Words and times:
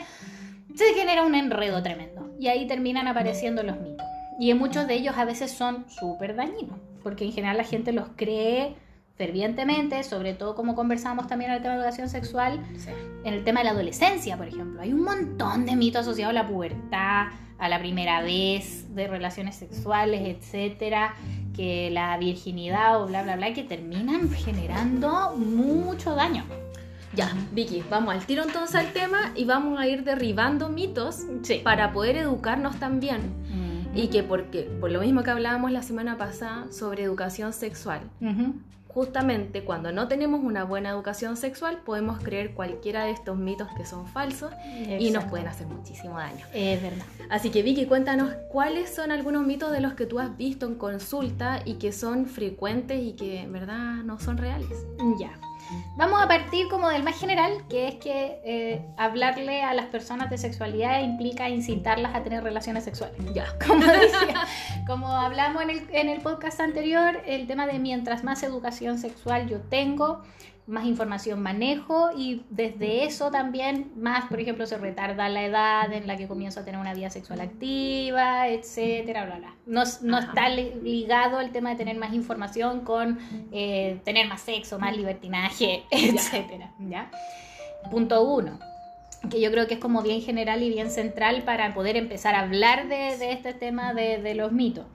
se 0.74 0.94
genera 0.94 1.24
un 1.24 1.34
enredo 1.34 1.82
tremendo 1.82 2.34
y 2.38 2.48
ahí 2.48 2.66
terminan 2.66 3.06
apareciendo 3.06 3.62
los 3.62 3.78
mitos. 3.78 4.06
Y 4.38 4.52
muchos 4.54 4.86
de 4.86 4.94
ellos 4.94 5.16
a 5.16 5.24
veces 5.24 5.52
son 5.52 5.84
súper 5.88 6.34
dañinos, 6.34 6.78
porque 7.02 7.24
en 7.24 7.32
general 7.32 7.58
la 7.58 7.64
gente 7.64 7.92
los 7.92 8.08
cree 8.16 8.76
fervientemente, 9.16 10.02
sobre 10.02 10.34
todo 10.34 10.54
como 10.54 10.74
conversamos 10.74 11.26
también 11.26 11.50
en 11.50 11.58
el 11.58 11.62
tema 11.62 11.74
de 11.74 11.80
educación 11.80 12.08
sexual, 12.08 12.60
en 13.24 13.34
el 13.34 13.44
tema 13.44 13.60
de 13.60 13.64
la 13.64 13.70
adolescencia, 13.70 14.36
por 14.36 14.48
ejemplo. 14.48 14.80
Hay 14.80 14.92
un 14.92 15.04
montón 15.04 15.66
de 15.66 15.76
mitos 15.76 16.00
asociados 16.02 16.30
a 16.30 16.42
la 16.42 16.48
pubertad, 16.48 17.26
a 17.62 17.68
la 17.68 17.78
primera 17.78 18.22
vez, 18.22 18.92
de 18.92 19.06
relaciones 19.06 19.54
sexuales, 19.54 20.22
etcétera, 20.22 21.14
que 21.54 21.90
la 21.92 22.18
virginidad 22.18 23.00
o 23.00 23.06
bla 23.06 23.22
bla 23.22 23.36
bla, 23.36 23.54
que 23.54 23.62
terminan 23.62 24.28
generando 24.32 25.36
mucho 25.36 26.16
daño. 26.16 26.44
Ya, 27.14 27.32
Vicky, 27.52 27.84
vamos 27.88 28.14
al 28.14 28.26
tiro 28.26 28.42
entonces 28.42 28.74
al 28.74 28.92
tema 28.92 29.30
y 29.36 29.44
vamos 29.44 29.78
a 29.78 29.86
ir 29.86 30.02
derribando 30.02 30.70
mitos 30.70 31.20
para 31.62 31.92
poder 31.92 32.16
educarnos 32.16 32.80
también. 32.80 33.20
Mm. 33.48 33.96
Y 33.96 34.08
que 34.08 34.24
porque, 34.24 34.62
por 34.80 34.90
lo 34.90 35.00
mismo 35.00 35.22
que 35.22 35.30
hablábamos 35.30 35.70
la 35.70 35.84
semana 35.84 36.18
pasada 36.18 36.66
sobre 36.72 37.04
educación 37.04 37.52
sexual, 37.52 38.00
justamente 38.94 39.64
cuando 39.64 39.92
no 39.92 40.08
tenemos 40.08 40.40
una 40.42 40.64
buena 40.64 40.90
educación 40.90 41.36
sexual 41.36 41.78
podemos 41.84 42.20
creer 42.20 42.54
cualquiera 42.54 43.04
de 43.04 43.12
estos 43.12 43.36
mitos 43.36 43.68
que 43.76 43.86
son 43.86 44.06
falsos 44.06 44.52
y 44.98 45.10
nos 45.10 45.24
pueden 45.24 45.48
hacer 45.48 45.66
muchísimo 45.66 46.18
daño. 46.18 46.44
Es 46.52 46.82
verdad. 46.82 47.04
Así 47.30 47.50
que 47.50 47.62
Vicky, 47.62 47.86
cuéntanos 47.86 48.32
cuáles 48.48 48.94
son 48.94 49.10
algunos 49.10 49.46
mitos 49.46 49.72
de 49.72 49.80
los 49.80 49.94
que 49.94 50.06
tú 50.06 50.18
has 50.18 50.36
visto 50.36 50.66
en 50.66 50.74
consulta 50.74 51.62
y 51.64 51.74
que 51.74 51.92
son 51.92 52.26
frecuentes 52.26 53.02
y 53.02 53.12
que 53.12 53.40
en 53.40 53.52
verdad 53.52 54.02
no 54.04 54.18
son 54.18 54.38
reales. 54.38 54.86
Ya. 55.18 55.32
Vamos 55.96 56.22
a 56.22 56.28
partir 56.28 56.68
como 56.68 56.88
del 56.88 57.02
más 57.02 57.18
general, 57.18 57.64
que 57.68 57.88
es 57.88 57.94
que 57.96 58.40
eh, 58.44 58.86
hablarle 58.96 59.62
a 59.62 59.74
las 59.74 59.86
personas 59.86 60.30
de 60.30 60.38
sexualidad 60.38 61.02
implica 61.02 61.48
incitarlas 61.48 62.14
a 62.14 62.22
tener 62.22 62.42
relaciones 62.42 62.84
sexuales. 62.84 63.16
Ya. 63.34 63.46
Como 63.66 63.84
decía, 63.86 64.46
como 64.86 65.08
hablamos 65.08 65.62
en 65.62 65.70
el, 65.70 65.86
en 65.92 66.08
el 66.08 66.20
podcast 66.20 66.60
anterior, 66.60 67.20
el 67.26 67.46
tema 67.46 67.66
de 67.66 67.78
mientras 67.78 68.24
más 68.24 68.42
educación 68.42 68.98
sexual 68.98 69.48
yo 69.48 69.60
tengo, 69.60 70.22
más 70.66 70.86
información 70.86 71.42
manejo 71.42 72.10
y 72.16 72.44
desde 72.50 73.04
eso 73.04 73.30
también 73.30 73.92
más, 73.96 74.26
por 74.26 74.40
ejemplo, 74.40 74.66
se 74.66 74.78
retarda 74.78 75.28
la 75.28 75.44
edad 75.44 75.92
en 75.92 76.06
la 76.06 76.16
que 76.16 76.28
comienzo 76.28 76.60
a 76.60 76.64
tener 76.64 76.80
una 76.80 76.94
vida 76.94 77.10
sexual 77.10 77.40
activa, 77.40 78.48
etcétera, 78.48 79.26
bla, 79.26 79.38
bla. 79.38 79.54
No, 79.66 79.82
no 80.02 80.18
está 80.18 80.48
ligado 80.48 81.40
el 81.40 81.50
tema 81.50 81.70
de 81.70 81.76
tener 81.76 81.96
más 81.96 82.14
información 82.14 82.82
con 82.82 83.18
eh, 83.50 84.00
tener 84.04 84.28
más 84.28 84.42
sexo, 84.42 84.78
más 84.78 84.96
libertinaje, 84.96 85.84
etcétera, 85.90 86.72
¿ya? 86.78 87.10
Punto 87.90 88.22
uno 88.22 88.58
que 89.30 89.40
yo 89.40 89.50
creo 89.50 89.68
que 89.68 89.74
es 89.74 89.80
como 89.80 90.02
bien 90.02 90.20
general 90.20 90.62
y 90.62 90.70
bien 90.70 90.90
central 90.90 91.42
para 91.42 91.74
poder 91.74 91.96
empezar 91.96 92.34
a 92.34 92.40
hablar 92.40 92.88
de, 92.88 93.16
de 93.18 93.32
este 93.32 93.54
tema 93.54 93.94
de, 93.94 94.20
de 94.20 94.34
los 94.34 94.52
mitos. 94.52 94.86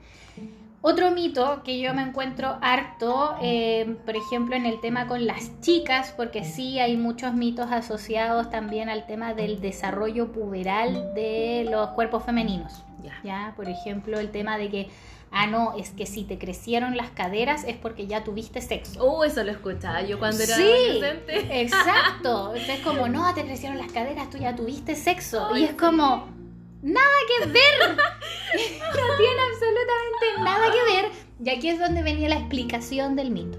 Otro 0.88 1.10
mito 1.10 1.60
que 1.64 1.78
yo 1.80 1.92
me 1.92 2.00
encuentro 2.00 2.56
harto, 2.62 3.36
eh, 3.42 3.96
por 4.06 4.16
ejemplo, 4.16 4.56
en 4.56 4.64
el 4.64 4.80
tema 4.80 5.06
con 5.06 5.26
las 5.26 5.60
chicas, 5.60 6.14
porque 6.16 6.44
sí 6.44 6.78
hay 6.78 6.96
muchos 6.96 7.34
mitos 7.34 7.70
asociados 7.70 8.48
también 8.48 8.88
al 8.88 9.04
tema 9.04 9.34
del 9.34 9.60
desarrollo 9.60 10.32
puberal 10.32 11.12
de 11.12 11.68
los 11.70 11.90
cuerpos 11.90 12.24
femeninos. 12.24 12.84
Ya. 13.22 13.52
Por 13.54 13.68
ejemplo, 13.68 14.18
el 14.18 14.30
tema 14.30 14.56
de 14.56 14.70
que, 14.70 14.88
ah, 15.30 15.46
no, 15.46 15.74
es 15.76 15.90
que 15.90 16.06
si 16.06 16.24
te 16.24 16.38
crecieron 16.38 16.96
las 16.96 17.10
caderas 17.10 17.64
es 17.64 17.76
porque 17.76 18.06
ya 18.06 18.24
tuviste 18.24 18.62
sexo. 18.62 19.04
Oh, 19.04 19.24
eso 19.24 19.44
lo 19.44 19.52
escuchaba 19.52 20.00
yo 20.00 20.18
cuando 20.18 20.42
era 20.42 20.56
sí, 20.56 20.62
adolescente. 20.62 21.60
Exacto. 21.60 22.54
es 22.54 22.80
como, 22.80 23.08
no, 23.08 23.34
te 23.34 23.44
crecieron 23.44 23.76
las 23.76 23.92
caderas, 23.92 24.30
tú 24.30 24.38
ya 24.38 24.56
tuviste 24.56 24.96
sexo. 24.96 25.54
y 25.54 25.64
es 25.64 25.72
como 25.74 26.37
nada 26.82 27.06
que 27.26 27.46
ver. 27.46 27.96
no 27.96 29.16
tiene 29.16 29.42
absolutamente 29.50 30.42
nada 30.42 30.66
que 30.72 30.92
ver. 30.92 31.10
Y 31.44 31.50
aquí 31.50 31.68
es 31.68 31.78
donde 31.78 32.02
venía 32.02 32.28
la 32.28 32.36
explicación 32.36 33.16
del 33.16 33.30
mito. 33.30 33.58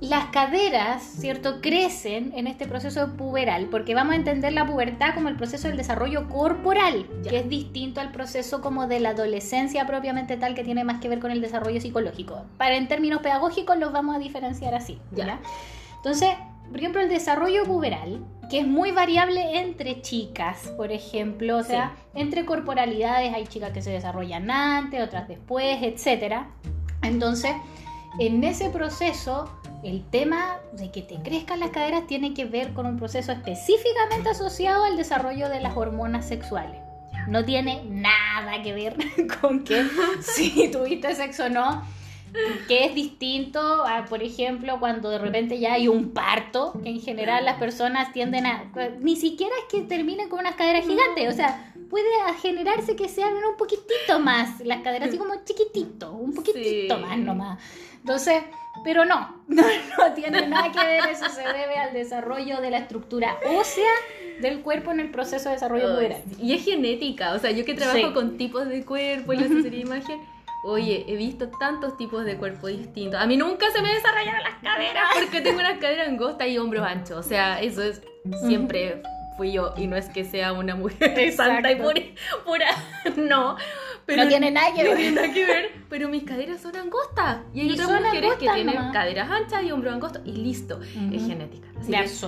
Las 0.00 0.26
caderas, 0.26 1.02
¿cierto?, 1.02 1.62
crecen 1.62 2.32
en 2.36 2.46
este 2.46 2.66
proceso 2.66 3.16
puberal, 3.16 3.68
porque 3.70 3.94
vamos 3.94 4.12
a 4.12 4.16
entender 4.16 4.52
la 4.52 4.66
pubertad 4.66 5.14
como 5.14 5.28
el 5.28 5.36
proceso 5.36 5.66
del 5.68 5.78
desarrollo 5.78 6.28
corporal, 6.28 7.06
que 7.26 7.38
es 7.38 7.48
distinto 7.48 8.02
al 8.02 8.12
proceso 8.12 8.60
como 8.60 8.86
de 8.86 9.00
la 9.00 9.10
adolescencia 9.10 9.86
propiamente 9.86 10.36
tal, 10.36 10.54
que 10.54 10.62
tiene 10.62 10.84
más 10.84 11.00
que 11.00 11.08
ver 11.08 11.20
con 11.20 11.30
el 11.30 11.40
desarrollo 11.40 11.80
psicológico. 11.80 12.44
Para 12.58 12.76
en 12.76 12.86
términos 12.86 13.22
pedagógicos 13.22 13.78
los 13.78 13.92
vamos 13.92 14.14
a 14.14 14.18
diferenciar 14.18 14.74
así, 14.74 15.00
¿ya? 15.12 15.40
Entonces, 15.96 16.30
por 16.68 16.78
ejemplo, 16.78 17.00
el 17.00 17.08
desarrollo 17.08 17.64
puberal, 17.64 18.22
que 18.48 18.60
es 18.60 18.66
muy 18.66 18.90
variable 18.90 19.60
entre 19.60 20.00
chicas, 20.00 20.72
por 20.76 20.92
ejemplo, 20.92 21.58
o 21.58 21.62
sea, 21.62 21.94
entre 22.14 22.44
corporalidades 22.44 23.32
hay 23.34 23.46
chicas 23.46 23.72
que 23.72 23.82
se 23.82 23.90
desarrollan 23.90 24.50
antes, 24.50 25.02
otras 25.02 25.28
después, 25.28 25.78
etc. 25.82 26.42
Entonces, 27.02 27.52
en 28.18 28.44
ese 28.44 28.70
proceso, 28.70 29.50
el 29.82 30.02
tema 30.08 30.58
de 30.72 30.90
que 30.90 31.02
te 31.02 31.16
crezcan 31.16 31.60
las 31.60 31.70
caderas 31.70 32.06
tiene 32.06 32.32
que 32.32 32.44
ver 32.44 32.72
con 32.72 32.86
un 32.86 32.96
proceso 32.96 33.32
específicamente 33.32 34.30
asociado 34.30 34.84
al 34.84 34.96
desarrollo 34.96 35.48
de 35.48 35.60
las 35.60 35.76
hormonas 35.76 36.26
sexuales. 36.26 36.80
No 37.28 37.44
tiene 37.44 37.84
nada 37.84 38.62
que 38.62 38.72
ver 38.72 38.96
con 39.40 39.64
que 39.64 39.84
si 40.20 40.68
tuviste 40.70 41.14
sexo 41.14 41.46
o 41.46 41.48
no, 41.48 41.82
que 42.68 42.84
es 42.84 42.94
distinto 42.94 43.60
a, 43.86 44.04
por 44.06 44.22
ejemplo, 44.22 44.78
cuando 44.80 45.10
de 45.10 45.18
repente 45.18 45.58
ya 45.58 45.74
hay 45.74 45.88
un 45.88 46.10
parto, 46.10 46.72
que 46.82 46.88
en 46.88 47.00
general 47.00 47.44
las 47.44 47.58
personas 47.58 48.12
tienden 48.12 48.46
a, 48.46 48.70
ni 49.00 49.16
siquiera 49.16 49.54
es 49.58 49.72
que 49.72 49.86
terminen 49.86 50.28
con 50.28 50.40
unas 50.40 50.56
caderas 50.56 50.86
gigantes, 50.86 51.32
o 51.32 51.36
sea, 51.36 51.72
puede 51.88 52.08
generarse 52.40 52.96
que 52.96 53.08
sean 53.08 53.34
un 53.34 53.56
poquitito 53.56 54.18
más 54.18 54.60
las 54.60 54.82
caderas, 54.82 55.08
así 55.08 55.18
como 55.18 55.34
chiquitito, 55.44 56.12
un 56.12 56.34
poquitito 56.34 56.98
más 56.98 57.18
nomás. 57.18 57.62
Entonces, 58.00 58.42
pero 58.82 59.04
no, 59.06 59.44
no, 59.48 60.12
tiene 60.14 60.46
nada 60.48 60.72
que 60.72 60.84
ver, 60.84 61.04
eso 61.10 61.28
se 61.28 61.42
debe 61.42 61.76
al 61.76 61.92
desarrollo 61.92 62.60
de 62.60 62.70
la 62.70 62.78
estructura 62.78 63.38
ósea 63.58 63.90
del 64.40 64.62
cuerpo 64.62 64.90
en 64.90 65.00
el 65.00 65.10
proceso 65.10 65.48
de 65.48 65.54
desarrollo 65.54 65.94
puberal. 65.94 66.22
Y 66.40 66.54
es 66.54 66.64
genética, 66.64 67.32
o 67.32 67.38
sea, 67.38 67.52
yo 67.52 67.64
que 67.64 67.74
trabajo 67.74 68.12
con 68.12 68.36
tipos 68.36 68.68
de 68.68 68.84
cuerpo 68.84 69.32
y 69.32 69.36
la 69.36 69.48
serie 69.62 69.80
imagen, 69.80 70.20
Oye, 70.64 71.04
he 71.06 71.16
visto 71.16 71.48
tantos 71.58 71.96
tipos 71.96 72.24
de 72.24 72.36
cuerpo 72.36 72.68
distintos. 72.68 73.20
A 73.20 73.26
mí 73.26 73.36
nunca 73.36 73.70
se 73.70 73.82
me 73.82 73.92
desarrollaron 73.92 74.42
las 74.42 74.54
caderas 74.62 75.04
porque 75.14 75.40
tengo 75.42 75.60
una 75.60 75.78
cadera 75.78 76.04
angosta 76.04 76.46
y 76.46 76.56
hombros 76.56 76.86
anchos. 76.86 77.18
O 77.18 77.22
sea, 77.22 77.60
eso 77.60 77.82
es 77.82 78.00
siempre 78.46 79.02
fui 79.36 79.52
yo 79.52 79.74
y 79.76 79.86
no 79.86 79.96
es 79.96 80.08
que 80.08 80.24
sea 80.24 80.52
una 80.52 80.74
mujer 80.74 81.32
santa 81.36 81.72
y 81.72 81.76
pura, 81.76 82.66
no. 83.16 83.56
Pero 84.06 84.22
no 84.24 84.28
tiene 84.28 84.50
nada 84.50 84.74
que 84.74 84.82
ver. 84.82 84.90
No 84.92 84.96
tiene 84.96 85.12
nada 85.12 85.32
que 85.32 85.44
ver, 85.44 85.72
pero 85.88 86.08
mis 86.08 86.24
caderas 86.24 86.60
son 86.60 86.76
angostas. 86.76 87.38
Y 87.54 87.60
hay 87.60 87.72
otras 87.72 88.02
mujeres 88.02 88.34
que 88.34 88.48
tienen 88.48 88.92
caderas 88.92 89.30
anchas 89.30 89.62
y 89.64 89.70
hombros 89.70 89.94
angostos 89.94 90.22
y 90.24 90.32
listo, 90.32 90.80
es 90.82 91.26
genética. 91.26 91.68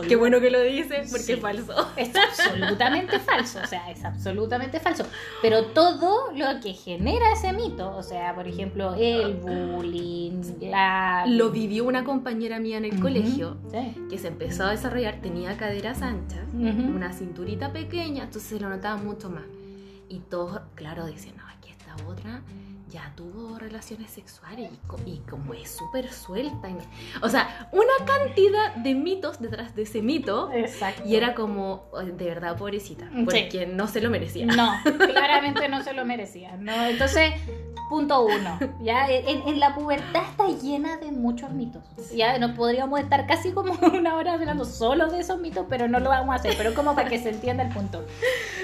qué 0.08 0.16
bueno 0.16 0.40
que 0.40 0.50
lo 0.50 0.60
dices 0.62 1.10
porque 1.10 1.34
es 1.34 1.40
falso. 1.40 1.92
Es 1.96 2.14
absolutamente 2.14 3.18
falso, 3.18 3.60
o 3.62 3.66
sea, 3.66 3.90
es 3.90 4.04
absolutamente 4.04 4.80
falso. 4.80 5.04
Pero 5.42 5.66
todo 5.66 6.32
lo 6.32 6.60
que 6.60 6.72
genera 6.72 7.32
ese 7.32 7.52
mito, 7.52 7.94
o 7.96 8.02
sea, 8.02 8.34
por 8.34 8.46
ejemplo, 8.46 8.94
el 8.94 9.34
bullying, 9.34 10.42
la... 10.60 11.24
Lo 11.26 11.50
vivió 11.50 11.84
una 11.84 12.04
compañera 12.04 12.58
mía 12.58 12.78
en 12.78 12.84
el 12.84 13.00
colegio 13.00 13.56
que 14.10 14.18
se 14.18 14.28
empezó 14.28 14.64
a 14.64 14.70
desarrollar, 14.70 15.20
tenía 15.20 15.56
caderas 15.56 16.02
anchas, 16.02 16.40
una 16.54 17.12
cinturita 17.12 17.72
pequeña, 17.72 18.24
entonces 18.24 18.50
se 18.50 18.60
lo 18.60 18.68
notaba 18.68 18.96
mucho 18.96 19.30
más. 19.30 19.44
Y 20.08 20.20
todos, 20.20 20.60
claro, 20.76 21.06
dicen, 21.06 21.36
no, 21.36 21.45
otra 22.04 22.42
ya 22.88 23.12
tuvo 23.16 23.58
relaciones 23.58 24.10
sexuales 24.10 24.70
y, 25.04 25.18
como 25.28 25.54
es 25.54 25.70
súper 25.70 26.12
suelta. 26.12 26.68
o 27.20 27.28
sea, 27.28 27.68
una 27.72 28.06
cantidad 28.06 28.76
de 28.76 28.94
mitos 28.94 29.40
detrás 29.40 29.74
de 29.74 29.82
ese 29.82 30.02
mito. 30.02 30.52
Exacto. 30.52 31.02
Y 31.04 31.16
era 31.16 31.34
como, 31.34 31.86
de 31.94 32.24
verdad, 32.24 32.56
pobrecita, 32.56 33.10
porque 33.24 33.66
no 33.66 33.88
se 33.88 34.00
lo 34.00 34.10
merecía. 34.10 34.46
No, 34.46 34.72
claramente 34.98 35.68
no 35.68 35.82
se 35.82 35.94
lo 35.94 36.04
merecía. 36.04 36.56
No, 36.58 36.86
entonces, 36.86 37.32
punto 37.88 38.24
uno. 38.24 38.58
Ya, 38.80 39.08
en, 39.08 39.58
la 39.58 39.74
pubertad 39.74 40.22
está 40.30 40.48
llena 40.48 40.96
de 40.98 41.10
muchos 41.10 41.50
mitos. 41.50 41.82
Ya 42.14 42.38
nos 42.38 42.52
podríamos 42.52 43.00
estar 43.00 43.26
casi 43.26 43.50
como 43.50 43.72
una 43.94 44.14
hora 44.16 44.34
hablando 44.34 44.64
solo 44.64 45.08
de 45.08 45.20
esos 45.20 45.40
mitos, 45.40 45.66
pero 45.68 45.88
no 45.88 45.98
lo 45.98 46.10
vamos 46.10 46.32
a 46.32 46.36
hacer. 46.36 46.54
Pero 46.56 46.72
como 46.74 46.94
para 46.94 47.08
que 47.08 47.18
se 47.18 47.30
entienda 47.30 47.64
el 47.64 47.72
punto. 47.72 48.04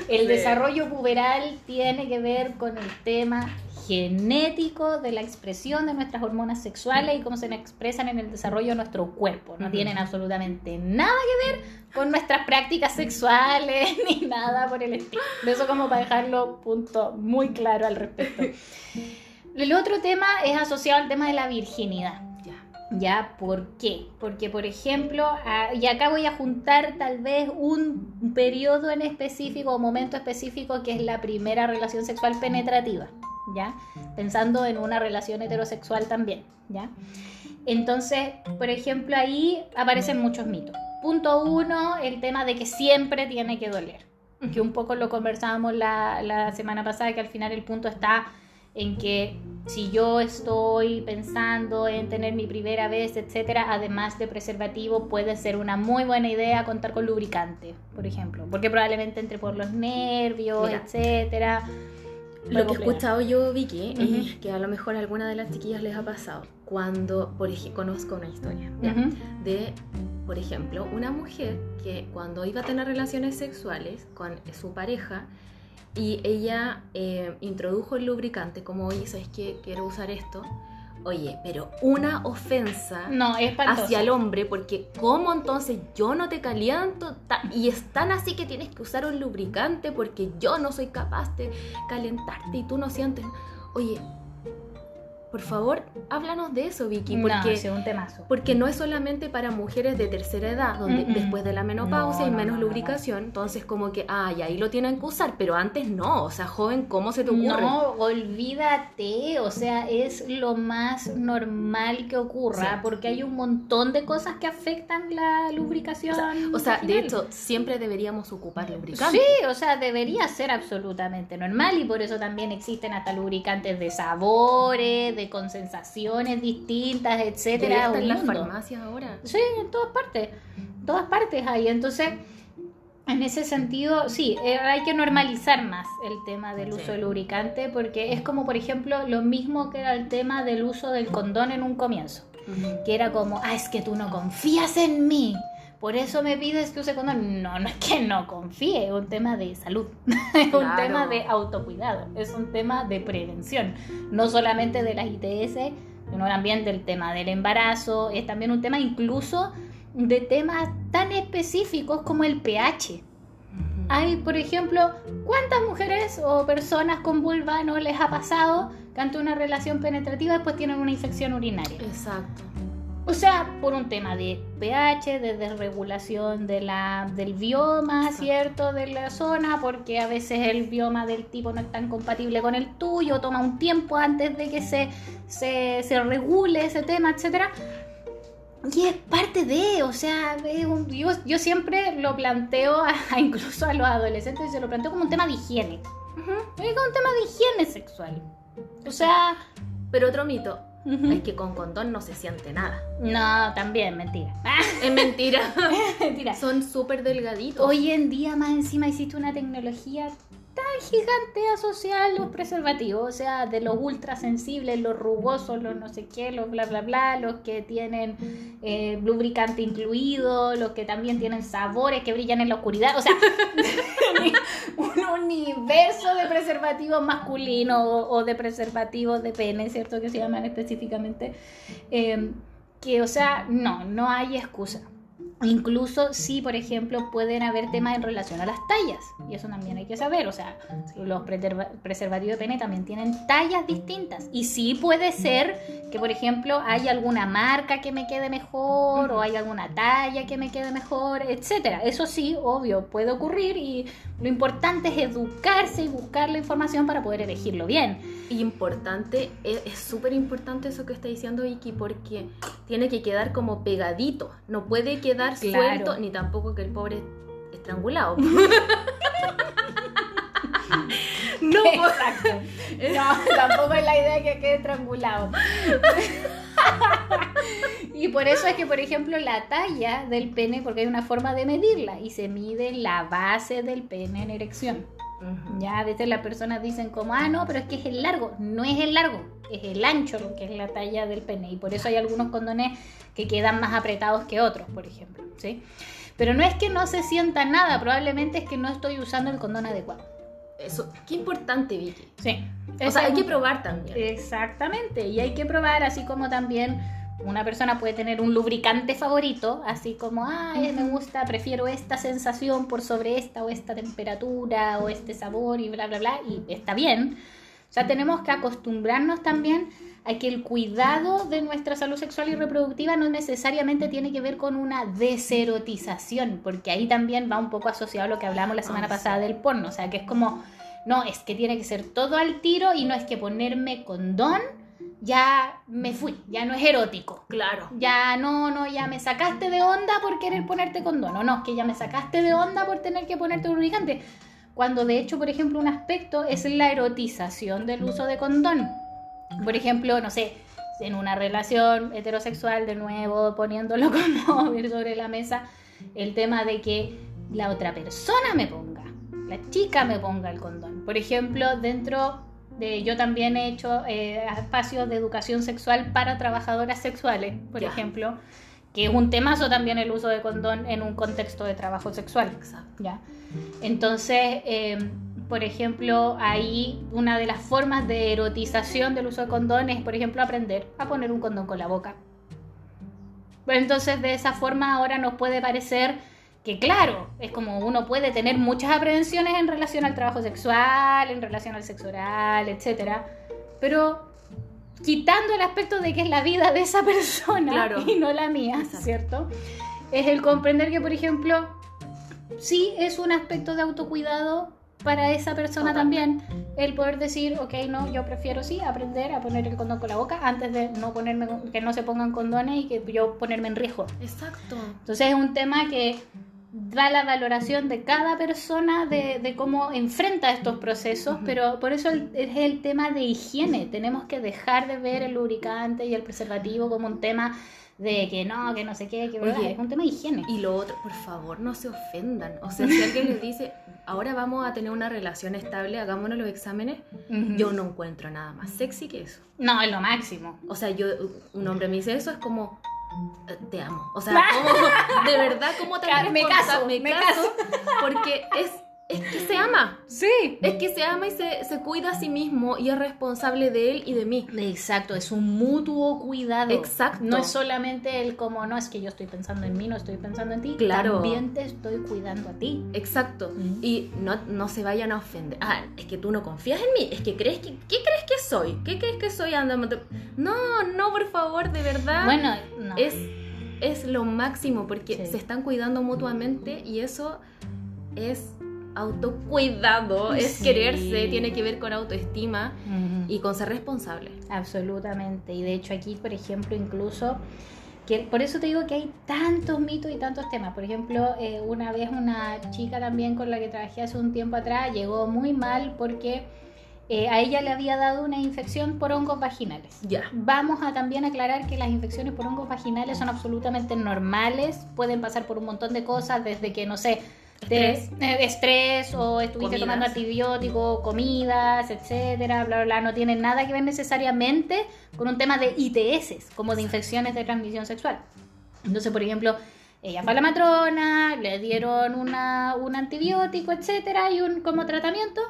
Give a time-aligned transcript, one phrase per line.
[0.08, 3.48] El desarrollo puberal tiene que ver con el tema
[3.92, 8.68] genético de la expresión de nuestras hormonas sexuales y cómo se expresan en el desarrollo
[8.68, 9.56] de nuestro cuerpo.
[9.58, 15.20] No tienen absolutamente nada que ver con nuestras prácticas sexuales ni nada por el estilo.
[15.42, 18.44] De eso como para dejarlo punto muy claro al respecto.
[19.54, 22.22] El otro tema es asociado al tema de la virginidad.
[22.98, 23.36] ¿Ya?
[23.38, 24.06] ¿Por qué?
[24.20, 25.26] Porque, por ejemplo,
[25.74, 30.92] y acá voy a juntar tal vez un periodo en específico o momento específico que
[30.92, 33.08] es la primera relación sexual penetrativa.
[33.54, 33.74] ¿Ya?
[34.16, 36.90] Pensando en una relación heterosexual también, ¿ya?
[37.66, 40.76] Entonces, por ejemplo, ahí aparecen muchos mitos.
[41.00, 44.06] Punto uno, el tema de que siempre tiene que doler,
[44.52, 48.26] que un poco lo conversábamos la, la semana pasada, que al final el punto está
[48.74, 55.08] en que si yo estoy pensando en tener mi primera vez, etcétera, además de preservativo,
[55.08, 59.56] puede ser una muy buena idea contar con lubricante, por ejemplo, porque probablemente entre por
[59.56, 61.68] los nervios, etcétera.
[62.48, 65.50] Lo que he escuchado yo, Vicky, es que a lo mejor a alguna de las
[65.50, 68.70] chiquillas les ha pasado cuando, por ejemplo, conozco una historia
[69.44, 69.72] de,
[70.26, 75.26] por ejemplo, una mujer que cuando iba a tener relaciones sexuales con su pareja
[75.94, 79.58] y ella eh, introdujo el lubricante, como, oye, ¿sabes qué?
[79.62, 80.42] Quiero usar esto
[81.04, 87.16] Oye, pero una ofensa no, hacia el hombre, porque ¿cómo entonces yo no te caliento?
[87.52, 91.36] Y es tan así que tienes que usar un lubricante porque yo no soy capaz
[91.36, 91.50] de
[91.88, 93.24] calentarte y tú no sientes.
[93.74, 94.00] Oye,
[95.32, 98.24] por favor, háblanos de eso, Vicky, No, porque, sí, un temazo.
[98.28, 101.14] porque no es solamente para mujeres de tercera edad, donde Mm, mm.
[101.14, 104.32] después de la menopausia No, hay no, menos no, no, lubricación, entonces como que, ah,
[104.36, 107.30] y ahí lo tienen que usar, pero antes no, o sea, joven, ¿cómo se te
[107.30, 107.62] ocurre?
[107.62, 112.78] No, olvídate, o sea, es lo más normal que ocurra, Sí.
[112.82, 116.14] porque hay un montón de cosas que afectan la lubricación.
[116.54, 119.18] O sea, de hecho, siempre deberíamos ocupar lubricante.
[119.18, 123.90] Sí, o sea, debería ser absolutamente normal y por eso también existen hasta lubricantes de
[123.90, 127.74] sabores, de con sensaciones distintas, etcétera.
[127.86, 129.18] está un en las farmacias ahora.
[129.24, 130.28] Sí, en todas partes.
[130.58, 131.68] En todas partes hay.
[131.68, 132.10] Entonces,
[133.06, 136.92] en ese sentido, sí, eh, hay que normalizar más el tema del uso Sí.
[136.92, 140.90] de lubricante porque es como, por ejemplo, lo mismo que era el tema del uso
[140.90, 142.24] del condón en un comienzo.
[142.84, 145.36] Que era como, ah, es que tú no confías en mí.
[145.82, 147.42] Por eso me pides que use condón.
[147.42, 149.86] No, no es que no confíe, es un tema de salud.
[150.32, 152.06] es un tema de autocuidado.
[152.14, 153.74] Es un tema de prevención.
[154.12, 155.74] No solamente de las ITS,
[156.08, 158.10] sino también del tema del embarazo.
[158.10, 159.52] Es también un tema incluso
[159.92, 163.02] de temas tan específicos como el pH.
[163.88, 164.92] Hay, por ejemplo,
[165.26, 170.34] ¿cuántas mujeres o personas con vulva no les ha pasado que ante una relación penetrativa
[170.34, 171.76] después tienen una infección urinaria?
[171.78, 172.44] Exacto.
[173.12, 178.10] O sea, por un tema de pH, de desregulación de la, del bioma.
[178.10, 178.72] ¿cierto?
[178.72, 182.54] De la zona, porque a veces el bioma del tipo no es tan compatible con
[182.54, 184.88] el tuyo, toma un tiempo antes de que se,
[185.28, 187.50] se, se regule ese tema, etcétera.
[188.74, 193.74] Y es parte de, o sea, un- yo, yo siempre lo planteo a- incluso a
[193.74, 195.80] los adolescentes, se lo planteo como un tema de higiene.
[196.16, 198.22] Es como un tema de higiene sexual.
[198.86, 199.36] O sea,
[199.90, 202.82] Pero otro mito es que con condón no se siente nada.
[203.00, 204.32] no, también, mentira.
[204.82, 205.54] Es mentira.
[206.00, 206.34] mentira.
[206.34, 207.64] Son súper delgaditos.
[207.64, 210.10] Hoy en día más encima existe una tecnología
[210.54, 215.76] tan gigante asociada a los preservativos, o sea, de los ultra sensibles, los rugosos, los
[215.76, 218.16] no sé qué, los bla bla bla, los que tienen
[218.62, 223.12] eh, lubricante incluido, los que también tienen sabores que brillan en la oscuridad, o sea,
[224.76, 230.00] un universo de preservativos masculinos o, o de preservativos de pene, ¿cierto?
[230.00, 231.34] Que se llaman específicamente.
[231.90, 232.32] eh,
[232.80, 234.91] que, o sea, no, no hay excusa.
[235.42, 239.00] Incluso si, por ejemplo, pueden haber temas en relación a las tallas.
[239.28, 240.26] Y eso también hay que saber.
[240.26, 240.56] O sea,
[240.96, 244.28] los preserva- preservativos de pene también tienen tallas distintas.
[244.32, 249.20] Y sí puede ser que, por ejemplo, hay alguna marca que me quede mejor o
[249.20, 251.82] hay alguna talla que me quede mejor, etcétera.
[251.84, 253.86] Eso sí, obvio, puede ocurrir y
[254.20, 257.98] lo importante es educarse y buscar la información para poder elegirlo bien.
[258.30, 262.28] Importante, es es súper importante eso que está diciendo Vicky, porque
[262.66, 264.30] tiene que quedar como pegadito.
[264.48, 265.64] No puede quedar Claro.
[265.64, 267.02] suelto, ni tampoco que el pobre
[267.52, 268.16] estrangulado.
[271.40, 272.28] no, Exacto.
[272.94, 275.30] No, tampoco es la idea que quede estrangulado.
[277.94, 281.34] y por eso es que, por ejemplo, la talla del pene, porque hay una forma
[281.34, 284.86] de medirla y se mide la base del pene en erección.
[285.58, 288.32] Ya a veces las personas dicen como, ah, no, pero es que es el largo.
[288.38, 291.50] No es el largo, es el ancho lo que es la talla del pene.
[291.50, 292.78] Y por eso hay algunos condones
[293.14, 295.24] que quedan más apretados que otros, por ejemplo.
[295.36, 295.62] ¿sí?
[296.16, 299.38] Pero no es que no se sienta nada, probablemente es que no estoy usando el
[299.38, 300.04] condón adecuado.
[300.58, 302.08] Eso, qué importante, Vicky.
[302.18, 302.44] Sí.
[302.84, 303.96] O sea, hay que probar también.
[303.98, 306.80] Exactamente, y hay que probar, así como también
[307.20, 312.66] una persona puede tener un lubricante favorito, así como, ah, me gusta, prefiero esta sensación
[312.66, 316.74] por sobre esta o esta temperatura o este sabor y bla, bla, bla, y está
[316.74, 317.18] bien.
[317.70, 319.70] O sea, tenemos que acostumbrarnos también
[320.04, 324.36] a que el cuidado de nuestra salud sexual y reproductiva no necesariamente tiene que ver
[324.36, 328.62] con una deserotización, porque ahí también va un poco asociado a lo que hablamos la
[328.62, 330.42] semana Ah, pasada del porno, o sea, que es como,
[330.86, 334.40] no, es que tiene que ser todo al tiro y no es que ponerme condón
[335.00, 337.24] ya me fui, ya no es erótico.
[337.28, 337.68] Claro.
[337.78, 341.16] Ya no, no, ya me sacaste de onda por querer ponerte condón.
[341.16, 344.02] O no, es que ya me sacaste de onda por tener que ponerte lubricante.
[344.54, 348.68] Cuando de hecho, por ejemplo, un aspecto es la erotización del uso de condón.
[349.44, 350.34] Por ejemplo, no sé,
[350.80, 353.90] en una relación heterosexual, de nuevo, poniéndolo
[354.26, 355.44] como sobre la mesa,
[355.94, 356.98] el tema de que
[357.32, 358.84] la otra persona me ponga,
[359.26, 360.84] la chica me ponga el condón.
[360.84, 362.20] Por ejemplo, dentro
[362.58, 368.18] de, yo también he hecho eh, espacios de educación sexual para trabajadoras sexuales, por ejemplo,
[368.74, 372.28] que es un temazo también el uso de condón en un contexto de trabajo sexual.
[372.28, 372.82] Exacto.
[372.82, 373.00] ¿ya?
[373.60, 374.78] Entonces, eh,
[375.28, 379.94] por ejemplo, ahí una de las formas de erotización del uso de condón es, por
[379.94, 381.94] ejemplo, aprender a poner un condón con la boca.
[383.44, 385.96] Pues entonces, de esa forma ahora nos puede parecer
[386.44, 391.22] que, claro, es como uno puede tener muchas aprehensiones en relación al trabajo sexual, en
[391.22, 393.06] relación al sexo oral, etcétera,
[393.60, 394.10] pero
[394.84, 398.62] quitando el aspecto de que es la vida de esa persona y no la mía,
[398.64, 399.28] ¿cierto?
[399.92, 401.48] Es el comprender que, por ejemplo,
[402.38, 406.22] sí es un aspecto de autocuidado para esa persona también
[406.56, 409.96] el poder decir, ok, no, yo prefiero sí aprender a poner el condón con la
[409.96, 413.56] boca antes de no ponerme, que no se pongan condones y que yo ponerme en
[413.56, 413.86] riesgo.
[414.00, 414.56] Exacto.
[414.80, 415.98] Entonces es un tema que
[416.52, 422.36] da la valoración de cada persona de, cómo enfrenta estos procesos, pero por eso es
[422.36, 423.66] el tema de higiene.
[423.66, 427.38] Tenemos que dejar de ver el lubricante y el preservativo como un tema
[427.78, 429.16] de que no, que no sé qué, que
[429.50, 430.24] es un tema de higiene.
[430.28, 432.34] Y lo otro, por favor, no se ofendan.
[432.42, 433.52] O sea, si alguien les dice,
[433.86, 438.50] ahora vamos a tener una relación estable, hagámonos los exámenes, yo no encuentro nada más
[438.50, 439.20] sexy que eso.
[439.38, 440.38] No, es lo máximo.
[440.48, 440.86] O sea, yo,
[441.32, 442.60] un hombre me dice eso, es como,
[443.50, 443.90] te amo.
[443.94, 444.14] O sea,
[445.06, 447.32] de verdad, ¿cómo te me caso, me, caso,
[447.80, 448.52] Porque es
[448.92, 449.80] es que se ama.
[449.86, 450.38] Sí.
[450.40, 453.70] Es que se ama y se, se, cuida a sí mismo y es responsable de
[453.70, 454.26] él y de mí.
[454.36, 456.50] Exacto, es un mutuo cuidado.
[456.50, 457.04] Exacto.
[457.04, 459.96] No es solamente el como, no es que yo estoy pensando en mí, no estoy
[459.96, 460.54] pensando en ti.
[460.58, 460.94] Claro.
[461.00, 462.64] También te estoy cuidando a ti.
[462.72, 463.32] Exacto.
[463.60, 465.38] Y no, no se vayan a ofender.
[465.40, 466.88] Ah, es que tú no confías en mí.
[466.92, 467.56] Es que crees que.
[467.68, 468.58] ¿Qué crees que soy?
[468.64, 469.32] ¿Qué crees que soy?
[469.34, 469.80] andando
[470.16, 472.04] No, no, por favor, de verdad.
[472.04, 472.76] Bueno, no.
[472.76, 472.94] Es,
[473.60, 477.20] es lo máximo porque se están cuidando mutuamente y eso
[477.96, 478.30] es
[478.74, 482.52] autocuidado, es quererse, tiene que ver con autoestima
[483.08, 484.10] y con ser responsable.
[484.30, 485.34] Absolutamente.
[485.34, 487.16] Y de hecho aquí, por ejemplo, incluso,
[487.86, 490.54] que, por eso te digo que hay tantos mitos y tantos temas.
[490.54, 494.36] Por ejemplo, eh, una vez una chica también con la que trabajé hace un tiempo
[494.36, 496.24] atrás llegó muy mal porque...
[496.88, 499.80] Eh, a ella le había dado una infección por hongos vaginales.
[499.82, 500.02] Ya.
[500.12, 505.26] Vamos a también aclarar que las infecciones por hongos vaginales son absolutamente normales, pueden pasar
[505.26, 507.00] por un montón de cosas, desde que, no sé.
[507.48, 507.88] De,
[508.20, 513.62] estrés o estuviste tomando antibióticos, comidas, etcétera, bla, bla, bla, no tiene nada que ver
[513.62, 514.64] necesariamente
[514.96, 517.98] con un tema de ITS, como de infecciones de transmisión sexual.
[518.64, 519.36] Entonces, por ejemplo,
[519.82, 525.20] ella fue a la matrona, le dieron una, un antibiótico, etcétera, y un como tratamiento.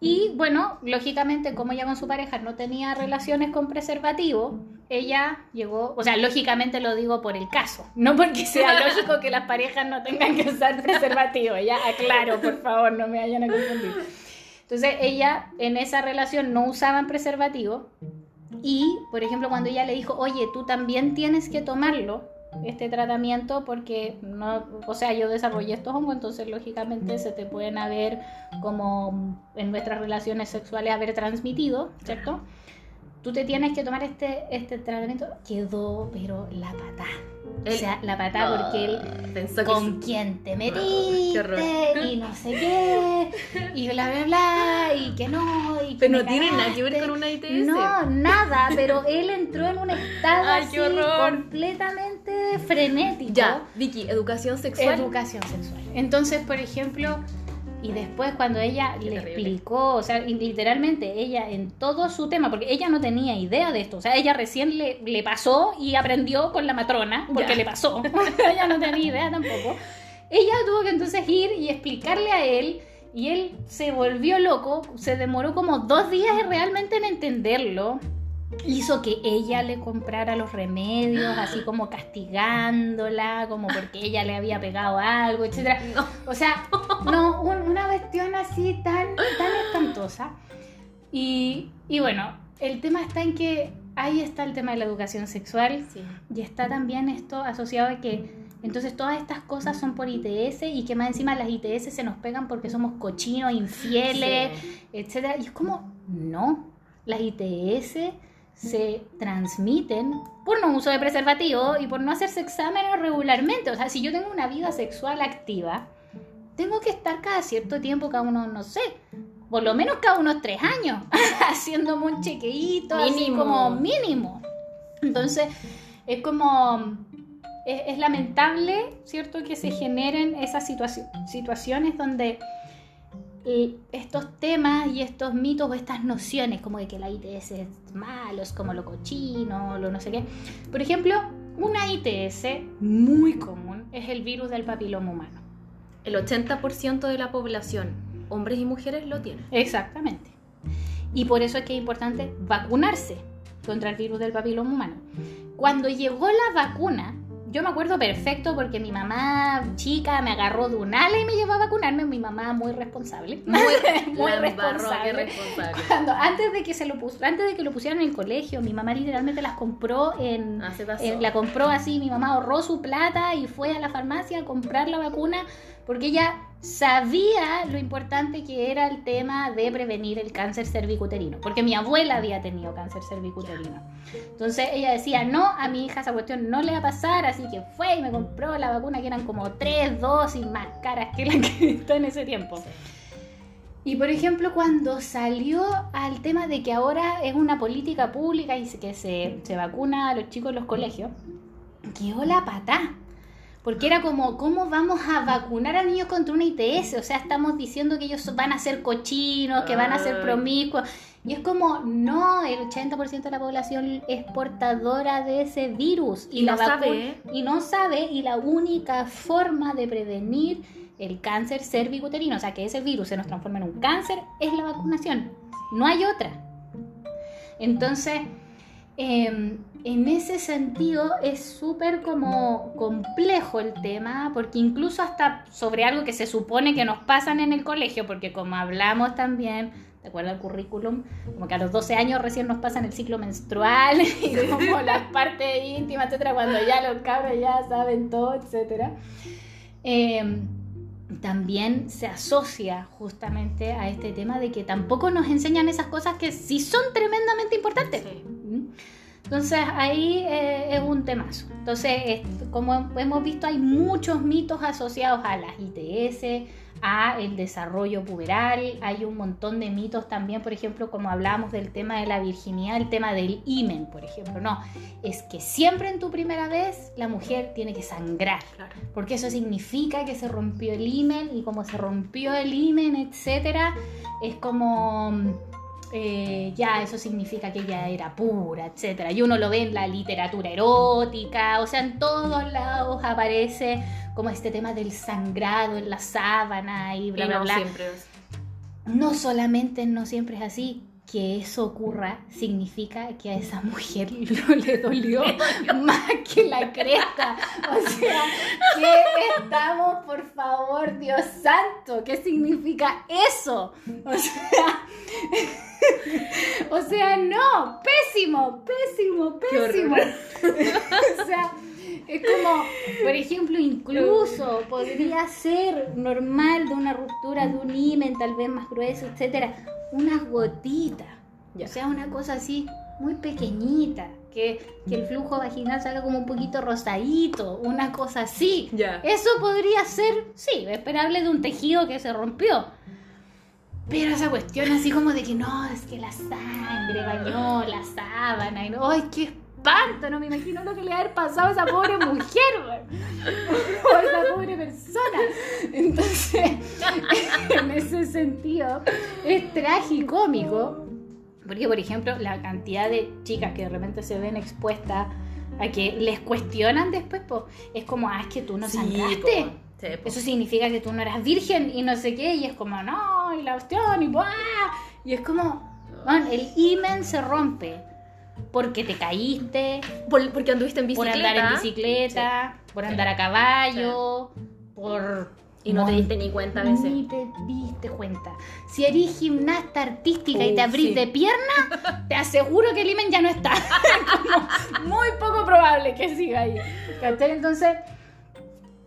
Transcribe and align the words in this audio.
Y 0.00 0.32
bueno, 0.34 0.78
lógicamente, 0.82 1.54
como 1.54 1.72
ella 1.72 1.86
con 1.86 1.96
su 1.96 2.06
pareja 2.06 2.38
no 2.38 2.54
tenía 2.54 2.94
relaciones 2.94 3.50
con 3.50 3.68
preservativo, 3.68 4.60
ella 4.90 5.38
llegó, 5.52 5.94
o 5.96 6.02
sea, 6.02 6.16
lógicamente 6.16 6.80
lo 6.80 6.96
digo 6.96 7.22
por 7.22 7.36
el 7.36 7.48
caso, 7.48 7.86
no 7.94 8.16
porque 8.16 8.44
sea 8.44 8.80
lógico 8.86 9.20
que 9.20 9.30
las 9.30 9.46
parejas 9.46 9.86
no 9.86 10.02
tengan 10.02 10.36
que 10.36 10.50
usar 10.50 10.82
preservativo, 10.82 11.56
ya 11.56 11.76
aclaro, 11.88 12.40
por 12.40 12.60
favor, 12.60 12.92
no 12.92 13.06
me 13.06 13.18
vayan 13.18 13.44
a 13.44 13.46
confundir. 13.46 13.92
Entonces, 14.62 14.96
ella 15.00 15.46
en 15.58 15.76
esa 15.76 16.02
relación 16.02 16.52
no 16.52 16.66
usaban 16.66 17.06
preservativo 17.06 17.88
y, 18.62 18.84
por 19.10 19.22
ejemplo, 19.22 19.48
cuando 19.48 19.70
ella 19.70 19.84
le 19.84 19.94
dijo, 19.94 20.14
oye, 20.14 20.46
tú 20.52 20.66
también 20.66 21.14
tienes 21.14 21.48
que 21.48 21.62
tomarlo, 21.62 22.28
este 22.64 22.88
tratamiento 22.88 23.64
porque 23.64 24.18
no, 24.22 24.66
o 24.86 24.94
sea, 24.94 25.12
yo 25.12 25.28
desarrollé 25.28 25.74
estos 25.74 25.94
hongos, 25.94 26.16
entonces 26.16 26.48
lógicamente 26.48 27.18
se 27.18 27.30
te 27.30 27.46
pueden 27.46 27.78
haber 27.78 28.18
como 28.60 29.38
en 29.54 29.70
nuestras 29.70 30.00
relaciones 30.00 30.48
sexuales 30.48 30.92
haber 30.92 31.14
transmitido, 31.14 31.92
¿cierto? 32.04 32.40
Tú 33.22 33.32
te 33.32 33.44
tienes 33.44 33.74
que 33.74 33.84
tomar 33.84 34.02
este, 34.02 34.44
este 34.50 34.78
tratamiento, 34.78 35.26
quedó 35.46 36.10
pero 36.12 36.48
la 36.52 36.72
pata 36.72 37.06
o 37.66 37.70
sea, 37.72 37.98
la 38.02 38.16
pata 38.16 38.56
porque 38.56 38.84
él 38.86 38.98
pensó 39.34 39.64
con 39.64 40.00
quién 40.00 40.42
te 40.42 40.56
metiste 40.56 42.00
y 42.04 42.16
no 42.16 42.34
sé 42.34 42.50
qué 42.52 43.30
y 43.74 43.88
bla 43.90 44.10
bla 44.10 44.24
bla 44.24 44.94
y 44.94 45.14
que 45.14 45.28
no 45.28 45.78
y 45.86 45.96
pero 45.96 46.18
no 46.18 46.24
tiene 46.24 46.50
nada 46.50 46.74
que 46.74 46.82
ver 46.82 47.00
con 47.00 47.10
una 47.10 47.30
ITS 47.30 47.66
no 47.66 48.06
nada 48.06 48.70
pero 48.74 49.04
él 49.06 49.28
entró 49.28 49.68
en 49.68 49.78
un 49.78 49.90
estado 49.90 50.48
así 50.48 50.76
completamente 50.78 52.58
frenético. 52.66 53.32
Ya 53.32 53.62
Vicky 53.74 54.08
educación 54.08 54.58
sexual. 54.58 54.98
Educación 54.98 55.42
sexual. 55.42 55.80
Entonces 55.94 56.42
por 56.46 56.56
ejemplo 56.56 57.18
y 57.82 57.92
después 57.92 58.34
cuando 58.34 58.58
ella 58.60 58.96
le 59.00 59.16
explicó, 59.16 59.94
o 59.94 60.02
sea, 60.02 60.20
literalmente 60.20 61.20
ella 61.20 61.50
en 61.50 61.70
todo 61.70 62.08
su 62.10 62.28
tema, 62.28 62.50
porque 62.50 62.72
ella 62.72 62.88
no 62.88 63.00
tenía 63.00 63.36
idea 63.36 63.72
de 63.72 63.80
esto, 63.80 63.98
o 63.98 64.00
sea, 64.00 64.16
ella 64.16 64.32
recién 64.32 64.76
le, 64.76 65.00
le 65.04 65.22
pasó 65.22 65.72
y 65.78 65.94
aprendió 65.94 66.52
con 66.52 66.66
la 66.66 66.74
matrona, 66.74 67.28
porque 67.32 67.56
le 67.56 67.64
pasó, 67.64 68.02
ella 68.50 68.66
no 68.66 68.78
tenía 68.78 69.04
idea 69.04 69.30
tampoco. 69.30 69.76
Ella 70.30 70.52
tuvo 70.64 70.82
que 70.82 70.90
entonces 70.90 71.28
ir 71.28 71.50
y 71.58 71.68
explicarle 71.68 72.30
a 72.30 72.44
él, 72.44 72.82
y 73.12 73.28
él 73.30 73.52
se 73.66 73.90
volvió 73.90 74.38
loco, 74.38 74.82
se 74.96 75.16
demoró 75.16 75.54
como 75.54 75.80
dos 75.80 76.10
días 76.10 76.32
realmente 76.48 76.96
en 76.96 77.04
entenderlo 77.04 77.98
hizo 78.66 79.00
que 79.02 79.18
ella 79.24 79.62
le 79.62 79.78
comprara 79.78 80.36
los 80.36 80.52
remedios, 80.52 81.36
así 81.38 81.60
como 81.64 81.88
castigándola, 81.88 83.46
como 83.48 83.68
porque 83.68 83.98
ella 83.98 84.24
le 84.24 84.36
había 84.36 84.60
pegado 84.60 84.98
algo, 84.98 85.44
etc. 85.44 85.78
O 86.26 86.34
sea, 86.34 86.68
no, 87.04 87.42
una 87.42 87.86
cuestión 87.86 88.34
así 88.34 88.80
tan, 88.82 89.14
tan 89.16 89.52
espantosa. 89.66 90.32
Y, 91.12 91.70
y, 91.88 92.00
bueno, 92.00 92.36
el 92.60 92.80
tema 92.80 93.02
está 93.02 93.22
en 93.22 93.34
que 93.34 93.72
ahí 93.96 94.20
está 94.20 94.44
el 94.44 94.52
tema 94.52 94.72
de 94.72 94.78
la 94.78 94.84
educación 94.84 95.26
sexual 95.26 95.86
y 96.34 96.40
está 96.40 96.68
también 96.68 97.08
esto 97.08 97.42
asociado 97.42 97.88
a 97.88 98.00
que 98.00 98.30
entonces 98.62 98.96
todas 98.96 99.20
estas 99.20 99.40
cosas 99.40 99.80
son 99.80 99.94
por 99.94 100.08
ITS 100.08 100.62
y 100.62 100.84
que 100.84 100.94
más 100.94 101.08
encima 101.08 101.34
las 101.34 101.48
ITS 101.48 101.92
se 101.92 102.04
nos 102.04 102.16
pegan 102.18 102.46
porque 102.46 102.70
somos 102.70 102.92
cochinos, 102.98 103.52
infieles, 103.52 104.52
etc. 104.92 105.36
Y 105.40 105.46
es 105.46 105.50
como, 105.50 105.92
no, 106.06 106.66
las 107.06 107.20
ITS 107.20 108.12
se 108.60 109.02
transmiten 109.18 110.20
por 110.44 110.60
no 110.60 110.76
uso 110.76 110.90
de 110.90 110.98
preservativo 110.98 111.78
y 111.80 111.86
por 111.86 112.00
no 112.00 112.12
hacerse 112.12 112.40
exámenes 112.40 112.98
regularmente. 113.00 113.70
O 113.70 113.76
sea, 113.76 113.88
si 113.88 114.02
yo 114.02 114.12
tengo 114.12 114.30
una 114.30 114.48
vida 114.48 114.70
sexual 114.70 115.22
activa, 115.22 115.86
tengo 116.56 116.80
que 116.80 116.90
estar 116.90 117.22
cada 117.22 117.42
cierto 117.42 117.80
tiempo, 117.80 118.10
cada 118.10 118.22
uno, 118.22 118.46
no 118.46 118.62
sé, 118.62 118.80
por 119.48 119.62
lo 119.62 119.72
menos 119.74 119.96
cada 120.02 120.18
unos 120.18 120.42
tres 120.42 120.60
años, 120.62 121.02
haciéndome 121.48 122.06
un 122.06 122.22
chequeíto, 122.22 122.96
así 122.96 123.32
como 123.34 123.70
mínimo. 123.70 124.42
Entonces, 125.00 125.48
es 126.06 126.20
como, 126.20 126.98
es, 127.64 127.96
lamentable, 127.96 128.94
¿cierto?, 129.04 129.42
que 129.42 129.56
se 129.56 129.70
generen 129.70 130.34
esas 130.34 130.66
situaciones 130.66 131.96
donde 131.96 132.38
estos 133.44 134.38
temas 134.38 134.88
y 134.88 135.02
estos 135.02 135.34
mitos 135.34 135.70
o 135.70 135.74
estas 135.74 136.04
nociones, 136.04 136.60
como 136.60 136.78
de 136.78 136.86
que 136.86 136.98
la 136.98 137.10
ITS 137.10 137.52
es 137.52 137.68
malo, 137.94 138.42
es 138.42 138.52
como 138.52 138.74
lo 138.74 138.84
cochino, 138.84 139.78
lo 139.78 139.90
no 139.90 140.00
sé 140.00 140.10
qué. 140.10 140.24
Por 140.70 140.82
ejemplo, 140.82 141.14
una 141.56 141.92
ITS 141.92 142.46
muy 142.80 143.34
común 143.34 143.84
es 143.92 144.08
el 144.08 144.22
virus 144.22 144.50
del 144.50 144.64
papiloma 144.64 145.10
humano. 145.10 145.40
El 146.04 146.14
80% 146.14 147.00
de 147.00 147.18
la 147.18 147.30
población, 147.30 147.90
hombres 148.28 148.58
y 148.58 148.64
mujeres, 148.64 149.06
lo 149.06 149.20
tienen. 149.20 149.44
Exactamente. 149.50 150.30
Y 151.14 151.24
por 151.24 151.42
eso 151.42 151.58
es 151.58 151.64
que 151.64 151.74
es 151.74 151.78
importante 151.78 152.32
vacunarse 152.40 153.16
contra 153.66 153.90
el 153.90 153.96
virus 153.96 154.18
del 154.18 154.32
papiloma 154.32 154.72
humano. 154.72 154.94
Cuando 155.56 155.88
llegó 155.88 156.28
la 156.28 156.54
vacuna, 156.54 157.14
yo 157.50 157.62
me 157.62 157.68
acuerdo 157.68 157.98
perfecto 157.98 158.54
porque 158.54 158.78
mi 158.80 158.92
mamá 158.92 159.62
chica 159.76 160.20
me 160.22 160.30
agarró 160.30 160.68
de 160.68 160.76
un 160.76 160.94
ala 160.94 161.18
y 161.18 161.24
me 161.24 161.32
llevó 161.34 161.52
a 161.54 161.58
vacunarme. 161.58 162.04
Mi 162.04 162.18
mamá 162.18 162.52
muy 162.52 162.72
responsable. 162.72 163.42
Muy, 163.46 163.58
Muy 164.12 164.30
responsable. 164.32 165.28
Cuando, 165.88 166.12
antes 166.12 166.52
de 166.52 166.62
que 166.62 166.74
se 166.74 166.86
lo 166.86 166.94
pus- 166.96 167.22
antes 167.22 167.46
de 167.50 167.56
que 167.56 167.62
lo 167.62 167.72
pusieran 167.72 168.00
en 168.00 168.10
el 168.10 168.14
colegio, 168.14 168.60
mi 168.62 168.72
mamá 168.72 168.94
literalmente 168.94 169.42
las 169.42 169.54
compró 169.54 170.12
en, 170.20 170.62
Ah, 170.62 170.72
eh, 171.00 171.16
la 171.20 171.32
compró 171.32 171.66
así, 171.66 171.98
mi 171.98 172.08
mamá 172.10 172.34
ahorró 172.34 172.62
su 172.62 172.80
plata 172.80 173.34
y 173.34 173.46
fue 173.46 173.72
a 173.76 173.80
la 173.80 173.88
farmacia 173.90 174.40
a 174.40 174.44
comprar 174.44 174.88
la 174.88 174.98
vacuna 174.98 175.38
porque 175.90 176.06
ella 176.06 176.36
sabía 176.60 177.64
lo 177.68 177.76
importante 177.76 178.44
que 178.44 178.70
era 178.70 178.86
el 178.86 179.02
tema 179.02 179.50
de 179.50 179.72
prevenir 179.72 180.20
el 180.20 180.30
cáncer 180.30 180.64
cervicuterino, 180.64 181.38
porque 181.40 181.64
mi 181.64 181.74
abuela 181.74 182.18
había 182.18 182.40
tenido 182.40 182.72
cáncer 182.76 183.02
cervicuterino. 183.02 183.82
Entonces 184.14 184.68
ella 184.72 184.92
decía, 184.92 185.24
no, 185.24 185.44
a 185.44 185.66
mi 185.66 185.86
hija 185.86 186.02
esa 186.02 186.12
cuestión 186.12 186.48
no 186.48 186.62
le 186.62 186.70
va 186.70 186.78
a 186.78 186.82
pasar, 186.82 187.26
así 187.26 187.42
que 187.50 187.62
fue 187.76 187.96
y 187.96 188.02
me 188.02 188.12
compró 188.12 188.56
la 188.56 188.70
vacuna 188.70 189.00
que 189.00 189.08
eran 189.08 189.26
como 189.26 189.50
tres 189.54 190.00
dosis 190.00 190.46
más 190.46 190.68
caras 190.80 191.08
que 191.16 191.26
la 191.26 191.40
que 191.40 191.70
está 191.80 191.96
en 191.96 192.04
ese 192.04 192.24
tiempo. 192.24 192.62
Y 193.82 193.96
por 193.96 194.10
ejemplo, 194.10 194.54
cuando 194.54 195.00
salió 195.00 195.64
al 195.92 196.22
tema 196.22 196.46
de 196.46 196.62
que 196.62 196.72
ahora 196.72 197.20
es 197.24 197.34
una 197.34 197.58
política 197.58 198.12
pública 198.12 198.56
y 198.56 198.68
que 198.68 198.94
se, 198.94 199.40
se 199.42 199.56
vacuna 199.56 200.10
a 200.10 200.14
los 200.14 200.30
chicos 200.30 200.50
en 200.50 200.54
los 200.54 200.66
colegios, 200.66 201.10
quedó 201.98 202.24
la 202.24 202.44
patá. 202.44 202.94
Porque 203.62 203.86
era 203.86 204.00
como, 204.00 204.38
¿cómo 204.38 204.70
vamos 204.70 205.00
a 205.06 205.24
vacunar 205.24 205.76
a 205.76 205.82
niños 205.82 206.08
contra 206.08 206.32
una 206.32 206.44
ITS? 206.44 206.94
O 206.94 207.02
sea, 207.02 207.18
estamos 207.18 207.58
diciendo 207.58 207.98
que 207.98 208.06
ellos 208.06 208.34
van 208.34 208.52
a 208.52 208.58
ser 208.58 208.82
cochinos, 208.82 209.64
que 209.64 209.76
van 209.76 209.92
a 209.92 209.98
ser 209.98 210.22
promiscuos. 210.22 210.88
Y 211.26 211.34
es 211.34 211.40
como, 211.40 211.80
no, 211.80 212.42
el 212.42 212.58
80% 212.60 213.22
de 213.22 213.30
la 213.30 213.38
población 213.38 214.02
es 214.08 214.24
portadora 214.32 215.22
de 215.24 215.42
ese 215.42 215.68
virus. 215.68 216.26
Y 216.32 216.42
la 216.42 216.52
no 216.52 216.58
sabe. 216.58 217.14
Y 217.34 217.42
no 217.42 217.60
sabe, 217.60 218.06
y 218.10 218.22
la 218.22 218.38
única 218.38 219.04
forma 219.04 219.74
de 219.74 219.86
prevenir 219.86 220.62
el 220.98 221.20
cáncer 221.20 221.62
cervicuterino, 221.62 222.36
o 222.36 222.40
sea, 222.40 222.54
que 222.54 222.64
ese 222.64 222.80
virus 222.80 223.08
se 223.08 223.18
nos 223.18 223.26
transforma 223.26 223.58
en 223.58 223.64
un 223.64 223.80
cáncer, 223.80 224.20
es 224.40 224.52
la 224.54 224.62
vacunación. 224.62 225.32
No 225.72 225.86
hay 225.86 226.04
otra. 226.04 226.30
Entonces, 227.58 228.22
eh, 228.96 229.58
en 229.84 230.08
ese 230.08 230.38
sentido 230.38 231.12
es 231.22 231.44
súper 231.44 232.02
como 232.02 232.74
complejo 232.76 233.60
el 233.60 233.74
tema, 233.82 234.30
porque 234.34 234.58
incluso 234.58 235.02
hasta 235.02 235.44
sobre 235.50 235.84
algo 235.84 236.04
que 236.04 236.12
se 236.12 236.26
supone 236.26 236.74
que 236.74 236.84
nos 236.84 236.98
pasan 237.04 237.40
en 237.40 237.52
el 237.52 237.64
colegio, 237.64 238.06
porque 238.06 238.32
como 238.32 238.56
hablamos 238.56 239.14
también, 239.14 239.72
¿te 240.02 240.08
acuerdas 240.08 240.34
del 240.34 240.42
currículum? 240.42 241.04
Como 241.24 241.48
que 241.48 241.54
a 241.54 241.58
los 241.58 241.72
12 241.72 241.94
años 241.94 242.20
recién 242.20 242.46
nos 242.46 242.58
pasan 242.58 242.84
el 242.84 242.92
ciclo 242.92 243.18
menstrual 243.18 244.00
y 244.22 244.48
como 244.48 244.80
las 244.82 245.10
partes 245.12 245.64
íntimas, 245.64 246.06
etcétera, 246.06 246.34
cuando 246.34 246.58
ya 246.66 246.92
los 246.92 247.02
cabros 247.02 247.38
ya 247.38 247.60
saben 247.68 248.10
todo, 248.10 248.34
etcétera. 248.34 248.92
Eh, 249.82 250.42
también 251.20 251.90
se 251.90 252.06
asocia 252.06 252.86
justamente 252.98 253.72
a 253.72 253.88
este 253.88 254.12
tema 254.12 254.38
de 254.38 254.50
que 254.50 254.64
tampoco 254.64 255.10
nos 255.10 255.26
enseñan 255.28 255.68
esas 255.68 255.86
cosas 255.86 256.16
que 256.16 256.32
sí 256.32 256.60
son 256.60 256.82
tremendamente 256.94 257.56
importantes. 257.56 258.02
Sí. 258.02 258.24
¿Mm? 258.28 258.66
Entonces 259.24 259.60
ahí 259.74 260.24
eh, 260.26 260.74
es 260.76 260.80
un 260.82 261.04
temazo. 261.04 261.46
Entonces, 261.52 261.92
es- 262.06 262.22
como 262.50 262.90
hemos 262.98 263.22
visto, 263.22 263.46
hay 263.46 263.58
muchos 263.58 264.20
mitos 264.22 264.62
asociados 264.62 265.20
a 265.24 265.36
las 265.36 265.52
ITS, 265.60 266.48
a 266.82 267.20
el 267.20 267.36
desarrollo 267.36 268.04
puberal, 268.04 268.78
hay 268.80 269.04
un 269.04 269.16
montón 269.18 269.60
de 269.60 269.68
mitos 269.68 270.08
también, 270.08 270.40
por 270.40 270.52
ejemplo, 270.54 270.90
como 270.90 271.10
hablábamos 271.10 271.52
del 271.52 271.70
tema 271.70 272.00
de 272.00 272.06
la 272.06 272.20
virginidad, 272.20 272.78
el 272.78 272.88
tema 272.88 273.12
del 273.12 273.42
imen, 273.44 273.84
por 273.86 274.02
ejemplo, 274.02 274.40
no, 274.40 274.58
es 275.02 275.22
que 275.24 275.40
siempre 275.40 275.90
en 275.90 275.98
tu 275.98 276.10
primera 276.10 276.48
vez 276.48 276.92
la 276.96 277.06
mujer 277.06 277.52
tiene 277.54 277.74
que 277.74 277.82
sangrar, 277.82 278.40
Claro. 278.56 278.72
porque 278.94 279.14
eso 279.14 279.28
significa 279.28 280.06
que 280.06 280.14
se 280.14 280.26
rompió 280.28 280.72
el 280.72 280.86
imen 280.86 281.28
y 281.36 281.42
como 281.42 281.64
se 281.64 281.76
rompió 281.76 282.32
el 282.32 282.54
imen, 282.54 282.96
etcétera, 282.96 283.74
es 284.22 284.36
como 284.36 285.12
eh, 285.92 286.52
ya 286.56 286.82
eso 286.82 286.98
significa 286.98 287.52
que 287.52 287.60
ella 287.60 287.88
era 287.88 288.14
pura, 288.14 288.66
etcétera. 288.66 289.10
Y 289.12 289.22
uno 289.22 289.36
lo 289.38 289.50
ve 289.50 289.62
en 289.62 289.74
la 289.74 289.86
literatura 289.86 290.50
erótica, 290.50 291.60
o 291.60 291.66
sea, 291.66 291.80
en 291.80 291.98
todos 291.98 292.52
lados 292.52 293.02
aparece 293.04 293.82
como 294.14 294.30
este 294.30 294.50
tema 294.50 294.72
del 294.72 294.92
sangrado 294.92 295.76
en 295.76 295.88
la 295.90 295.98
sábana 295.98 296.96
y 296.96 297.10
bla 297.10 297.24
Y 297.24 297.28
bla 297.28 297.38
no 297.38 297.44
bla. 297.44 297.54
siempre 297.56 297.86
es. 297.88 298.06
No 298.86 299.14
solamente 299.14 299.86
no 299.86 300.06
siempre 300.06 300.36
es 300.36 300.42
así. 300.42 300.86
Que 301.10 301.38
eso 301.38 301.64
ocurra 301.64 302.20
significa 302.30 303.08
que 303.18 303.30
a 303.30 303.34
esa 303.34 303.60
mujer 303.62 304.12
no 304.48 304.54
le 304.54 304.78
dolió 304.78 305.22
más 305.82 306.02
que 306.32 306.44
la 306.44 306.72
cresta. 306.72 307.36
O 307.68 307.88
sea, 307.90 308.22
que 308.78 309.42
estamos, 309.42 310.04
por 310.06 310.24
favor, 310.34 310.96
Dios 311.00 311.20
santo? 311.42 312.04
¿Qué 312.04 312.16
significa 312.22 313.04
eso? 313.34 313.72
O 314.04 314.12
sea, 314.16 314.86
o 316.70 316.82
sea, 316.82 317.16
no, 317.16 317.80
pésimo, 317.82 318.64
pésimo, 318.64 319.38
pésimo. 319.38 319.96
o 321.22 321.26
sea, 321.26 321.52
es 322.06 322.22
como, 322.22 322.64
por 323.02 323.14
ejemplo, 323.14 323.58
incluso 323.58 324.62
podría 324.68 325.28
ser 325.28 325.96
normal 325.96 326.68
de 326.68 326.74
una 326.74 326.92
ruptura 326.92 327.46
de 327.46 327.56
un 327.56 327.74
himen, 327.74 328.18
tal 328.18 328.34
vez 328.34 328.48
más 328.48 328.68
grueso, 328.68 329.06
etcétera, 329.06 329.54
unas 329.92 330.28
gotitas. 330.28 331.06
O 331.62 331.66
sea, 331.66 331.86
una 331.86 332.08
cosa 332.10 332.34
así 332.34 332.66
muy 333.00 333.14
pequeñita, 333.14 334.08
que, 334.32 334.64
que 334.88 334.94
el 334.94 335.06
flujo 335.06 335.38
vaginal 335.38 335.82
salga 335.82 336.02
como 336.02 336.18
un 336.18 336.26
poquito 336.26 336.60
rosadito, 336.60 337.56
una 337.62 337.92
cosa 337.92 338.22
así. 338.22 338.70
Ya. 338.72 339.00
Eso 339.04 339.28
podría 339.40 339.84
ser, 339.84 340.26
sí, 340.34 340.66
esperable 340.68 341.22
de 341.22 341.28
un 341.28 341.42
tejido 341.42 341.88
que 341.88 341.98
se 341.98 342.12
rompió. 342.12 342.66
Pero 343.90 344.14
esa 344.14 344.30
cuestión 344.30 344.70
así 344.72 344.90
como 344.90 345.12
de 345.12 345.22
que 345.22 345.34
no, 345.34 345.66
es 345.66 345.82
que 345.82 345.98
la 345.98 346.12
sangre 346.12 347.02
bañó 347.04 347.64
la 347.64 347.82
sábana 347.82 348.64
y 348.66 348.70
no, 348.70 348.88
¡ay, 348.88 349.04
qué 349.12 349.24
espanto! 349.24 350.08
No 350.10 350.20
me 350.20 350.26
imagino 350.26 350.62
lo 350.64 350.74
que 350.74 350.82
le 350.82 350.90
va 350.90 350.96
a 350.96 351.00
haber 351.00 351.12
pasado 351.14 351.48
a 351.48 351.52
esa 351.52 351.66
pobre 351.66 351.98
mujer, 351.98 352.54
o 352.64 353.96
a 353.96 354.02
esa 354.02 354.34
pobre 354.34 354.56
persona. 354.56 355.18
Entonces, 355.72 356.50
en 357.50 357.70
ese 357.72 358.06
sentido, 358.06 358.82
es 359.24 359.52
tragicómico. 359.52 360.86
Porque, 361.46 361.66
por 361.66 361.78
ejemplo, 361.78 362.16
la 362.18 362.40
cantidad 362.40 362.88
de 362.88 363.12
chicas 363.24 363.52
que 363.54 363.62
de 363.62 363.70
repente 363.70 364.02
se 364.04 364.18
ven 364.20 364.36
expuestas 364.36 365.08
a 365.58 365.68
que 365.68 365.92
les 365.98 366.20
cuestionan 366.20 366.90
después, 366.92 367.22
po, 367.22 367.46
es 367.74 367.84
como, 367.84 368.08
ah, 368.08 368.20
es 368.20 368.28
que 368.28 368.42
tú 368.42 368.56
no 368.56 368.68
Sí, 368.68 368.76
sangraste. 368.78 369.44
po. 369.46 369.52
Sí. 369.80 369.86
Eso 370.04 370.20
significa 370.20 370.68
que 370.68 370.80
tú 370.80 370.92
no 370.92 371.00
eras 371.00 371.22
virgen 371.24 371.70
y 371.74 371.82
no 371.82 371.96
sé 371.96 372.14
qué, 372.14 372.34
y 372.34 372.44
es 372.44 372.52
como, 372.52 372.82
no, 372.82 373.32
y 373.38 373.42
la 373.42 373.52
cuestión, 373.52 374.02
y 374.02 374.08
¡buah! 374.08 374.26
Y 375.04 375.14
es 375.14 375.20
como, 375.22 375.62
man, 376.04 376.26
el 376.30 376.48
imen 376.56 377.02
se 377.04 377.20
rompe 377.22 377.80
porque 378.52 378.84
te 378.84 378.94
caíste, 378.96 379.80
Por- 380.10 380.30
porque 380.32 380.52
anduviste 380.52 380.80
en 380.80 380.94
por 380.94 381.06
bicicleta. 381.06 381.28
andar 381.30 381.46
en 381.46 381.52
bicicleta, 381.62 382.56
por 382.74 382.84
andar 382.84 383.08
a 383.08 383.16
caballo, 383.16 384.30
por... 384.74 385.32
Y 385.62 385.74
no 385.74 385.84
te 385.84 385.92
diste 385.92 386.16
ni 386.16 386.30
cuenta 386.30 386.62
a 386.62 386.64
veces. 386.64 386.84
Ni 386.90 387.02
te 387.06 387.26
diste 387.46 387.90
cuenta. 387.90 388.30
Si 388.72 388.86
eres 388.86 389.18
gimnasta 389.18 389.82
artística 389.82 390.42
y 390.42 390.54
te 390.54 390.62
Uh, 390.62 390.64
abrís 390.64 390.88
sí. 390.88 390.94
de 390.94 391.06
pierna, 391.06 392.06
te 392.08 392.14
aseguro 392.14 392.72
que 392.72 392.80
el 392.80 392.88
imen 392.90 393.10
ya 393.10 393.20
no 393.20 393.28
está. 393.28 393.50
Como 394.22 394.48
muy 394.96 395.08
poco 395.18 395.44
probable 395.44 395.94
que 395.94 396.16
siga 396.16 396.40
ahí. 396.40 396.56
¿Cachai? 397.02 397.32
Entonces, 397.32 397.76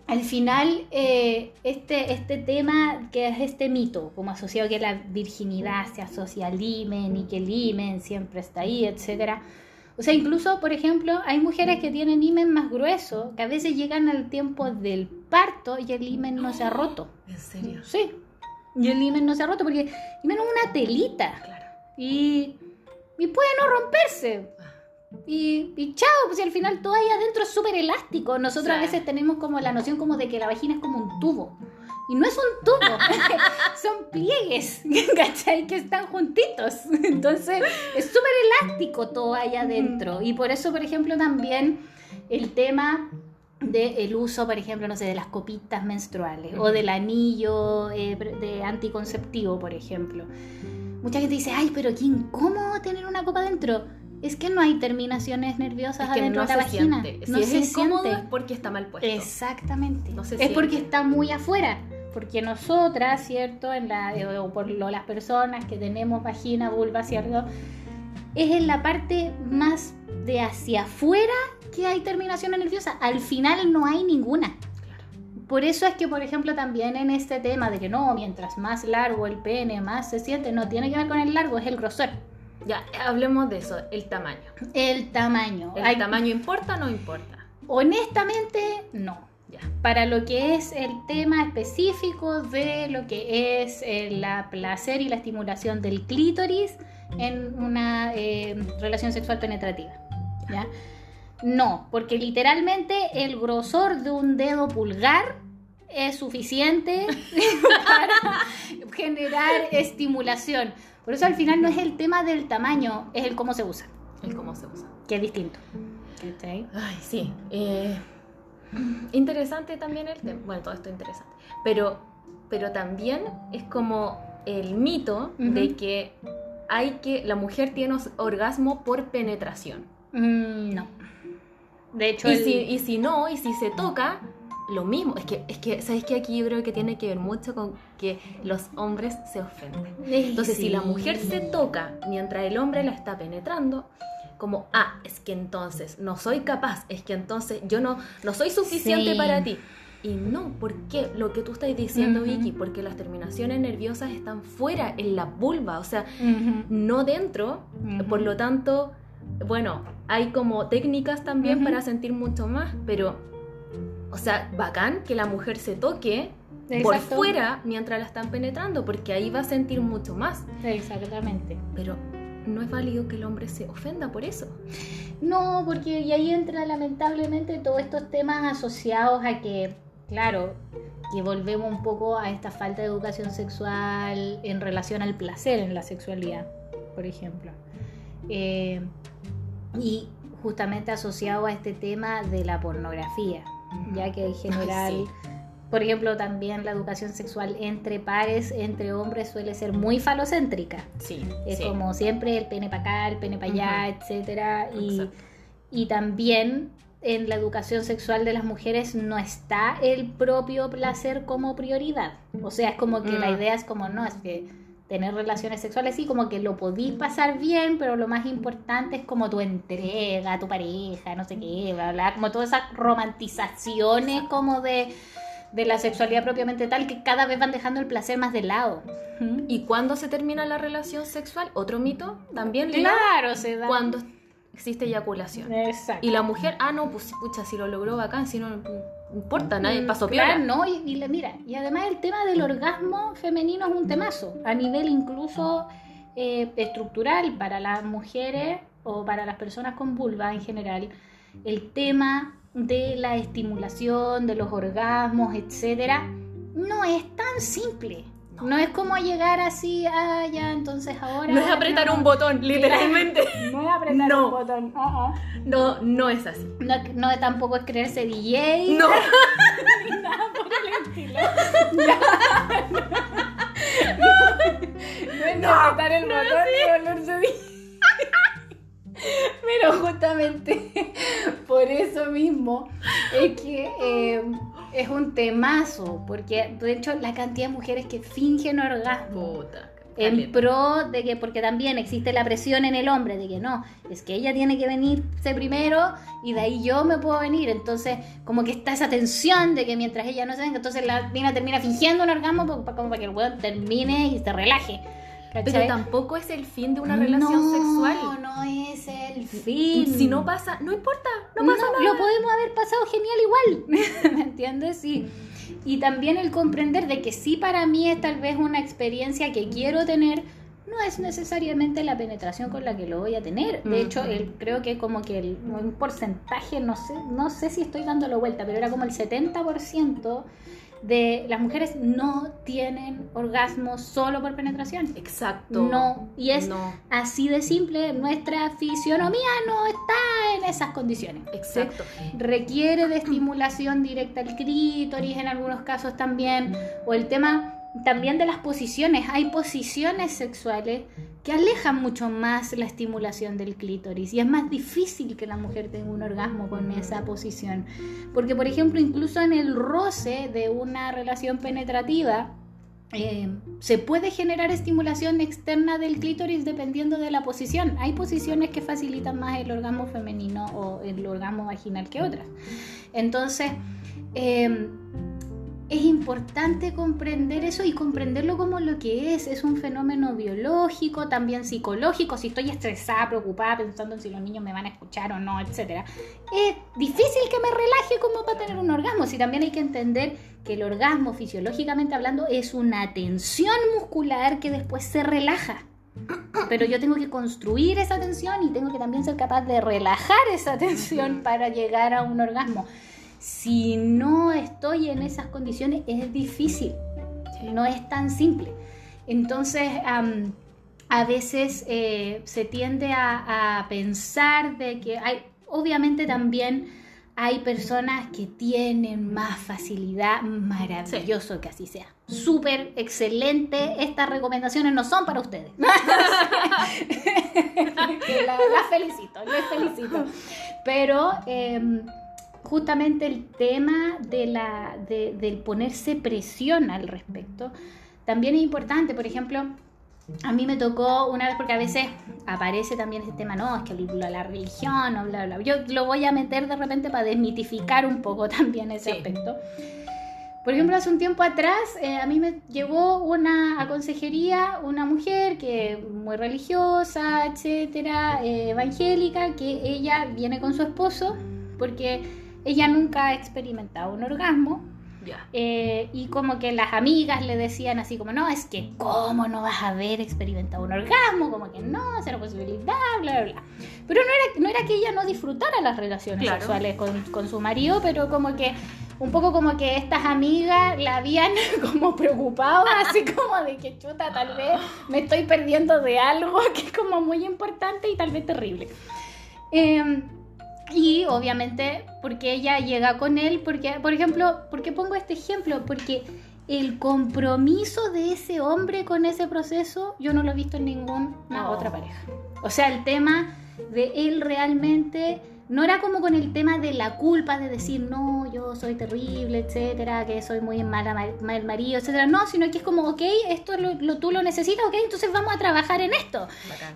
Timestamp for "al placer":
185.01-185.57